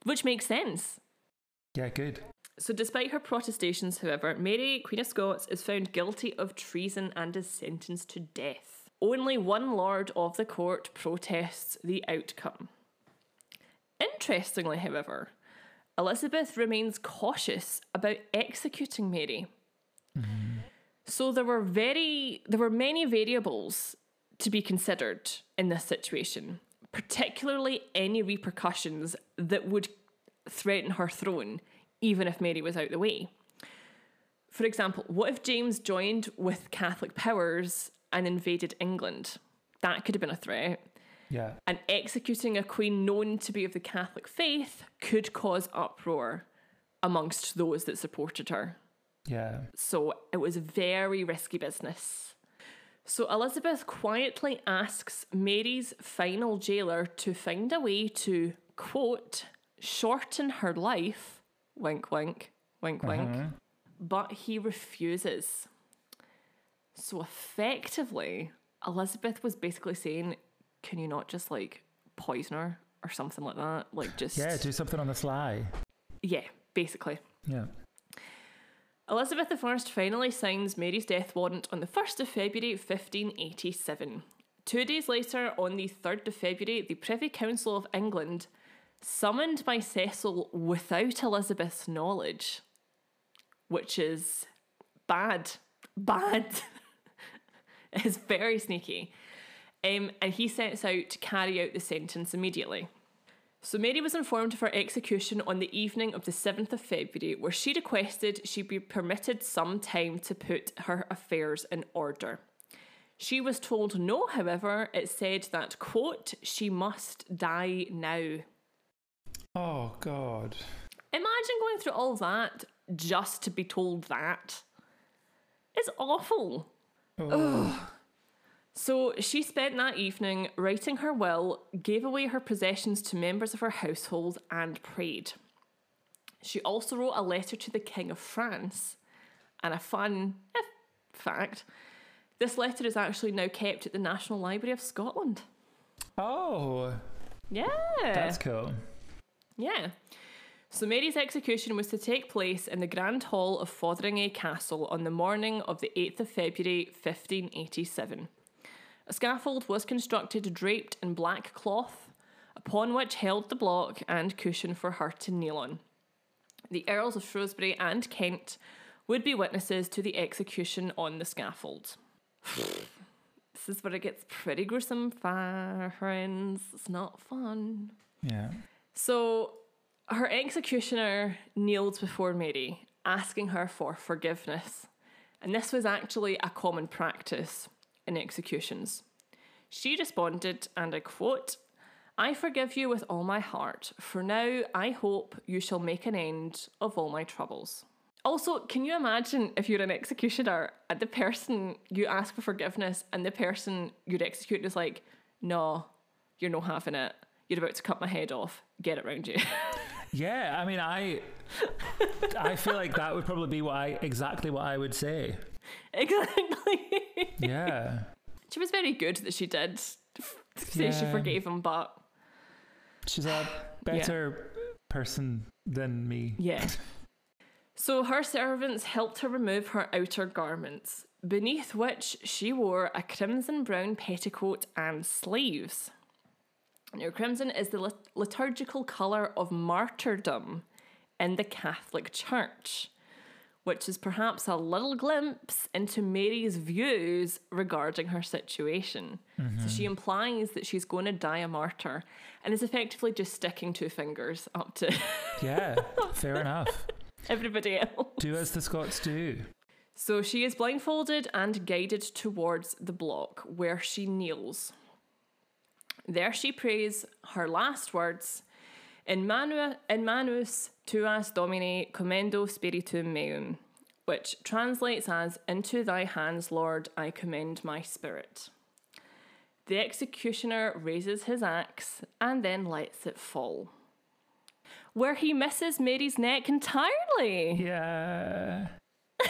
which 0.04 0.24
makes 0.24 0.45
sense. 0.45 0.99
Yeah, 1.76 1.89
good. 1.89 2.22
So, 2.60 2.74
despite 2.74 3.12
her 3.12 3.20
protestations, 3.20 3.99
however, 3.99 4.36
Mary, 4.38 4.82
Queen 4.86 4.99
of 4.99 5.08
Scots, 5.08 5.47
is 5.47 5.64
found 5.64 5.93
guilty 5.93 6.38
of 6.38 6.56
treason 6.56 7.14
and 7.16 7.36
is 7.36 7.49
sentenced 7.49 8.10
to 8.10 8.20
death. 8.20 8.89
Only 9.02 9.38
one 9.38 9.76
lord 9.76 10.12
of 10.16 10.38
the 10.38 10.45
court 10.45 10.93
protests 10.93 11.78
the 11.84 12.04
outcome. 12.08 12.70
Interestingly, 13.99 14.78
however, 14.78 15.30
Elizabeth 15.97 16.57
remains 16.57 16.97
cautious 16.97 17.81
about 17.93 18.17
executing 18.33 19.11
Mary. 19.11 19.47
Mm-hmm. 20.17 20.59
So 21.05 21.31
there 21.31 21.45
were 21.45 21.61
very 21.61 22.43
there 22.47 22.59
were 22.59 22.69
many 22.69 23.05
variables 23.05 23.95
to 24.39 24.49
be 24.49 24.61
considered 24.61 25.29
in 25.57 25.69
this 25.69 25.83
situation, 25.83 26.59
particularly 26.91 27.81
any 27.93 28.21
repercussions 28.21 29.15
that 29.37 29.67
would 29.67 29.89
threaten 30.49 30.91
her 30.91 31.07
throne, 31.07 31.61
even 32.01 32.27
if 32.27 32.41
Mary 32.41 32.61
was 32.61 32.77
out 32.77 32.89
the 32.89 32.99
way. 32.99 33.29
For 34.49 34.65
example, 34.65 35.05
what 35.07 35.29
if 35.29 35.43
James 35.43 35.79
joined 35.79 36.29
with 36.37 36.71
Catholic 36.71 37.15
powers 37.15 37.91
and 38.11 38.27
invaded 38.27 38.75
England? 38.79 39.37
That 39.81 40.03
could 40.03 40.15
have 40.15 40.21
been 40.21 40.29
a 40.29 40.35
threat. 40.35 40.81
Yeah. 41.32 41.53
And 41.65 41.79
executing 41.88 42.57
a 42.57 42.63
queen 42.63 43.05
known 43.05 43.38
to 43.39 43.51
be 43.51 43.63
of 43.63 43.73
the 43.73 43.79
Catholic 43.79 44.27
faith 44.27 44.84
could 44.99 45.32
cause 45.32 45.69
uproar 45.73 46.45
amongst 47.01 47.57
those 47.57 47.86
that 47.86 47.97
supported 47.97 48.49
her. 48.49 48.77
Yeah. 49.25 49.61
So 49.75 50.13
it 50.34 50.38
was 50.38 50.57
very 50.57 51.23
risky 51.23 51.57
business. 51.57 52.36
So 53.05 53.32
Elizabeth 53.32 53.88
quietly 53.88 54.59
asks 54.67 55.25
Mary's 55.34 55.93
final 56.01 56.57
jailer 56.57 57.05
to 57.05 57.34
find 57.34 57.71
a 57.71 57.79
way 57.79 58.07
to, 58.09 58.53
quote, 58.75 59.45
shorten 59.79 60.49
her 60.49 60.73
life, 60.73 61.41
wink, 61.75 62.11
wink, 62.11 62.51
wink, 62.82 63.03
wink, 63.03 63.29
mm-hmm. 63.29 63.47
but 63.99 64.32
he 64.34 64.59
refuses. 64.59 65.67
So 66.93 67.21
effectively, 67.21 68.51
Elizabeth 68.86 69.41
was 69.43 69.55
basically 69.55 69.95
saying, 69.95 70.36
can 70.84 70.99
you 70.99 71.07
not 71.07 71.27
just 71.27 71.51
like 71.51 71.84
poison 72.15 72.57
her 72.57 72.79
or 73.03 73.09
something 73.09 73.43
like 73.43 73.55
that? 73.55 73.88
Like 73.93 74.15
just. 74.17 74.38
Yeah, 74.38 74.57
do 74.57 74.71
something 74.71 74.99
on 74.99 75.07
the 75.07 75.15
sly. 75.15 75.65
Yeah, 76.21 76.43
basically. 76.73 77.19
Yeah. 77.45 77.65
Elizabeth 79.09 79.51
I 79.51 79.77
finally 79.77 80.32
signs 80.32 80.77
Mary's 80.77 81.05
death 81.05 81.36
warrant 81.36 81.67
on 81.71 81.82
the 81.82 81.88
1st 81.88 82.21
of 82.21 82.29
February 82.29 82.75
1587. 82.75 84.23
Two 84.63 84.86
days 84.86 85.09
later, 85.09 85.53
on 85.57 85.75
the 85.75 85.89
3rd 85.89 86.27
of 86.27 86.36
February, 86.36 86.86
the 86.88 86.95
Privy 86.95 87.27
Council 87.27 87.75
of 87.75 87.88
England, 87.93 88.47
summoned 89.01 89.65
by 89.65 89.79
Cecil 89.79 90.49
without 90.53 91.23
Elizabeth's 91.23 91.88
knowledge, 91.88 92.61
which 93.67 93.97
is 93.97 94.45
bad. 95.07 95.51
Bad. 95.97 96.61
it's 97.91 98.17
very 98.17 98.59
sneaky. 98.59 99.11
Um, 99.84 100.11
and 100.21 100.34
he 100.34 100.47
sets 100.47 100.86
out 100.86 101.09
to 101.09 101.17
carry 101.17 101.61
out 101.61 101.73
the 101.73 101.79
sentence 101.79 102.34
immediately. 102.34 102.88
So 103.63 103.77
Mary 103.77 104.01
was 104.01 104.15
informed 104.15 104.53
of 104.53 104.59
her 104.61 104.73
execution 104.73 105.41
on 105.45 105.59
the 105.59 105.77
evening 105.77 106.15
of 106.15 106.25
the 106.25 106.32
7th 106.32 106.73
of 106.73 106.82
February, 106.82 107.36
where 107.39 107.51
she 107.51 107.73
requested 107.73 108.41
she 108.43 108.63
be 108.63 108.79
permitted 108.79 109.43
some 109.43 109.79
time 109.79 110.17
to 110.19 110.34
put 110.34 110.71
her 110.79 111.05
affairs 111.11 111.65
in 111.71 111.86
order. 111.93 112.39
She 113.17 113.39
was 113.39 113.59
told 113.59 113.99
no, 113.99 114.25
however, 114.25 114.89
it 114.93 115.09
said 115.09 115.47
that, 115.51 115.77
quote, 115.77 116.34
she 116.41 116.71
must 116.71 117.38
die 117.38 117.86
now. 117.91 118.38
Oh 119.53 119.95
God. 119.99 120.55
Imagine 121.13 121.55
going 121.59 121.77
through 121.79 121.91
all 121.91 122.15
that 122.15 122.63
just 122.95 123.43
to 123.43 123.51
be 123.51 123.63
told 123.63 124.05
that. 124.05 124.63
It's 125.75 125.89
awful. 125.99 126.71
Oh. 127.19 127.89
So 128.76 129.13
she 129.19 129.43
spent 129.43 129.76
that 129.78 129.97
evening 129.97 130.49
writing 130.55 130.97
her 130.97 131.11
will, 131.11 131.63
gave 131.82 132.03
away 132.05 132.28
her 132.28 132.39
possessions 132.39 133.01
to 133.03 133.15
members 133.17 133.53
of 133.53 133.59
her 133.59 133.69
household, 133.69 134.38
and 134.49 134.82
prayed. 134.82 135.34
She 136.41 136.61
also 136.61 136.95
wrote 136.95 137.13
a 137.15 137.22
letter 137.22 137.55
to 137.55 137.72
the 137.72 137.80
King 137.80 138.09
of 138.09 138.17
France. 138.19 138.95
And 139.63 139.74
a 139.74 139.80
fun 139.80 140.36
eh, 140.55 140.59
fact 141.13 141.63
this 142.39 142.57
letter 142.57 142.84
is 142.88 142.97
actually 142.97 143.32
now 143.32 143.47
kept 143.47 143.86
at 143.86 143.93
the 143.93 143.99
National 143.99 144.39
Library 144.39 144.72
of 144.72 144.82
Scotland. 144.82 145.41
Oh, 146.17 146.95
Yeah. 147.51 147.67
that's 148.01 148.39
cool. 148.39 148.74
Yeah. 149.57 149.89
So 150.72 150.88
Mary's 150.88 151.17
execution 151.17 151.76
was 151.76 151.86
to 151.88 151.99
take 151.99 152.32
place 152.32 152.67
in 152.67 152.80
the 152.80 152.88
Grand 152.88 153.26
Hall 153.26 153.59
of 153.59 153.69
Fotheringay 153.69 154.34
Castle 154.34 154.88
on 154.88 155.03
the 155.03 155.11
morning 155.11 155.61
of 155.63 155.82
the 155.82 155.91
8th 155.95 156.22
of 156.22 156.30
February 156.30 156.86
1587. 157.03 158.28
A 159.08 159.14
scaffold 159.14 159.68
was 159.68 159.86
constructed 159.86 160.54
draped 160.54 160.97
in 161.02 161.14
black 161.14 161.54
cloth, 161.54 162.10
upon 162.56 162.93
which 162.93 163.16
held 163.16 163.49
the 163.49 163.56
block 163.56 164.02
and 164.08 164.38
cushion 164.38 164.74
for 164.74 164.91
her 164.91 165.12
to 165.20 165.32
kneel 165.32 165.58
on. 165.58 165.80
The 166.70 166.88
Earls 166.88 167.16
of 167.16 167.26
Shrewsbury 167.26 167.78
and 167.78 168.10
Kent 168.10 168.58
would 169.08 169.24
be 169.24 169.36
witnesses 169.36 169.89
to 169.89 170.02
the 170.02 170.18
execution 170.18 170.93
on 170.97 171.20
the 171.20 171.26
scaffold. 171.26 171.97
this 172.56 173.68
is 173.68 173.84
where 173.84 173.93
it 173.93 174.02
gets 174.02 174.26
pretty 174.30 174.66
gruesome, 174.66 175.12
friends. 175.12 176.62
It's 176.74 176.89
not 176.89 177.20
fun. 177.20 177.91
Yeah. 178.22 178.52
So 178.93 179.54
her 180.08 180.30
executioner 180.30 181.38
kneeled 181.56 181.99
before 181.99 182.34
Mary, 182.34 182.88
asking 183.06 183.49
her 183.49 183.68
for 183.68 183.95
forgiveness. 183.95 184.88
And 185.41 185.56
this 185.56 185.74
was 185.74 185.86
actually 185.86 186.38
a 186.43 186.49
common 186.49 186.88
practice 186.88 187.68
in 188.08 188.18
executions. 188.18 189.04
She 189.70 189.95
responded, 189.97 190.68
and 190.76 190.93
I 190.93 190.99
quote, 190.99 191.58
I 192.18 192.34
forgive 192.34 192.76
you 192.76 192.89
with 192.89 193.04
all 193.10 193.24
my 193.24 193.39
heart, 193.39 193.93
for 193.99 194.22
now 194.22 194.62
I 194.76 194.91
hope 194.91 195.36
you 195.45 195.60
shall 195.60 195.80
make 195.80 196.06
an 196.06 196.16
end 196.16 196.68
of 196.80 196.97
all 196.97 197.10
my 197.10 197.24
troubles. 197.24 197.86
Also, 198.24 198.60
can 198.60 198.86
you 198.86 198.95
imagine 198.95 199.52
if 199.58 199.68
you're 199.68 199.82
an 199.82 199.89
executioner 199.89 200.72
and 200.89 200.99
the 200.99 201.08
person 201.08 201.76
you 201.89 202.06
ask 202.06 202.36
for 202.36 202.41
forgiveness 202.41 203.04
and 203.12 203.26
the 203.26 203.32
person 203.32 203.91
you're 204.06 204.22
executing 204.22 204.66
is 204.66 204.76
like, 204.76 205.02
no, 205.41 205.86
you're 206.39 206.52
not 206.52 206.66
having 206.66 206.93
it. 206.93 207.14
You're 207.49 207.60
about 207.60 207.76
to 207.76 207.82
cut 207.82 207.99
my 207.99 208.08
head 208.08 208.32
off. 208.32 208.62
Get 208.82 208.97
it 208.97 209.06
round 209.06 209.28
you. 209.28 209.38
Yeah, 210.14 210.58
I 210.60 210.66
mean, 210.66 210.80
I, 210.80 211.22
I 212.38 212.58
feel 212.58 212.74
like 212.74 212.95
that 212.95 213.16
would 213.16 213.26
probably 213.26 213.47
be 213.47 213.62
what 213.62 213.76
I 213.76 213.97
exactly 214.02 214.49
what 214.49 214.66
I 214.66 214.78
would 214.78 214.93
say. 214.93 215.38
exactly. 215.93 216.80
Yeah, 217.39 217.99
She 218.51 218.59
was 218.59 218.72
very 218.72 218.93
good 218.93 219.17
that 219.17 219.34
she 219.34 219.47
did 219.47 219.80
say 220.57 220.91
she 220.91 221.05
forgave 221.11 221.45
him, 221.45 221.61
but 221.61 221.93
she's 223.07 223.26
a 223.26 223.47
better 223.84 224.51
person 224.89 225.45
than 225.65 226.07
me. 226.07 226.36
yeah. 226.38 226.67
So 227.76 228.03
her 228.03 228.22
servants 228.22 228.84
helped 228.84 229.19
her 229.19 229.30
remove 229.30 229.69
her 229.69 229.88
outer 229.95 230.28
garments, 230.28 231.05
beneath 231.28 231.74
which 231.74 232.17
she 232.24 232.53
wore 232.53 232.91
a 232.93 233.01
crimson 233.01 233.63
brown 233.63 233.95
petticoat 233.95 234.67
and 234.78 235.03
sleeves. 235.05 235.89
Now, 236.93 237.09
crimson 237.09 237.49
is 237.49 237.69
the 237.69 237.80
lit- 237.80 238.09
liturgical 238.13 238.84
colour 238.84 239.32
of 239.36 239.49
martyrdom 239.51 240.63
in 241.19 241.38
the 241.38 241.43
Catholic 241.43 242.11
Church, 242.11 242.91
which 243.64 243.88
is 243.88 243.97
perhaps 243.97 244.47
a 244.47 244.55
little 244.55 244.95
glimpse 244.95 245.70
into 245.74 246.01
Mary's 246.01 246.57
views 246.57 247.39
regarding 247.51 248.07
her 248.07 248.22
situation. 248.22 249.20
So 249.38 249.68
she 249.68 249.84
mm-hmm. 249.84 249.91
implies 249.91 250.51
that 250.51 250.66
she's 250.68 250.86
going 250.86 251.05
to 251.05 251.12
die 251.12 251.39
a 251.39 251.47
martyr 251.47 252.03
and 252.43 252.53
is 252.53 252.62
effectively 252.64 253.12
just 253.12 253.34
sticking 253.34 253.74
two 253.74 253.89
fingers 253.89 254.47
up 254.53 254.76
to 254.76 254.93
Yeah, 255.41 255.76
fair 256.14 256.36
enough. 256.41 256.86
everybody 257.30 257.80
else. 257.80 258.07
Do 258.20 258.36
as 258.36 258.51
the 258.51 258.62
Scots 258.62 258.99
do. 258.99 259.41
So 259.95 260.22
she 260.22 260.43
is 260.43 260.55
blindfolded 260.55 261.28
and 261.34 261.66
guided 261.66 262.01
towards 262.01 262.76
the 262.80 262.93
block 262.93 263.41
where 263.45 263.80
she 263.80 264.05
kneels. 264.05 264.74
There 266.07 266.34
she 266.34 266.51
prays 266.51 267.05
her 267.34 267.47
last 267.47 267.93
words 267.93 268.43
in, 269.05 269.28
manu- 269.28 269.76
in 269.89 270.05
manus 270.05 270.72
tuas 270.91 271.33
domine 271.33 271.85
commendo 271.93 272.49
spiritum 272.49 273.13
meum, 273.13 273.57
which 274.05 274.35
translates 274.43 275.07
as 275.07 275.39
Into 275.47 275.85
thy 275.85 276.03
hands, 276.03 276.51
Lord, 276.51 276.89
I 276.97 277.11
commend 277.11 277.63
my 277.63 277.81
spirit. 277.81 278.49
The 279.67 279.79
executioner 279.79 280.73
raises 280.75 281.23
his 281.23 281.41
axe 281.41 282.01
and 282.19 282.43
then 282.43 282.65
lets 282.65 283.05
it 283.05 283.17
fall. 283.17 283.69
Where 284.93 285.15
he 285.15 285.31
misses 285.31 285.79
Mary's 285.79 286.17
neck 286.17 286.49
entirely. 286.49 287.53
Yeah. 287.53 288.67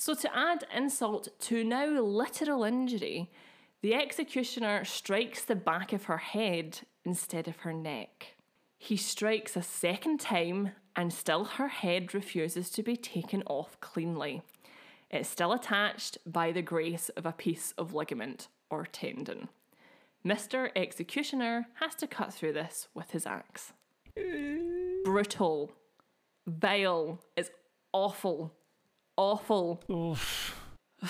So, 0.00 0.14
to 0.14 0.30
add 0.32 0.64
insult 0.72 1.26
to 1.40 1.64
now 1.64 1.88
literal 1.88 2.62
injury, 2.62 3.32
the 3.82 3.96
executioner 3.96 4.84
strikes 4.84 5.44
the 5.44 5.56
back 5.56 5.92
of 5.92 6.04
her 6.04 6.18
head 6.18 6.82
instead 7.04 7.48
of 7.48 7.56
her 7.56 7.72
neck. 7.72 8.37
He 8.78 8.96
strikes 8.96 9.56
a 9.56 9.62
second 9.62 10.20
time, 10.20 10.70
and 10.94 11.12
still 11.12 11.44
her 11.44 11.68
head 11.68 12.14
refuses 12.14 12.70
to 12.70 12.82
be 12.82 12.96
taken 12.96 13.42
off 13.46 13.78
cleanly. 13.80 14.42
It's 15.10 15.28
still 15.28 15.52
attached 15.52 16.18
by 16.26 16.52
the 16.52 16.62
grace 16.62 17.08
of 17.10 17.26
a 17.26 17.32
piece 17.32 17.72
of 17.76 17.92
ligament 17.92 18.48
or 18.70 18.86
tendon. 18.86 19.48
Mr. 20.24 20.70
Executioner 20.76 21.68
has 21.80 21.94
to 21.96 22.06
cut 22.06 22.32
through 22.32 22.52
this 22.52 22.88
with 22.94 23.10
his 23.12 23.26
axe. 23.26 23.72
Brutal. 25.04 25.72
Vile. 26.46 27.20
It's 27.36 27.50
awful. 27.92 28.52
Awful. 29.16 29.82
Oof. 29.90 30.57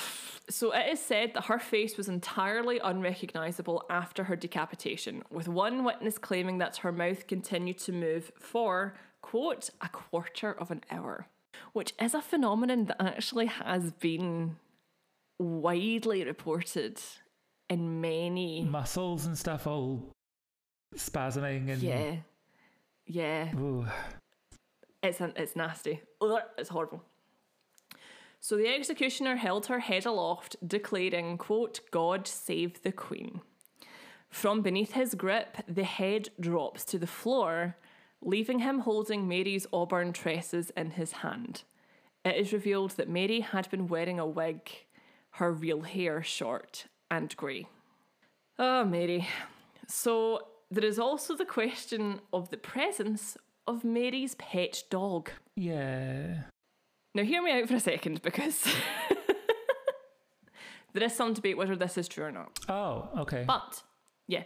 So 0.51 0.73
it 0.73 0.91
is 0.91 0.99
said 1.01 1.35
that 1.35 1.45
her 1.45 1.59
face 1.59 1.99
was 1.99 2.09
entirely 2.09 2.79
unrecognisable 2.79 3.85
after 3.91 4.25
her 4.25 4.35
decapitation, 4.35 5.23
with 5.31 5.47
one 5.47 5.85
witness 5.85 6.17
claiming 6.17 6.57
that 6.57 6.79
her 6.79 6.91
mouth 6.91 7.27
continued 7.27 7.77
to 7.81 7.93
move 7.93 8.33
for, 8.39 8.95
quote, 9.21 9.69
a 9.83 9.91
quarter 9.91 10.53
of 10.53 10.71
an 10.71 10.85
hour, 10.91 11.27
which 11.75 11.93
is 12.01 12.15
a 12.15 12.23
phenomenon 12.23 12.87
that 12.87 12.97
actually 12.99 13.45
has 13.45 13.91
been 13.93 14.57
widely 15.39 16.25
reported 16.25 16.99
in 17.69 18.01
many. 18.01 18.65
Muscles 18.65 19.27
and 19.27 19.37
stuff 19.37 19.67
all 19.67 20.03
spasming 20.97 21.71
and 21.71 21.83
Yeah. 21.83 22.17
Yeah. 23.07 23.55
Ooh. 23.57 23.87
It's 25.03 25.21
an, 25.21 25.35
it's 25.37 25.55
nasty. 25.57 26.01
It's 26.57 26.71
horrible. 26.71 27.05
So 28.41 28.57
the 28.57 28.69
executioner 28.69 29.37
held 29.37 29.67
her 29.67 29.81
head 29.81 30.07
aloft, 30.07 30.57
declaring, 30.67 31.39
quote, 31.39 31.81
God 31.91 32.27
save 32.27 32.83
the 32.83 32.93
Queen. 32.93 33.41
From 34.31 34.63
beneath 34.63 34.93
his 34.93 35.15
grip, 35.15 35.59
the 35.67 35.85
head 35.85 36.29
drops 36.39 36.85
to 36.87 36.99
the 36.99 37.07
floor, 37.07 37.77
leaving 38.21 38.61
him 38.61 38.81
holding 38.81 39.27
Mary's 39.27 39.67
auburn 39.73 40.13
tresses 40.13 40.71
in 40.77 40.93
his 40.93 41.13
hand. 41.13 41.63
It 42.25 42.37
is 42.37 42.53
revealed 42.53 42.93
that 42.93 43.09
Mary 43.09 43.41
had 43.41 43.71
been 43.71 43.87
wearing 43.87 44.19
a 44.19 44.27
wig, 44.27 44.71
her 45.33 45.53
real 45.53 45.83
hair 45.83 46.23
short 46.23 46.87
and 47.11 47.35
grey. 47.37 47.67
Oh, 48.59 48.85
Mary. 48.85 49.27
So 49.87 50.47
there 50.71 50.85
is 50.85 50.99
also 50.99 51.37
the 51.37 51.45
question 51.45 52.21
of 52.33 52.51
the 52.51 52.57
presence 52.57 53.37
of 53.67 53.85
Mary's 53.85 54.35
pet 54.35 54.83
dog. 54.91 55.31
Yeah. 55.55 56.43
Now, 57.15 57.23
hear 57.23 57.43
me 57.43 57.53
out 57.53 57.69
for 57.69 57.77
a 57.77 57.81
second 57.81 58.23
because 58.23 58.63
there 60.93 61.03
is 61.03 61.15
some 61.15 61.35
debate 61.35 61.57
whether 61.57 61.77
this 61.77 61.99
is 61.99 62.09
true 62.09 62.27
or 62.27 62.33
not. 62.33 62.59
Oh, 62.69 63.09
okay. 63.19 63.45
But, 63.47 63.83
yeah. 64.27 64.45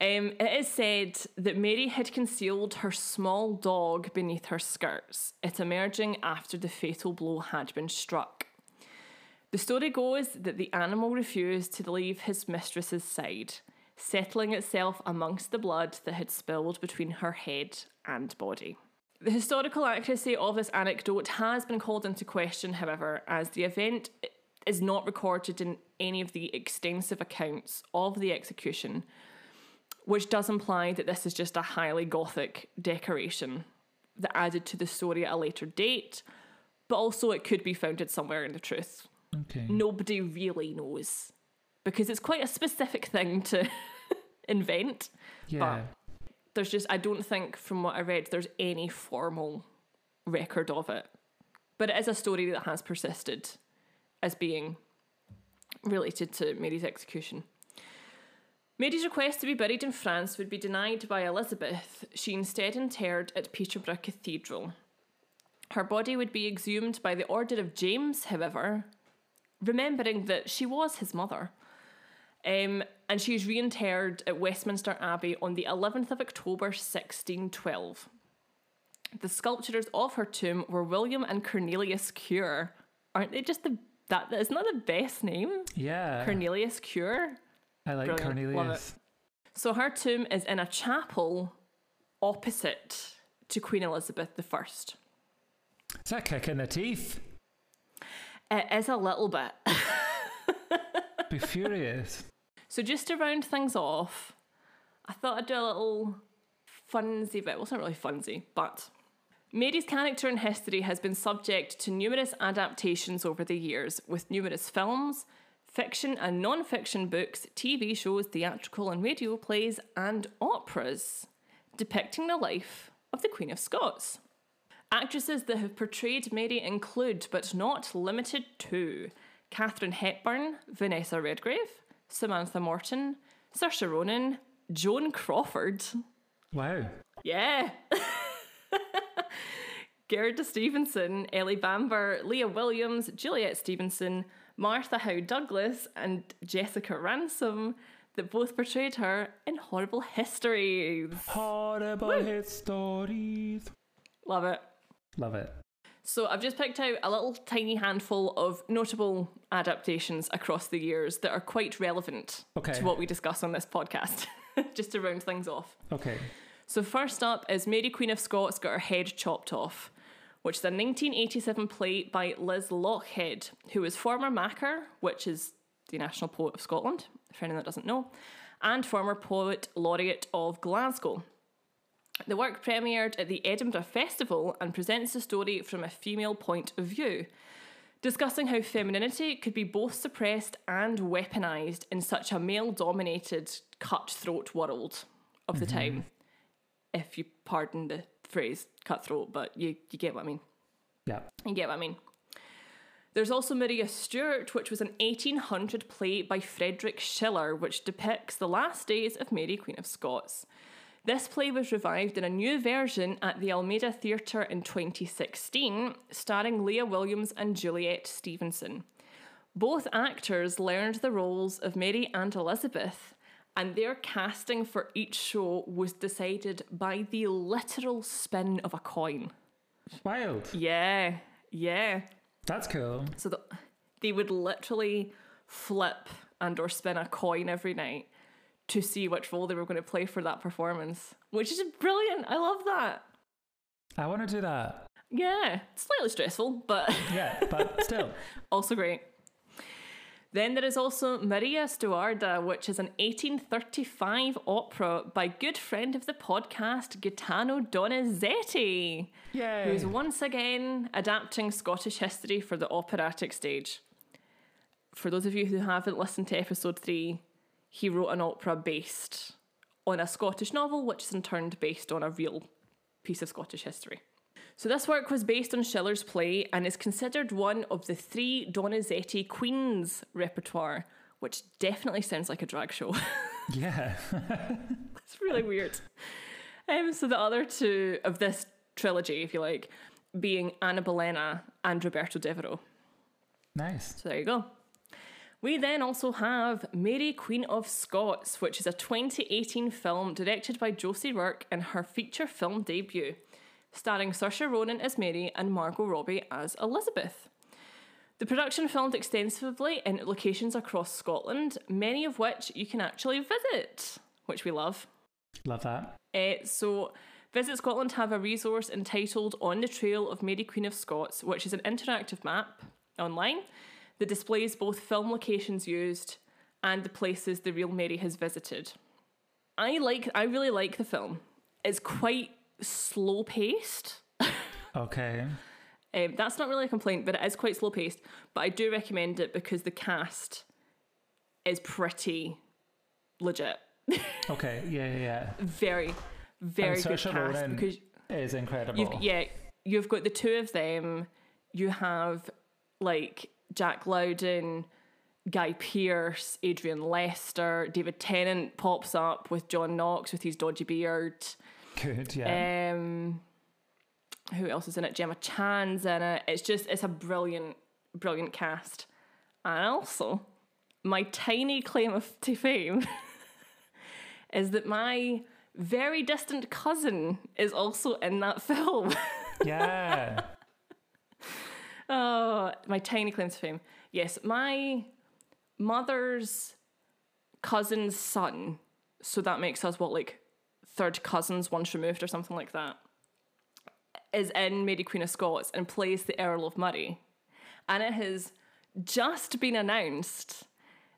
Um, 0.00 0.32
it 0.40 0.60
is 0.60 0.68
said 0.68 1.18
that 1.36 1.56
Mary 1.56 1.88
had 1.88 2.12
concealed 2.12 2.74
her 2.74 2.90
small 2.90 3.54
dog 3.54 4.12
beneath 4.12 4.46
her 4.46 4.58
skirts, 4.58 5.34
it 5.42 5.60
emerging 5.60 6.16
after 6.22 6.58
the 6.58 6.68
fatal 6.68 7.12
blow 7.12 7.40
had 7.40 7.72
been 7.74 7.88
struck. 7.88 8.46
The 9.52 9.58
story 9.58 9.90
goes 9.90 10.30
that 10.34 10.58
the 10.58 10.72
animal 10.72 11.12
refused 11.12 11.74
to 11.74 11.90
leave 11.90 12.22
his 12.22 12.48
mistress's 12.48 13.04
side, 13.04 13.54
settling 13.96 14.52
itself 14.52 15.00
amongst 15.06 15.52
the 15.52 15.58
blood 15.58 15.98
that 16.04 16.14
had 16.14 16.30
spilled 16.30 16.80
between 16.80 17.10
her 17.10 17.30
head 17.30 17.78
and 18.04 18.36
body. 18.36 18.76
The 19.24 19.30
historical 19.30 19.86
accuracy 19.86 20.36
of 20.36 20.56
this 20.56 20.68
anecdote 20.68 21.28
has 21.28 21.64
been 21.64 21.78
called 21.78 22.04
into 22.04 22.26
question, 22.26 22.74
however, 22.74 23.22
as 23.26 23.48
the 23.48 23.64
event 23.64 24.10
is 24.66 24.82
not 24.82 25.06
recorded 25.06 25.62
in 25.62 25.78
any 25.98 26.20
of 26.20 26.32
the 26.32 26.54
extensive 26.54 27.22
accounts 27.22 27.82
of 27.94 28.20
the 28.20 28.34
execution, 28.34 29.02
which 30.04 30.28
does 30.28 30.50
imply 30.50 30.92
that 30.92 31.06
this 31.06 31.24
is 31.24 31.32
just 31.32 31.56
a 31.56 31.62
highly 31.62 32.04
gothic 32.04 32.68
decoration 32.78 33.64
that 34.18 34.36
added 34.36 34.66
to 34.66 34.76
the 34.76 34.86
story 34.86 35.24
at 35.24 35.32
a 35.32 35.36
later 35.36 35.64
date, 35.64 36.22
but 36.86 36.96
also 36.96 37.30
it 37.30 37.44
could 37.44 37.64
be 37.64 37.72
founded 37.72 38.10
somewhere 38.10 38.44
in 38.44 38.52
the 38.52 38.60
truth. 38.60 39.08
Okay. 39.34 39.66
nobody 39.70 40.20
really 40.20 40.74
knows 40.74 41.32
because 41.82 42.10
it's 42.10 42.20
quite 42.20 42.44
a 42.44 42.46
specific 42.46 43.06
thing 43.06 43.40
to 43.40 43.66
invent. 44.48 45.08
yeah. 45.48 45.84
There's 46.54 46.70
just, 46.70 46.86
I 46.88 46.96
don't 46.96 47.24
think 47.24 47.56
from 47.56 47.82
what 47.82 47.96
I 47.96 48.00
read, 48.00 48.28
there's 48.30 48.46
any 48.58 48.88
formal 48.88 49.64
record 50.26 50.70
of 50.70 50.88
it. 50.88 51.06
But 51.78 51.90
it 51.90 51.96
is 51.96 52.08
a 52.08 52.14
story 52.14 52.50
that 52.50 52.64
has 52.64 52.80
persisted 52.80 53.50
as 54.22 54.34
being 54.34 54.76
related 55.82 56.32
to 56.34 56.54
Mary's 56.54 56.84
execution. 56.84 57.44
Mary's 58.78 59.04
request 59.04 59.40
to 59.40 59.46
be 59.46 59.54
buried 59.54 59.82
in 59.84 59.92
France 59.92 60.38
would 60.38 60.48
be 60.48 60.58
denied 60.58 61.08
by 61.08 61.24
Elizabeth. 61.24 62.04
She 62.14 62.34
instead 62.34 62.74
interred 62.74 63.32
at 63.36 63.52
Peterborough 63.52 63.98
Cathedral. 64.02 64.72
Her 65.72 65.84
body 65.84 66.16
would 66.16 66.32
be 66.32 66.46
exhumed 66.46 67.00
by 67.02 67.14
the 67.14 67.26
order 67.26 67.60
of 67.60 67.74
James, 67.74 68.26
however, 68.26 68.84
remembering 69.60 70.26
that 70.26 70.50
she 70.50 70.66
was 70.66 70.96
his 70.96 71.14
mother. 71.14 71.50
Um, 72.44 72.84
and 73.08 73.20
she 73.20 73.34
is 73.34 73.46
reinterred 73.46 74.22
at 74.26 74.38
Westminster 74.38 74.96
Abbey 75.00 75.36
on 75.40 75.54
the 75.54 75.66
11th 75.68 76.10
of 76.10 76.20
October 76.20 76.66
1612. 76.66 78.08
The 79.20 79.28
sculptures 79.28 79.86
of 79.94 80.14
her 80.14 80.24
tomb 80.24 80.64
were 80.68 80.82
William 80.82 81.24
and 81.24 81.44
Cornelius 81.44 82.10
Cure. 82.10 82.72
Aren't 83.14 83.32
they 83.32 83.42
just 83.42 83.62
the 83.62 83.78
that 84.08 84.32
isn't 84.32 84.54
that 84.54 84.66
the 84.72 84.80
best 84.80 85.24
name? 85.24 85.62
Yeah. 85.74 86.24
Cornelius 86.24 86.80
Cure. 86.80 87.34
I 87.86 87.94
like 87.94 88.06
Brilliant. 88.06 88.34
Cornelius. 88.34 88.94
So 89.54 89.72
her 89.72 89.88
tomb 89.88 90.26
is 90.30 90.44
in 90.44 90.58
a 90.58 90.66
chapel 90.66 91.54
opposite 92.20 93.14
to 93.48 93.60
Queen 93.60 93.82
Elizabeth 93.82 94.30
I. 94.52 94.64
It's 96.00 96.12
a 96.12 96.20
kick 96.20 96.48
in 96.48 96.58
the 96.58 96.66
teeth. 96.66 97.20
It 98.50 98.66
is 98.72 98.88
a 98.88 98.96
little 98.96 99.28
bit. 99.28 99.52
Be 101.30 101.38
furious. 101.38 102.24
So 102.74 102.82
just 102.82 103.06
to 103.06 103.14
round 103.14 103.44
things 103.44 103.76
off, 103.76 104.32
I 105.06 105.12
thought 105.12 105.38
I'd 105.38 105.46
do 105.46 105.54
a 105.54 105.62
little 105.62 106.16
funsy 106.92 107.34
bit. 107.34 107.54
Well, 107.54 107.62
it's 107.62 107.70
not 107.70 107.78
really 107.78 107.94
funsy, 107.94 108.42
but 108.56 108.90
Mary's 109.52 109.84
character 109.84 110.28
in 110.28 110.38
history 110.38 110.80
has 110.80 110.98
been 110.98 111.14
subject 111.14 111.78
to 111.82 111.92
numerous 111.92 112.34
adaptations 112.40 113.24
over 113.24 113.44
the 113.44 113.56
years, 113.56 114.00
with 114.08 114.28
numerous 114.28 114.70
films, 114.70 115.24
fiction 115.68 116.18
and 116.18 116.42
non 116.42 116.64
fiction 116.64 117.06
books, 117.06 117.46
TV 117.54 117.96
shows, 117.96 118.26
theatrical 118.26 118.90
and 118.90 119.04
radio 119.04 119.36
plays, 119.36 119.78
and 119.96 120.26
operas 120.40 121.28
depicting 121.76 122.26
the 122.26 122.36
life 122.36 122.90
of 123.12 123.22
the 123.22 123.28
Queen 123.28 123.52
of 123.52 123.60
Scots. 123.60 124.18
Actresses 124.90 125.44
that 125.44 125.58
have 125.58 125.76
portrayed 125.76 126.32
Mary 126.32 126.60
include, 126.60 127.28
but 127.30 127.54
not 127.54 127.94
limited 127.94 128.46
to, 128.58 129.12
Katharine 129.50 129.92
Hepburn, 129.92 130.56
Vanessa 130.66 131.22
Redgrave, 131.22 131.83
Samantha 132.14 132.60
Morton, 132.60 133.16
Saoirse 133.58 133.90
Ronan, 133.90 134.38
Joan 134.72 135.10
Crawford, 135.10 135.82
Wow. 136.52 136.86
yeah. 137.24 137.70
Gerda 140.08 140.44
Stevenson, 140.44 141.26
Ellie 141.32 141.56
Bamber, 141.56 142.20
Lia 142.24 142.46
Williams, 142.46 143.10
Juliet 143.16 143.56
Stevenson, 143.56 144.24
Martha 144.56 144.98
Howe 144.98 145.18
Douglas, 145.18 145.88
and 145.96 146.22
Jessica 146.44 146.96
Ransom 146.96 147.74
that 148.14 148.30
both 148.30 148.54
portrayed 148.54 148.94
her 148.96 149.30
in 149.46 149.56
horrible 149.56 150.02
histories. 150.02 151.10
Horrible 151.26 152.12
hit 152.12 152.48
stories. 152.48 153.68
Love 154.24 154.44
it. 154.44 154.60
Love 155.16 155.34
it. 155.34 155.52
So 156.06 156.26
I've 156.26 156.42
just 156.42 156.58
picked 156.58 156.78
out 156.80 156.96
a 157.02 157.10
little 157.10 157.32
tiny 157.32 157.76
handful 157.76 158.34
of 158.36 158.62
notable 158.68 159.30
adaptations 159.50 160.28
across 160.32 160.66
the 160.68 160.78
years 160.78 161.18
that 161.18 161.30
are 161.30 161.40
quite 161.40 161.80
relevant 161.80 162.44
Okay. 162.58 162.74
to 162.74 162.84
what 162.84 162.98
we 162.98 163.06
discuss 163.06 163.42
on 163.42 163.52
this 163.52 163.64
podcast, 163.66 164.26
just 164.74 164.92
to 164.92 165.00
round 165.00 165.22
things 165.22 165.48
off. 165.48 165.76
Okay. 165.90 166.18
So 166.66 166.82
first 166.82 167.22
up 167.22 167.46
is 167.48 167.66
Mary 167.66 167.88
Queen 167.90 168.10
of 168.10 168.18
Scots 168.20 168.58
got 168.58 168.72
her 168.72 168.78
head 168.78 169.06
chopped 169.16 169.52
off, 169.52 169.90
which 170.42 170.56
is 170.58 170.64
a 170.64 170.68
1987 170.68 171.68
play 171.68 172.02
by 172.04 172.34
Liz 172.36 172.68
Lochhead, 172.68 173.50
who 173.72 173.82
is 173.84 173.96
former 173.96 174.30
Makar, 174.30 174.84
which 175.00 175.26
is 175.26 175.52
the 175.88 175.96
national 175.98 176.28
poet 176.28 176.54
of 176.54 176.60
Scotland, 176.60 177.06
for 177.32 177.46
anyone 177.46 177.56
that 177.62 177.66
doesn't 177.66 177.86
know, 177.86 178.08
and 178.62 178.84
former 178.84 179.14
poet 179.14 179.68
laureate 179.74 180.26
of 180.34 180.60
Glasgow. 180.60 181.22
The 182.26 182.36
work 182.36 182.64
premiered 182.64 183.18
at 183.18 183.28
the 183.28 183.44
Edinburgh 183.44 183.82
Festival 183.82 184.56
and 184.60 184.72
presents 184.72 185.12
the 185.12 185.20
story 185.20 185.60
from 185.60 185.82
a 185.82 185.90
female 185.90 186.34
point 186.34 186.72
of 186.78 186.86
view, 186.86 187.26
discussing 188.02 188.46
how 188.46 188.62
femininity 188.62 189.36
could 189.36 189.52
be 189.52 189.64
both 189.64 189.94
suppressed 189.94 190.56
and 190.68 191.00
weaponised 191.00 191.86
in 191.90 192.00
such 192.00 192.32
a 192.32 192.38
male 192.38 192.70
dominated, 192.70 193.50
cutthroat 193.80 194.54
world 194.54 195.04
of 195.48 195.58
the 195.58 195.66
mm-hmm. 195.66 195.76
time. 195.76 196.04
If 196.92 197.18
you 197.18 197.24
pardon 197.44 197.88
the 197.88 198.04
phrase 198.28 198.66
cutthroat, 198.84 199.32
but 199.32 199.56
you, 199.56 199.76
you 199.90 199.98
get 199.98 200.14
what 200.14 200.24
I 200.24 200.26
mean. 200.26 200.40
Yeah. 201.06 201.20
You 201.44 201.54
get 201.54 201.68
what 201.68 201.74
I 201.74 201.80
mean. 201.80 201.96
There's 203.14 203.30
also 203.30 203.54
Maria 203.54 203.86
Stuart, 203.86 204.54
which 204.54 204.70
was 204.70 204.80
an 204.80 204.90
1800 204.98 205.88
play 205.88 206.22
by 206.22 206.40
Frederick 206.40 206.98
Schiller, 206.98 207.54
which 207.54 207.84
depicts 207.84 208.34
the 208.36 208.48
last 208.48 208.88
days 208.88 209.16
of 209.16 209.30
Mary, 209.30 209.56
Queen 209.56 209.76
of 209.78 209.86
Scots. 209.86 210.46
This 211.06 211.28
play 211.28 211.50
was 211.50 211.70
revived 211.70 212.16
in 212.16 212.24
a 212.24 212.30
new 212.30 212.58
version 212.58 213.18
at 213.20 213.38
the 213.38 213.52
Almeida 213.52 213.92
Theatre 213.92 214.42
in 214.42 214.62
2016, 214.62 215.94
starring 216.10 216.64
Lia 216.64 216.86
Williams 216.86 217.34
and 217.36 217.54
Juliet 217.54 218.06
Stevenson. 218.06 218.84
Both 219.54 219.86
actors 219.92 220.58
learned 220.58 220.96
the 220.96 221.10
roles 221.10 221.58
of 221.58 221.76
Mary 221.76 222.10
and 222.14 222.34
Elizabeth, 222.34 223.14
and 223.54 223.76
their 223.76 223.94
casting 223.96 224.64
for 224.64 224.88
each 224.94 225.14
show 225.14 225.64
was 225.66 225.92
decided 225.92 226.64
by 226.72 227.06
the 227.10 227.26
literal 227.26 228.02
spin 228.02 228.60
of 228.64 228.72
a 228.72 228.78
coin. 228.78 229.30
Wild. 230.04 230.48
Yeah, 230.54 231.16
yeah. 231.50 232.00
That's 232.46 232.66
cool. 232.66 233.04
So 233.16 233.28
the, 233.28 233.40
they 234.00 234.12
would 234.12 234.30
literally 234.30 235.12
flip 235.46 236.08
and 236.40 236.58
or 236.58 236.70
spin 236.70 236.96
a 236.96 237.06
coin 237.06 237.50
every 237.50 237.74
night 237.74 238.08
to 238.68 238.80
see 238.80 239.08
which 239.08 239.32
role 239.32 239.46
they 239.46 239.54
were 239.54 239.66
going 239.66 239.76
to 239.76 239.82
play 239.82 240.06
for 240.06 240.22
that 240.22 240.40
performance, 240.40 241.14
which 241.30 241.52
is 241.52 241.62
brilliant. 241.80 242.24
I 242.28 242.36
love 242.36 242.64
that. 242.64 243.02
I 243.98 244.06
want 244.06 244.26
to 244.26 244.34
do 244.34 244.40
that. 244.40 244.86
Yeah, 245.10 245.60
slightly 245.76 246.08
stressful, 246.08 246.64
but 246.66 246.88
Yeah, 247.14 247.38
but 247.50 247.82
still. 247.84 248.10
also 248.50 248.74
great. 248.74 249.02
Then 250.32 250.54
there 250.54 250.64
is 250.64 250.76
also 250.76 251.22
Maria 251.22 251.64
Stuarda, 251.66 252.42
which 252.44 252.68
is 252.68 252.80
an 252.80 252.86
1835 252.98 254.36
opera 254.48 255.02
by 255.14 255.28
good 255.28 255.56
friend 255.56 255.94
of 255.94 256.06
the 256.06 256.12
podcast, 256.12 257.00
Gaetano 257.00 257.60
Donizetti, 257.60 259.10
Yay. 259.32 259.64
who's 259.66 259.86
once 259.86 260.22
again 260.22 260.90
adapting 260.92 261.52
Scottish 261.52 261.98
history 261.98 262.40
for 262.40 262.56
the 262.56 262.68
operatic 262.70 263.32
stage. 263.32 263.80
For 264.94 265.08
those 265.08 265.24
of 265.26 265.36
you 265.36 265.46
who 265.46 265.58
haven't 265.58 265.98
listened 265.98 266.26
to 266.28 266.36
episode 266.36 266.80
three, 266.80 267.20
he 267.74 267.88
wrote 267.88 268.10
an 268.10 268.20
opera 268.20 268.54
based 268.54 269.32
on 269.84 269.98
a 269.98 270.06
Scottish 270.06 270.52
novel, 270.52 270.86
which 270.86 271.02
is 271.02 271.12
in 271.12 271.22
turn 271.22 271.50
based 271.58 271.90
on 271.90 272.04
a 272.04 272.10
real 272.10 272.44
piece 273.02 273.20
of 273.20 273.28
Scottish 273.28 273.64
history. 273.64 274.00
So 274.56 274.68
this 274.68 274.86
work 274.86 275.10
was 275.10 275.24
based 275.24 275.52
on 275.52 275.64
Schiller's 275.64 276.04
play 276.04 276.48
and 276.52 276.68
is 276.68 276.76
considered 276.76 277.32
one 277.32 277.66
of 277.72 277.84
the 277.86 277.96
three 277.96 278.48
Donizetti 278.48 279.26
Queens 279.26 280.04
repertoire, 280.14 280.86
which 281.18 281.42
definitely 281.58 282.02
sounds 282.02 282.28
like 282.28 282.42
a 282.42 282.46
drag 282.46 282.70
show. 282.70 282.94
Yeah. 283.52 283.96
it's 284.96 285.20
really 285.20 285.42
weird. 285.42 285.78
Um, 286.68 286.92
so 286.92 287.08
the 287.08 287.18
other 287.18 287.44
two 287.44 287.98
of 288.04 288.18
this 288.20 288.46
trilogy, 288.76 289.22
if 289.22 289.34
you 289.34 289.40
like, 289.40 289.68
being 290.18 290.52
Anna 290.62 290.80
Bolena 290.80 291.40
and 291.64 291.84
Roberto 291.84 292.20
Devereux. 292.20 292.58
nice. 293.56 294.00
So 294.00 294.08
there 294.08 294.18
you 294.20 294.24
go. 294.24 294.44
We 295.44 295.58
then 295.58 295.82
also 295.82 296.10
have 296.12 296.64
Mary 296.72 297.12
Queen 297.12 297.44
of 297.44 297.68
Scots, 297.68 298.40
which 298.40 298.60
is 298.60 298.66
a 298.66 298.72
2018 298.72 299.70
film 299.70 300.14
directed 300.14 300.58
by 300.58 300.70
Josie 300.70 301.12
Rourke 301.12 301.44
in 301.52 301.60
her 301.60 301.82
feature 301.82 302.26
film 302.26 302.62
debut, 302.62 303.14
starring 303.70 304.12
Saoirse 304.12 304.50
Ronan 304.50 304.80
as 304.80 304.96
Mary 304.96 305.30
and 305.36 305.52
Margot 305.52 305.84
Robbie 305.84 306.22
as 306.30 306.56
Elizabeth. 306.62 307.28
The 308.20 308.24
production 308.24 308.68
filmed 308.68 308.94
extensively 308.94 309.82
in 309.84 310.00
locations 310.02 310.54
across 310.54 310.90
Scotland, 310.90 311.58
many 311.68 312.06
of 312.06 312.18
which 312.18 312.50
you 312.54 312.64
can 312.64 312.80
actually 312.80 313.20
visit, 313.20 313.98
which 314.24 314.46
we 314.46 314.50
love. 314.50 314.86
Love 315.44 315.62
that. 315.64 315.96
Uh, 316.14 316.42
so, 316.44 316.94
Visit 317.34 317.58
Scotland 317.58 317.92
have 317.92 318.12
a 318.12 318.18
resource 318.18 318.70
entitled 318.70 319.34
On 319.42 319.60
the 319.60 319.68
Trail 319.68 320.10
of 320.10 320.22
Mary 320.22 320.44
Queen 320.44 320.64
of 320.64 320.72
Scots, 320.72 321.22
which 321.22 321.44
is 321.44 321.52
an 321.52 321.60
interactive 321.66 322.24
map 322.24 322.62
online 322.98 323.40
that 323.98 324.08
displays 324.08 324.56
both 324.56 324.80
film 324.80 325.10
locations 325.10 325.66
used 325.66 326.16
and 326.62 326.82
the 326.82 326.88
places 326.88 327.40
the 327.40 327.52
real 327.52 327.68
Mary 327.68 327.96
has 327.98 328.16
visited. 328.16 328.72
I 329.56 329.78
like 329.78 330.08
I 330.14 330.24
really 330.24 330.50
like 330.50 330.76
the 330.78 330.84
film. 330.84 331.20
It's 331.64 331.78
quite 331.78 332.30
slow 332.60 333.24
paced. 333.24 334.00
Okay. 334.76 335.24
Um, 335.94 336.14
that's 336.16 336.36
not 336.36 336.48
really 336.48 336.64
a 336.64 336.68
complaint, 336.68 337.06
but 337.06 337.14
it 337.14 337.20
is 337.24 337.36
quite 337.36 337.54
slow 337.56 337.70
paced. 337.70 338.00
But 338.34 338.40
I 338.40 338.48
do 338.48 338.72
recommend 338.72 339.20
it 339.20 339.32
because 339.32 339.62
the 339.62 339.70
cast 339.70 340.42
is 341.44 341.60
pretty 341.60 342.36
legit. 343.20 343.56
Okay, 344.30 344.62
yeah, 344.68 344.86
yeah, 344.92 344.98
yeah. 344.98 345.30
very, 345.38 345.94
very 346.40 346.74
And 346.74 346.82
good 346.82 346.92
Saoirse 346.98 347.12
cast 347.12 347.14
Ronan 347.14 347.54
because 347.54 347.76
It 348.10 348.18
is 348.18 348.34
incredible. 348.34 348.80
you've 348.80 349.00
yeah 349.00 349.24
you've 349.64 349.88
got 349.88 350.02
the 350.02 350.10
two 350.10 350.34
of 350.42 350.50
them. 350.52 351.06
You 351.52 351.68
have 351.68 352.28
like 352.80 353.30
Jack 353.52 353.86
Lowden, 353.86 354.64
Guy 355.30 355.54
Pearce, 355.54 356.38
Adrian 356.42 356.82
Lester, 356.82 357.68
David 357.72 357.98
Tennant 357.98 358.56
pops 358.56 358.94
up 358.94 359.30
with 359.30 359.48
John 359.48 359.76
Knox 359.76 360.12
with 360.12 360.22
his 360.22 360.36
dodgy 360.36 360.64
beard. 360.64 361.24
Good, 361.80 362.14
yeah. 362.14 362.72
Um, 362.74 363.20
who 364.34 364.48
else 364.48 364.68
is 364.68 364.76
in 364.76 364.84
it? 364.84 364.94
Gemma 364.94 365.16
Chan's 365.16 365.86
in 365.86 366.02
it. 366.02 366.22
It's 366.28 366.42
just 366.42 366.66
it's 366.66 366.82
a 366.82 366.88
brilliant, 366.88 367.56
brilliant 367.94 368.32
cast. 368.32 368.86
And 369.44 369.66
also, 369.66 370.26
my 370.82 371.02
tiny 371.04 371.62
claim 371.62 371.92
of 371.92 372.12
to 372.22 372.34
fame 372.34 372.86
is 374.32 374.50
that 374.50 374.66
my 374.66 375.22
very 375.56 376.02
distant 376.02 376.50
cousin 376.50 377.18
is 377.36 377.52
also 377.52 377.94
in 377.94 378.20
that 378.20 378.42
film. 378.42 378.94
yeah. 379.44 380.20
Oh, 381.88 382.52
my 382.66 382.78
tiny 382.78 383.10
claim 383.10 383.30
to 383.30 383.36
fame. 383.36 383.60
Yes, 383.92 384.18
my 384.22 384.84
mother's 385.58 386.54
cousin's 387.42 387.96
son. 387.96 388.58
So 389.02 389.20
that 389.20 389.40
makes 389.40 389.64
us 389.64 389.78
what 389.78 389.92
like 389.92 390.20
third 390.76 391.02
cousins 391.02 391.50
once 391.52 391.74
removed 391.74 392.02
or 392.02 392.06
something 392.06 392.36
like 392.36 392.52
that. 392.52 392.76
Is 394.12 394.30
in 394.30 394.64
Mary 394.64 394.84
Queen 394.84 395.02
of 395.02 395.10
Scots 395.10 395.50
and 395.52 395.66
plays 395.68 396.04
the 396.04 396.18
Earl 396.20 396.46
of 396.46 396.56
Moray. 396.56 396.98
And 397.68 397.82
it 397.82 397.92
has 397.92 398.32
just 398.84 399.40
been 399.40 399.56
announced 399.56 400.44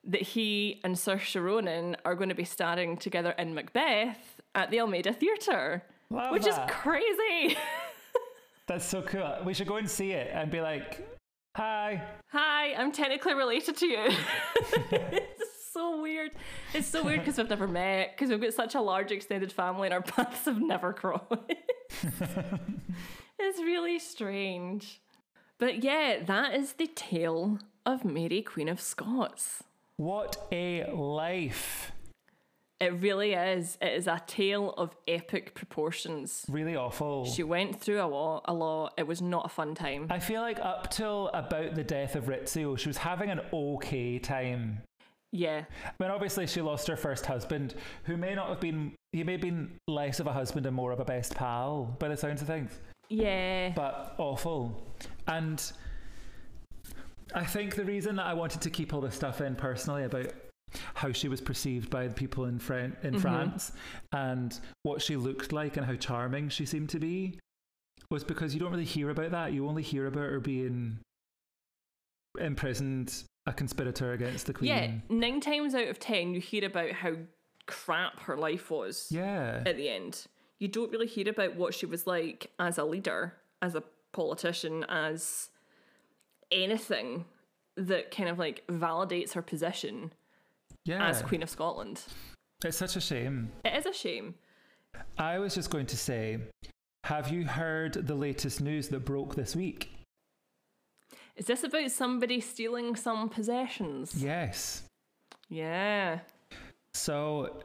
that 0.04 0.22
he 0.22 0.80
and 0.84 0.94
Saoirse 0.94 1.42
Ronan 1.42 1.96
are 2.04 2.14
going 2.14 2.28
to 2.28 2.34
be 2.34 2.44
starring 2.44 2.96
together 2.96 3.32
in 3.32 3.54
Macbeth 3.54 4.40
at 4.54 4.70
the 4.70 4.80
Almeida 4.80 5.12
Theatre, 5.12 5.82
Love 6.10 6.30
which 6.30 6.44
that. 6.44 6.68
is 6.68 6.74
crazy. 6.74 7.56
That's 8.66 8.84
so 8.84 9.02
cool. 9.02 9.38
We 9.44 9.54
should 9.54 9.68
go 9.68 9.76
and 9.76 9.88
see 9.88 10.10
it 10.12 10.30
and 10.32 10.50
be 10.50 10.60
like, 10.60 11.06
hi. 11.54 12.02
Hi, 12.32 12.74
I'm 12.74 12.90
technically 12.90 13.34
related 13.34 13.76
to 13.76 13.86
you. 13.86 14.08
it's 14.90 15.72
so 15.72 16.00
weird. 16.00 16.32
It's 16.74 16.88
so 16.88 17.04
weird 17.04 17.20
because 17.20 17.38
we've 17.38 17.48
never 17.48 17.68
met, 17.68 18.16
because 18.16 18.30
we've 18.30 18.40
got 18.40 18.54
such 18.54 18.74
a 18.74 18.80
large 18.80 19.12
extended 19.12 19.52
family 19.52 19.86
and 19.86 19.94
our 19.94 20.02
paths 20.02 20.46
have 20.46 20.60
never 20.60 20.92
crossed. 20.92 21.30
it's 23.38 23.60
really 23.60 24.00
strange. 24.00 25.00
But 25.58 25.84
yeah, 25.84 26.18
that 26.24 26.54
is 26.54 26.72
the 26.72 26.88
tale 26.88 27.60
of 27.86 28.04
Mary, 28.04 28.42
Queen 28.42 28.68
of 28.68 28.80
Scots. 28.80 29.62
What 29.96 30.48
a 30.50 30.90
life. 30.92 31.92
It 32.78 32.92
really 33.00 33.32
is. 33.32 33.78
It 33.80 33.92
is 33.94 34.06
a 34.06 34.20
tale 34.26 34.74
of 34.76 34.94
epic 35.08 35.54
proportions. 35.54 36.44
Really 36.48 36.76
awful. 36.76 37.24
She 37.24 37.42
went 37.42 37.80
through 37.80 38.02
a 38.02 38.04
lot, 38.06 38.42
a 38.44 38.52
lot. 38.52 38.92
It 38.98 39.06
was 39.06 39.22
not 39.22 39.46
a 39.46 39.48
fun 39.48 39.74
time. 39.74 40.08
I 40.10 40.18
feel 40.18 40.42
like 40.42 40.58
up 40.60 40.90
till 40.90 41.28
about 41.28 41.74
the 41.74 41.82
death 41.84 42.16
of 42.16 42.24
Rizzio, 42.26 42.78
she 42.78 42.88
was 42.88 42.98
having 42.98 43.30
an 43.30 43.40
okay 43.52 44.18
time. 44.18 44.82
Yeah. 45.32 45.64
I 45.86 45.90
mean, 46.02 46.10
obviously, 46.10 46.46
she 46.46 46.60
lost 46.60 46.86
her 46.88 46.96
first 46.96 47.24
husband, 47.24 47.74
who 48.04 48.16
may 48.18 48.34
not 48.34 48.48
have 48.50 48.60
been, 48.60 48.92
he 49.12 49.24
may 49.24 49.32
have 49.32 49.40
been 49.40 49.78
less 49.88 50.20
of 50.20 50.26
a 50.26 50.32
husband 50.32 50.66
and 50.66 50.76
more 50.76 50.92
of 50.92 51.00
a 51.00 51.04
best 51.04 51.34
pal 51.34 51.96
by 51.98 52.08
the 52.08 52.16
sounds 52.16 52.42
of 52.42 52.46
things, 52.46 52.78
Yeah. 53.08 53.72
but 53.74 54.14
awful. 54.18 54.86
And 55.26 55.62
I 57.34 57.44
think 57.44 57.74
the 57.74 57.84
reason 57.84 58.16
that 58.16 58.26
I 58.26 58.34
wanted 58.34 58.60
to 58.62 58.70
keep 58.70 58.94
all 58.94 59.00
this 59.00 59.14
stuff 59.14 59.40
in 59.40 59.56
personally 59.56 60.04
about 60.04 60.32
how 60.94 61.12
she 61.12 61.28
was 61.28 61.40
perceived 61.40 61.90
by 61.90 62.06
the 62.06 62.14
people 62.14 62.44
in, 62.46 62.58
Fran- 62.58 62.96
in 63.02 63.12
mm-hmm. 63.12 63.20
France 63.20 63.72
and 64.12 64.58
what 64.82 65.02
she 65.02 65.16
looked 65.16 65.52
like 65.52 65.76
and 65.76 65.86
how 65.86 65.94
charming 65.94 66.48
she 66.48 66.66
seemed 66.66 66.88
to 66.90 66.98
be 66.98 67.38
was 68.10 68.24
because 68.24 68.54
you 68.54 68.60
don't 68.60 68.70
really 68.70 68.84
hear 68.84 69.10
about 69.10 69.30
that. 69.32 69.52
You 69.52 69.66
only 69.66 69.82
hear 69.82 70.06
about 70.06 70.30
her 70.30 70.40
being 70.40 70.98
imprisoned, 72.38 73.24
a 73.46 73.52
conspirator 73.52 74.12
against 74.12 74.46
the 74.46 74.52
queen. 74.52 74.68
Yeah, 74.68 74.90
nine 75.08 75.40
times 75.40 75.74
out 75.74 75.88
of 75.88 75.98
ten, 75.98 76.34
you 76.34 76.40
hear 76.40 76.64
about 76.64 76.92
how 76.92 77.14
crap 77.66 78.20
her 78.20 78.36
life 78.36 78.70
was 78.70 79.08
Yeah. 79.10 79.62
at 79.66 79.76
the 79.76 79.88
end. 79.88 80.26
You 80.58 80.68
don't 80.68 80.90
really 80.90 81.06
hear 81.06 81.28
about 81.28 81.56
what 81.56 81.74
she 81.74 81.86
was 81.86 82.06
like 82.06 82.50
as 82.58 82.78
a 82.78 82.84
leader, 82.84 83.34
as 83.60 83.74
a 83.74 83.82
politician, 84.12 84.84
as 84.88 85.48
anything 86.50 87.24
that 87.76 88.10
kind 88.10 88.28
of 88.28 88.38
like 88.38 88.66
validates 88.68 89.32
her 89.32 89.42
position 89.42 90.12
Yeah. 90.86 91.06
as 91.06 91.20
Queen 91.22 91.42
of 91.42 91.50
Scotland. 91.50 92.00
It's 92.64 92.76
such 92.76 92.96
a 92.96 93.00
shame. 93.00 93.50
It 93.64 93.74
is 93.74 93.86
a 93.86 93.92
shame. 93.92 94.34
I 95.18 95.38
was 95.38 95.54
just 95.54 95.70
going 95.70 95.86
to 95.86 95.96
say, 95.96 96.38
have 97.04 97.28
you 97.28 97.44
heard 97.44 97.94
the 97.94 98.14
latest 98.14 98.60
news 98.60 98.88
that 98.88 99.04
broke 99.04 99.34
this 99.34 99.54
week? 99.54 99.90
Is 101.36 101.46
this 101.46 101.64
about 101.64 101.90
somebody 101.90 102.40
stealing 102.40 102.96
some 102.96 103.28
possessions? 103.28 104.14
Yes. 104.22 104.84
Yeah. 105.48 106.20
So, 106.94 107.62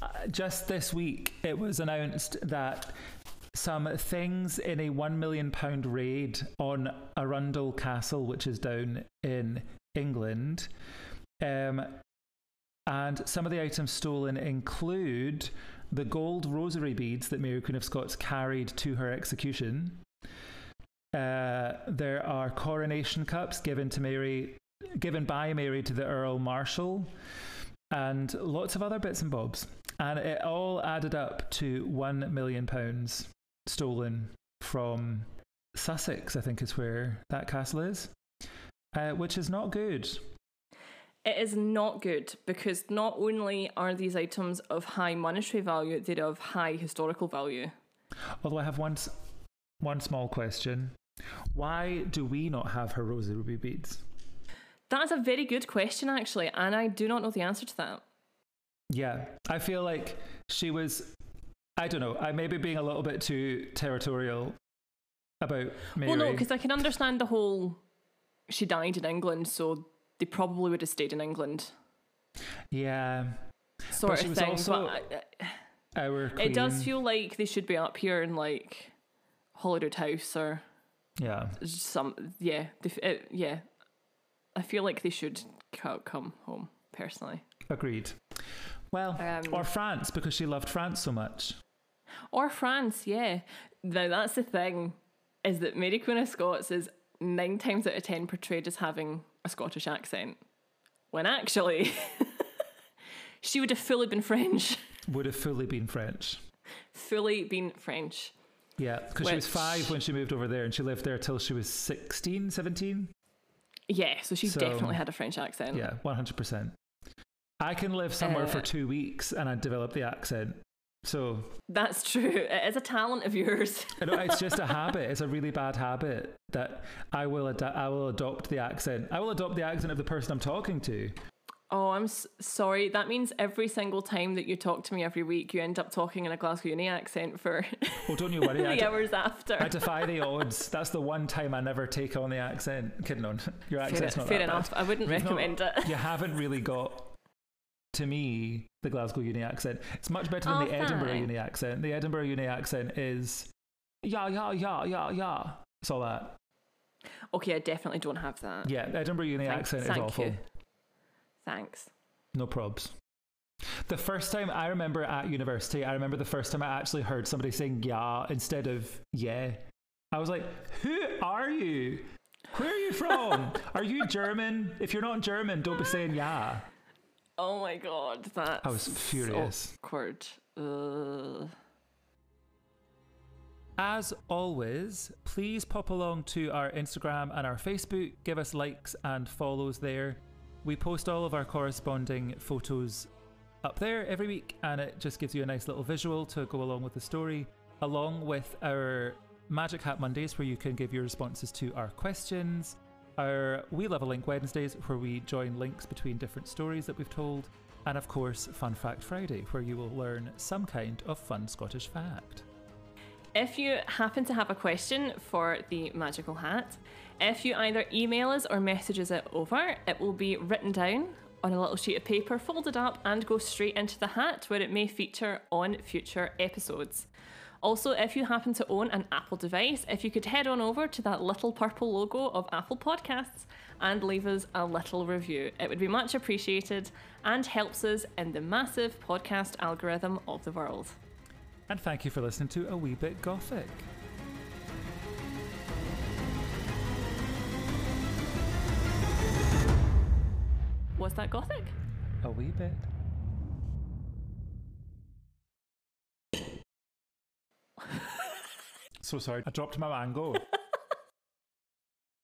uh, 0.00 0.08
just 0.30 0.66
this 0.66 0.92
week, 0.92 1.34
it 1.44 1.56
was 1.56 1.78
announced 1.78 2.38
that 2.42 2.92
some 3.54 3.88
things 3.96 4.58
in 4.58 4.80
a 4.80 4.90
£1 4.90 5.12
million 5.16 5.52
raid 5.84 6.40
on 6.58 6.90
Arundel 7.16 7.72
Castle, 7.72 8.26
which 8.26 8.46
is 8.46 8.58
down 8.58 9.04
in 9.22 9.62
England, 9.94 10.68
um, 11.42 11.84
and 12.86 13.26
some 13.28 13.46
of 13.46 13.52
the 13.52 13.62
items 13.62 13.90
stolen 13.90 14.36
include 14.36 15.48
the 15.92 16.04
gold 16.04 16.46
rosary 16.46 16.94
beads 16.94 17.28
that 17.28 17.40
Mary 17.40 17.60
Queen 17.60 17.76
of 17.76 17.84
Scots 17.84 18.16
carried 18.16 18.68
to 18.68 18.94
her 18.94 19.12
execution. 19.12 19.92
Uh, 21.14 21.72
there 21.86 22.24
are 22.26 22.48
coronation 22.50 23.24
cups 23.24 23.60
given 23.60 23.90
to 23.90 24.00
Mary, 24.00 24.56
given 24.98 25.24
by 25.24 25.52
Mary 25.52 25.82
to 25.82 25.92
the 25.92 26.04
Earl 26.04 26.38
Marshal, 26.38 27.06
and 27.90 28.32
lots 28.34 28.74
of 28.74 28.82
other 28.82 28.98
bits 28.98 29.20
and 29.20 29.30
bobs. 29.30 29.66
And 30.00 30.18
it 30.18 30.42
all 30.42 30.82
added 30.82 31.14
up 31.14 31.50
to 31.52 31.84
one 31.84 32.32
million 32.32 32.66
pounds 32.66 33.28
stolen 33.66 34.30
from 34.62 35.24
Sussex, 35.76 36.34
I 36.34 36.40
think 36.40 36.62
is 36.62 36.76
where 36.76 37.20
that 37.28 37.46
castle 37.46 37.80
is, 37.80 38.08
uh, 38.96 39.10
which 39.10 39.36
is 39.36 39.50
not 39.50 39.70
good. 39.70 40.08
It 41.24 41.38
is 41.38 41.54
not 41.54 42.02
good 42.02 42.34
because 42.46 42.84
not 42.90 43.14
only 43.16 43.70
are 43.76 43.94
these 43.94 44.16
items 44.16 44.58
of 44.60 44.84
high 44.84 45.14
monetary 45.14 45.62
value, 45.62 46.00
they're 46.00 46.24
of 46.24 46.38
high 46.38 46.72
historical 46.72 47.28
value. 47.28 47.70
Although 48.42 48.58
I 48.58 48.64
have 48.64 48.78
one, 48.78 48.96
one 49.78 50.00
small 50.00 50.28
question. 50.28 50.90
Why 51.54 52.04
do 52.10 52.24
we 52.24 52.48
not 52.48 52.72
have 52.72 52.92
her 52.92 53.04
rosary 53.04 53.36
ruby 53.36 53.56
beads? 53.56 53.98
That's 54.90 55.12
a 55.12 55.16
very 55.16 55.44
good 55.44 55.66
question, 55.68 56.08
actually, 56.08 56.50
and 56.52 56.74
I 56.74 56.88
do 56.88 57.06
not 57.06 57.22
know 57.22 57.30
the 57.30 57.42
answer 57.42 57.64
to 57.66 57.76
that. 57.76 58.02
Yeah, 58.90 59.24
I 59.48 59.58
feel 59.58 59.82
like 59.82 60.18
she 60.48 60.70
was. 60.70 61.14
I 61.78 61.88
don't 61.88 62.00
know. 62.00 62.16
I 62.18 62.32
may 62.32 62.46
be 62.46 62.58
being 62.58 62.76
a 62.76 62.82
little 62.82 63.02
bit 63.02 63.20
too 63.20 63.68
territorial 63.74 64.52
about 65.40 65.72
Mary. 65.96 66.10
Well, 66.10 66.16
no, 66.16 66.32
because 66.32 66.50
I 66.50 66.58
can 66.58 66.70
understand 66.70 67.20
the 67.20 67.26
whole 67.26 67.78
she 68.50 68.66
died 68.66 68.96
in 68.98 69.04
England, 69.04 69.48
so 69.48 69.86
they 70.22 70.26
probably 70.26 70.70
would 70.70 70.80
have 70.80 70.88
stayed 70.88 71.12
in 71.12 71.20
England 71.20 71.72
yeah, 72.70 73.24
sort 73.90 74.18
she 74.20 74.24
of 74.26 74.30
was 74.30 74.38
thing. 74.38 74.50
also 74.50 74.86
but 74.86 75.12
uh, 75.40 75.44
uh, 75.98 76.00
our 76.00 76.24
it 76.40 76.54
does 76.54 76.84
feel 76.84 77.02
like 77.02 77.36
they 77.36 77.44
should 77.44 77.66
be 77.66 77.76
up 77.76 77.96
here 77.96 78.22
in 78.22 78.36
like 78.36 78.92
Holyrood 79.56 79.96
House 79.96 80.36
or 80.36 80.62
Yeah, 81.20 81.48
some. 81.64 82.14
Yeah, 82.38 82.66
it, 82.84 82.98
uh, 83.02 83.22
yeah. 83.30 83.58
I 84.56 84.62
feel 84.62 84.82
like 84.84 85.02
they 85.02 85.10
should 85.10 85.42
come 86.04 86.32
home 86.46 86.68
personally, 86.92 87.42
agreed. 87.68 88.12
Well, 88.92 89.16
Um, 89.20 89.42
or 89.52 89.64
France 89.64 90.10
because 90.10 90.34
she 90.34 90.46
loved 90.46 90.68
France 90.68 91.00
so 91.00 91.12
much. 91.12 91.54
or 92.30 92.48
France. 92.48 93.06
Yeah. 93.06 93.40
Now 93.82 94.08
that's 94.08 94.34
the 94.36 94.42
thing, 94.42 94.94
is 95.44 95.58
that 95.58 95.76
Mary 95.76 95.98
Queen 95.98 96.16
of 96.18 96.28
Scots 96.28 96.70
is 96.70 96.88
nine 97.22 97.58
times 97.58 97.86
out 97.86 97.94
of 97.94 98.02
ten 98.02 98.26
portrayed 98.26 98.66
as 98.66 98.76
having 98.76 99.22
a 99.44 99.48
Scottish 99.48 99.86
accent, 99.86 100.36
when 101.10 101.24
actually 101.26 101.92
she 103.40 103.60
would 103.60 103.70
have 103.70 103.78
fully 103.78 104.06
been 104.06 104.22
French. 104.22 104.76
Would 105.08 105.26
have 105.26 105.36
fully 105.36 105.66
been 105.66 105.86
French. 105.86 106.38
fully 106.92 107.44
been 107.44 107.70
French. 107.70 108.32
Yeah, 108.78 109.00
because 109.08 109.28
she 109.28 109.34
was 109.34 109.46
five 109.46 109.90
when 109.90 110.00
she 110.00 110.12
moved 110.12 110.32
over 110.32 110.48
there 110.48 110.64
and 110.64 110.72
she 110.72 110.82
lived 110.82 111.04
there 111.04 111.18
till 111.18 111.38
she 111.38 111.52
was 111.52 111.68
16, 111.68 112.50
17. 112.50 113.08
Yeah, 113.88 114.14
so 114.22 114.34
she 114.34 114.46
So- 114.48 114.60
definitely 114.60 114.96
had 114.96 115.08
a 115.08 115.12
French 115.12 115.38
accent. 115.38 115.76
Yeah, 115.76 115.94
100%. 116.04 116.72
I 117.60 117.74
can 117.74 117.92
live 117.92 118.14
somewhere 118.14 118.46
for 118.46 118.58
Uh, 118.58 118.62
two 118.62 118.88
weeks 118.88 119.32
and 119.32 119.48
I 119.48 119.54
develop 119.56 119.92
the 119.92 120.02
accent 120.02 120.56
So 121.04 121.38
That's 121.68 122.08
true. 122.10 122.30
It 122.48 122.68
is 122.68 122.76
a 122.76 122.80
talent 122.80 123.24
of 123.24 123.34
yours. 123.34 123.84
Know, 124.06 124.14
it's 124.18 124.38
just 124.38 124.58
a 124.58 124.66
habit. 124.66 125.10
It's 125.10 125.20
a 125.20 125.28
really 125.28 125.50
bad 125.50 125.76
habit 125.76 126.34
that 126.52 126.84
I 127.12 127.26
will 127.26 127.48
ad- 127.48 127.62
I 127.62 127.88
will 127.88 128.08
adopt 128.08 128.48
the 128.50 128.58
accent. 128.58 129.08
I 129.10 129.20
will 129.20 129.30
adopt 129.30 129.56
the 129.56 129.62
accent 129.62 129.90
of 129.92 129.98
the 129.98 130.04
person 130.04 130.32
I'm 130.32 130.38
talking 130.40 130.80
to. 130.82 131.10
Oh, 131.70 131.90
I'm 131.90 132.04
s- 132.04 132.26
sorry. 132.40 132.88
That 132.90 133.08
means 133.08 133.32
every 133.38 133.66
single 133.68 134.02
time 134.02 134.34
that 134.34 134.46
you 134.46 134.56
talk 134.56 134.84
to 134.84 134.94
me 134.94 135.02
every 135.02 135.22
week, 135.22 135.54
you 135.54 135.62
end 135.62 135.78
up 135.78 135.90
talking 135.90 136.26
in 136.26 136.32
a 136.32 136.36
Glasgow 136.36 136.68
Uni 136.68 136.86
accent 136.88 137.40
for 137.40 137.64
Well, 138.08 138.16
don't 138.16 138.32
you 138.32 138.40
worry. 138.42 138.66
I, 138.66 138.74
the 138.74 138.80
de- 138.80 138.86
hours 138.86 139.12
after. 139.12 139.56
I 139.62 139.68
defy 139.68 140.04
the 140.04 140.20
odds. 140.20 140.68
That's 140.68 140.90
the 140.90 141.00
one 141.00 141.26
time 141.26 141.54
I 141.54 141.60
never 141.60 141.86
take 141.86 142.16
on 142.16 142.28
the 142.30 142.36
accent. 142.36 142.92
Kidding 143.06 143.24
on. 143.24 143.40
Your 143.70 143.80
fair 143.80 143.88
accent's 143.90 144.16
not 144.18 144.28
fair 144.28 144.38
that 144.38 144.46
bad. 144.48 144.52
enough. 144.54 144.72
I 144.74 144.82
wouldn't 144.82 145.08
You've 145.08 145.24
not- 145.24 145.32
recommend 145.36 145.60
it. 145.62 145.88
You 145.88 145.94
haven't 145.94 146.36
really 146.36 146.60
got, 146.60 147.06
to 147.94 148.06
me, 148.06 148.66
the 148.82 148.90
Glasgow 148.90 149.20
Uni 149.20 149.42
accent. 149.42 149.80
It's 149.94 150.10
much 150.10 150.30
better 150.30 150.48
than 150.50 150.62
Oh, 150.62 150.66
the 150.66 150.74
Edinburgh 150.74 151.08
thanks. 151.08 151.20
Uni 151.20 151.36
accent. 151.38 151.82
The 151.82 151.92
Edinburgh 151.92 152.22
Uni 152.24 152.46
accent 152.46 152.96
is, 152.98 153.48
yeah, 154.02 154.28
yeah, 154.28 154.52
yeah, 154.52 154.84
yeah, 154.84 155.10
yeah. 155.10 155.50
It's 155.82 155.90
all 155.90 156.00
that. 156.00 156.36
Okay, 157.34 157.54
I 157.54 157.58
definitely 157.58 157.98
don't 157.98 158.16
have 158.16 158.40
that. 158.40 158.70
Yeah, 158.70 158.88
the 158.88 158.98
Edinburgh 158.98 159.26
Uni 159.26 159.46
Thank- 159.46 159.60
accent 159.60 159.82
is 159.82 159.88
thank 159.88 160.04
awful. 160.04 160.24
you. 160.26 160.34
Thanks. 161.46 161.88
No 162.34 162.46
probs. 162.46 162.90
The 163.88 163.96
first 163.96 164.32
time 164.32 164.50
I 164.50 164.68
remember 164.68 165.04
at 165.04 165.28
university, 165.28 165.84
I 165.84 165.92
remember 165.92 166.16
the 166.16 166.24
first 166.24 166.50
time 166.52 166.62
I 166.62 166.78
actually 166.78 167.02
heard 167.02 167.28
somebody 167.28 167.50
saying 167.52 167.82
yeah 167.84 168.26
instead 168.30 168.66
of 168.66 168.90
yeah. 169.12 169.52
I 170.12 170.18
was 170.18 170.28
like, 170.28 170.42
who 170.82 170.96
are 171.22 171.48
you? 171.50 172.00
Where 172.56 172.68
are 172.70 172.78
you 172.78 172.92
from? 172.92 173.52
are 173.74 173.84
you 173.84 174.06
German? 174.06 174.72
If 174.80 174.92
you're 174.92 175.02
not 175.02 175.20
German, 175.20 175.62
don't 175.62 175.78
be 175.78 175.84
saying 175.84 176.14
yeah. 176.14 176.60
Oh 177.38 177.60
my 177.60 177.76
god, 177.76 178.24
that's 178.34 178.66
I 178.66 178.70
was 178.70 178.88
furious. 178.88 179.72
awkward. 179.82 180.26
As 183.78 184.12
always, 184.28 185.10
please 185.24 185.64
pop 185.64 185.90
along 185.90 186.24
to 186.24 186.50
our 186.50 186.70
Instagram 186.72 187.36
and 187.36 187.46
our 187.46 187.56
Facebook, 187.56 188.12
give 188.22 188.38
us 188.38 188.52
likes 188.52 188.94
and 189.04 189.28
follows 189.28 189.78
there. 189.78 190.16
We 190.64 190.76
post 190.76 191.08
all 191.08 191.24
of 191.24 191.32
our 191.34 191.44
corresponding 191.44 192.34
photos 192.38 193.08
up 193.64 193.78
there 193.78 194.06
every 194.06 194.26
week, 194.26 194.56
and 194.62 194.80
it 194.80 195.00
just 195.00 195.18
gives 195.18 195.34
you 195.34 195.42
a 195.42 195.46
nice 195.46 195.68
little 195.68 195.82
visual 195.82 196.26
to 196.26 196.44
go 196.46 196.62
along 196.62 196.82
with 196.82 196.92
the 196.94 197.00
story, 197.00 197.46
along 197.80 198.26
with 198.26 198.56
our 198.62 199.14
Magic 199.48 199.82
Hat 199.82 199.98
Mondays, 200.00 200.38
where 200.38 200.46
you 200.46 200.56
can 200.56 200.74
give 200.74 200.92
your 200.92 201.02
responses 201.02 201.50
to 201.52 201.72
our 201.74 201.88
questions, 201.88 202.76
our 203.18 203.64
We 203.70 203.88
Love 203.88 204.02
a 204.02 204.04
Link 204.04 204.26
Wednesdays, 204.26 204.76
where 204.86 204.98
we 204.98 205.20
join 205.20 205.58
links 205.58 205.86
between 205.86 206.18
different 206.18 206.48
stories 206.48 206.86
that 206.86 206.96
we've 206.96 207.10
told, 207.10 207.48
and 207.86 207.98
of 207.98 208.08
course, 208.08 208.48
Fun 208.52 208.74
Fact 208.74 209.02
Friday, 209.02 209.44
where 209.50 209.62
you 209.62 209.76
will 209.76 209.90
learn 209.90 210.30
some 210.36 210.64
kind 210.64 211.02
of 211.06 211.18
fun 211.18 211.48
Scottish 211.48 211.88
fact. 211.88 212.44
If 213.34 213.58
you 213.58 213.78
happen 213.86 214.24
to 214.26 214.34
have 214.34 214.50
a 214.50 214.54
question 214.54 215.14
for 215.18 215.58
the 215.70 215.90
magical 215.94 216.34
hat, 216.34 216.76
if 217.20 217.44
you 217.44 217.54
either 217.54 217.84
email 217.92 218.30
us 218.30 218.46
or 218.50 218.60
messages 218.60 219.10
it 219.10 219.26
over, 219.32 219.76
it 219.86 219.98
will 220.00 220.12
be 220.12 220.36
written 220.36 220.72
down 220.72 221.08
on 221.42 221.52
a 221.52 221.60
little 221.60 221.76
sheet 221.76 221.96
of 221.96 222.04
paper, 222.04 222.38
folded 222.38 222.76
up, 222.76 222.98
and 223.04 223.26
go 223.26 223.38
straight 223.38 223.76
into 223.76 223.98
the 223.98 224.06
hat 224.06 224.44
where 224.48 224.60
it 224.60 224.70
may 224.70 224.86
feature 224.86 225.40
on 225.50 225.76
future 225.82 226.30
episodes. 226.38 227.06
Also, 227.62 227.92
if 227.92 228.16
you 228.16 228.24
happen 228.24 228.52
to 228.52 228.66
own 228.66 228.90
an 228.90 229.04
Apple 229.12 229.36
device, 229.36 229.86
if 229.88 230.02
you 230.02 230.10
could 230.10 230.24
head 230.24 230.48
on 230.48 230.60
over 230.60 230.88
to 230.88 231.00
that 231.02 231.22
little 231.22 231.52
purple 231.52 231.92
logo 231.92 232.28
of 232.30 232.48
Apple 232.50 232.76
Podcasts 232.76 233.46
and 233.80 234.02
leave 234.02 234.26
us 234.26 234.48
a 234.56 234.66
little 234.66 235.06
review, 235.06 235.52
it 235.60 235.68
would 235.68 235.78
be 235.78 235.86
much 235.86 236.16
appreciated 236.16 236.90
and 237.24 237.46
helps 237.46 237.84
us 237.84 238.04
in 238.18 238.32
the 238.32 238.40
massive 238.40 238.98
podcast 239.06 239.54
algorithm 239.60 240.18
of 240.26 240.42
the 240.42 240.50
world. 240.50 240.88
And 241.68 241.80
thank 241.80 242.04
you 242.04 242.10
for 242.10 242.20
listening 242.20 242.48
to 242.48 242.68
A 242.68 242.76
Wee 242.76 242.96
Bit 242.96 243.22
Gothic. 243.22 243.68
Was 250.98 251.14
that 251.14 251.30
gothic? 251.30 251.64
A 252.24 252.30
wee 252.30 252.52
bit. 252.58 252.72
So 259.12 259.18
sorry, 259.18 259.42
I 259.46 259.50
dropped 259.50 259.78
my 259.78 259.90
mango. 259.90 260.34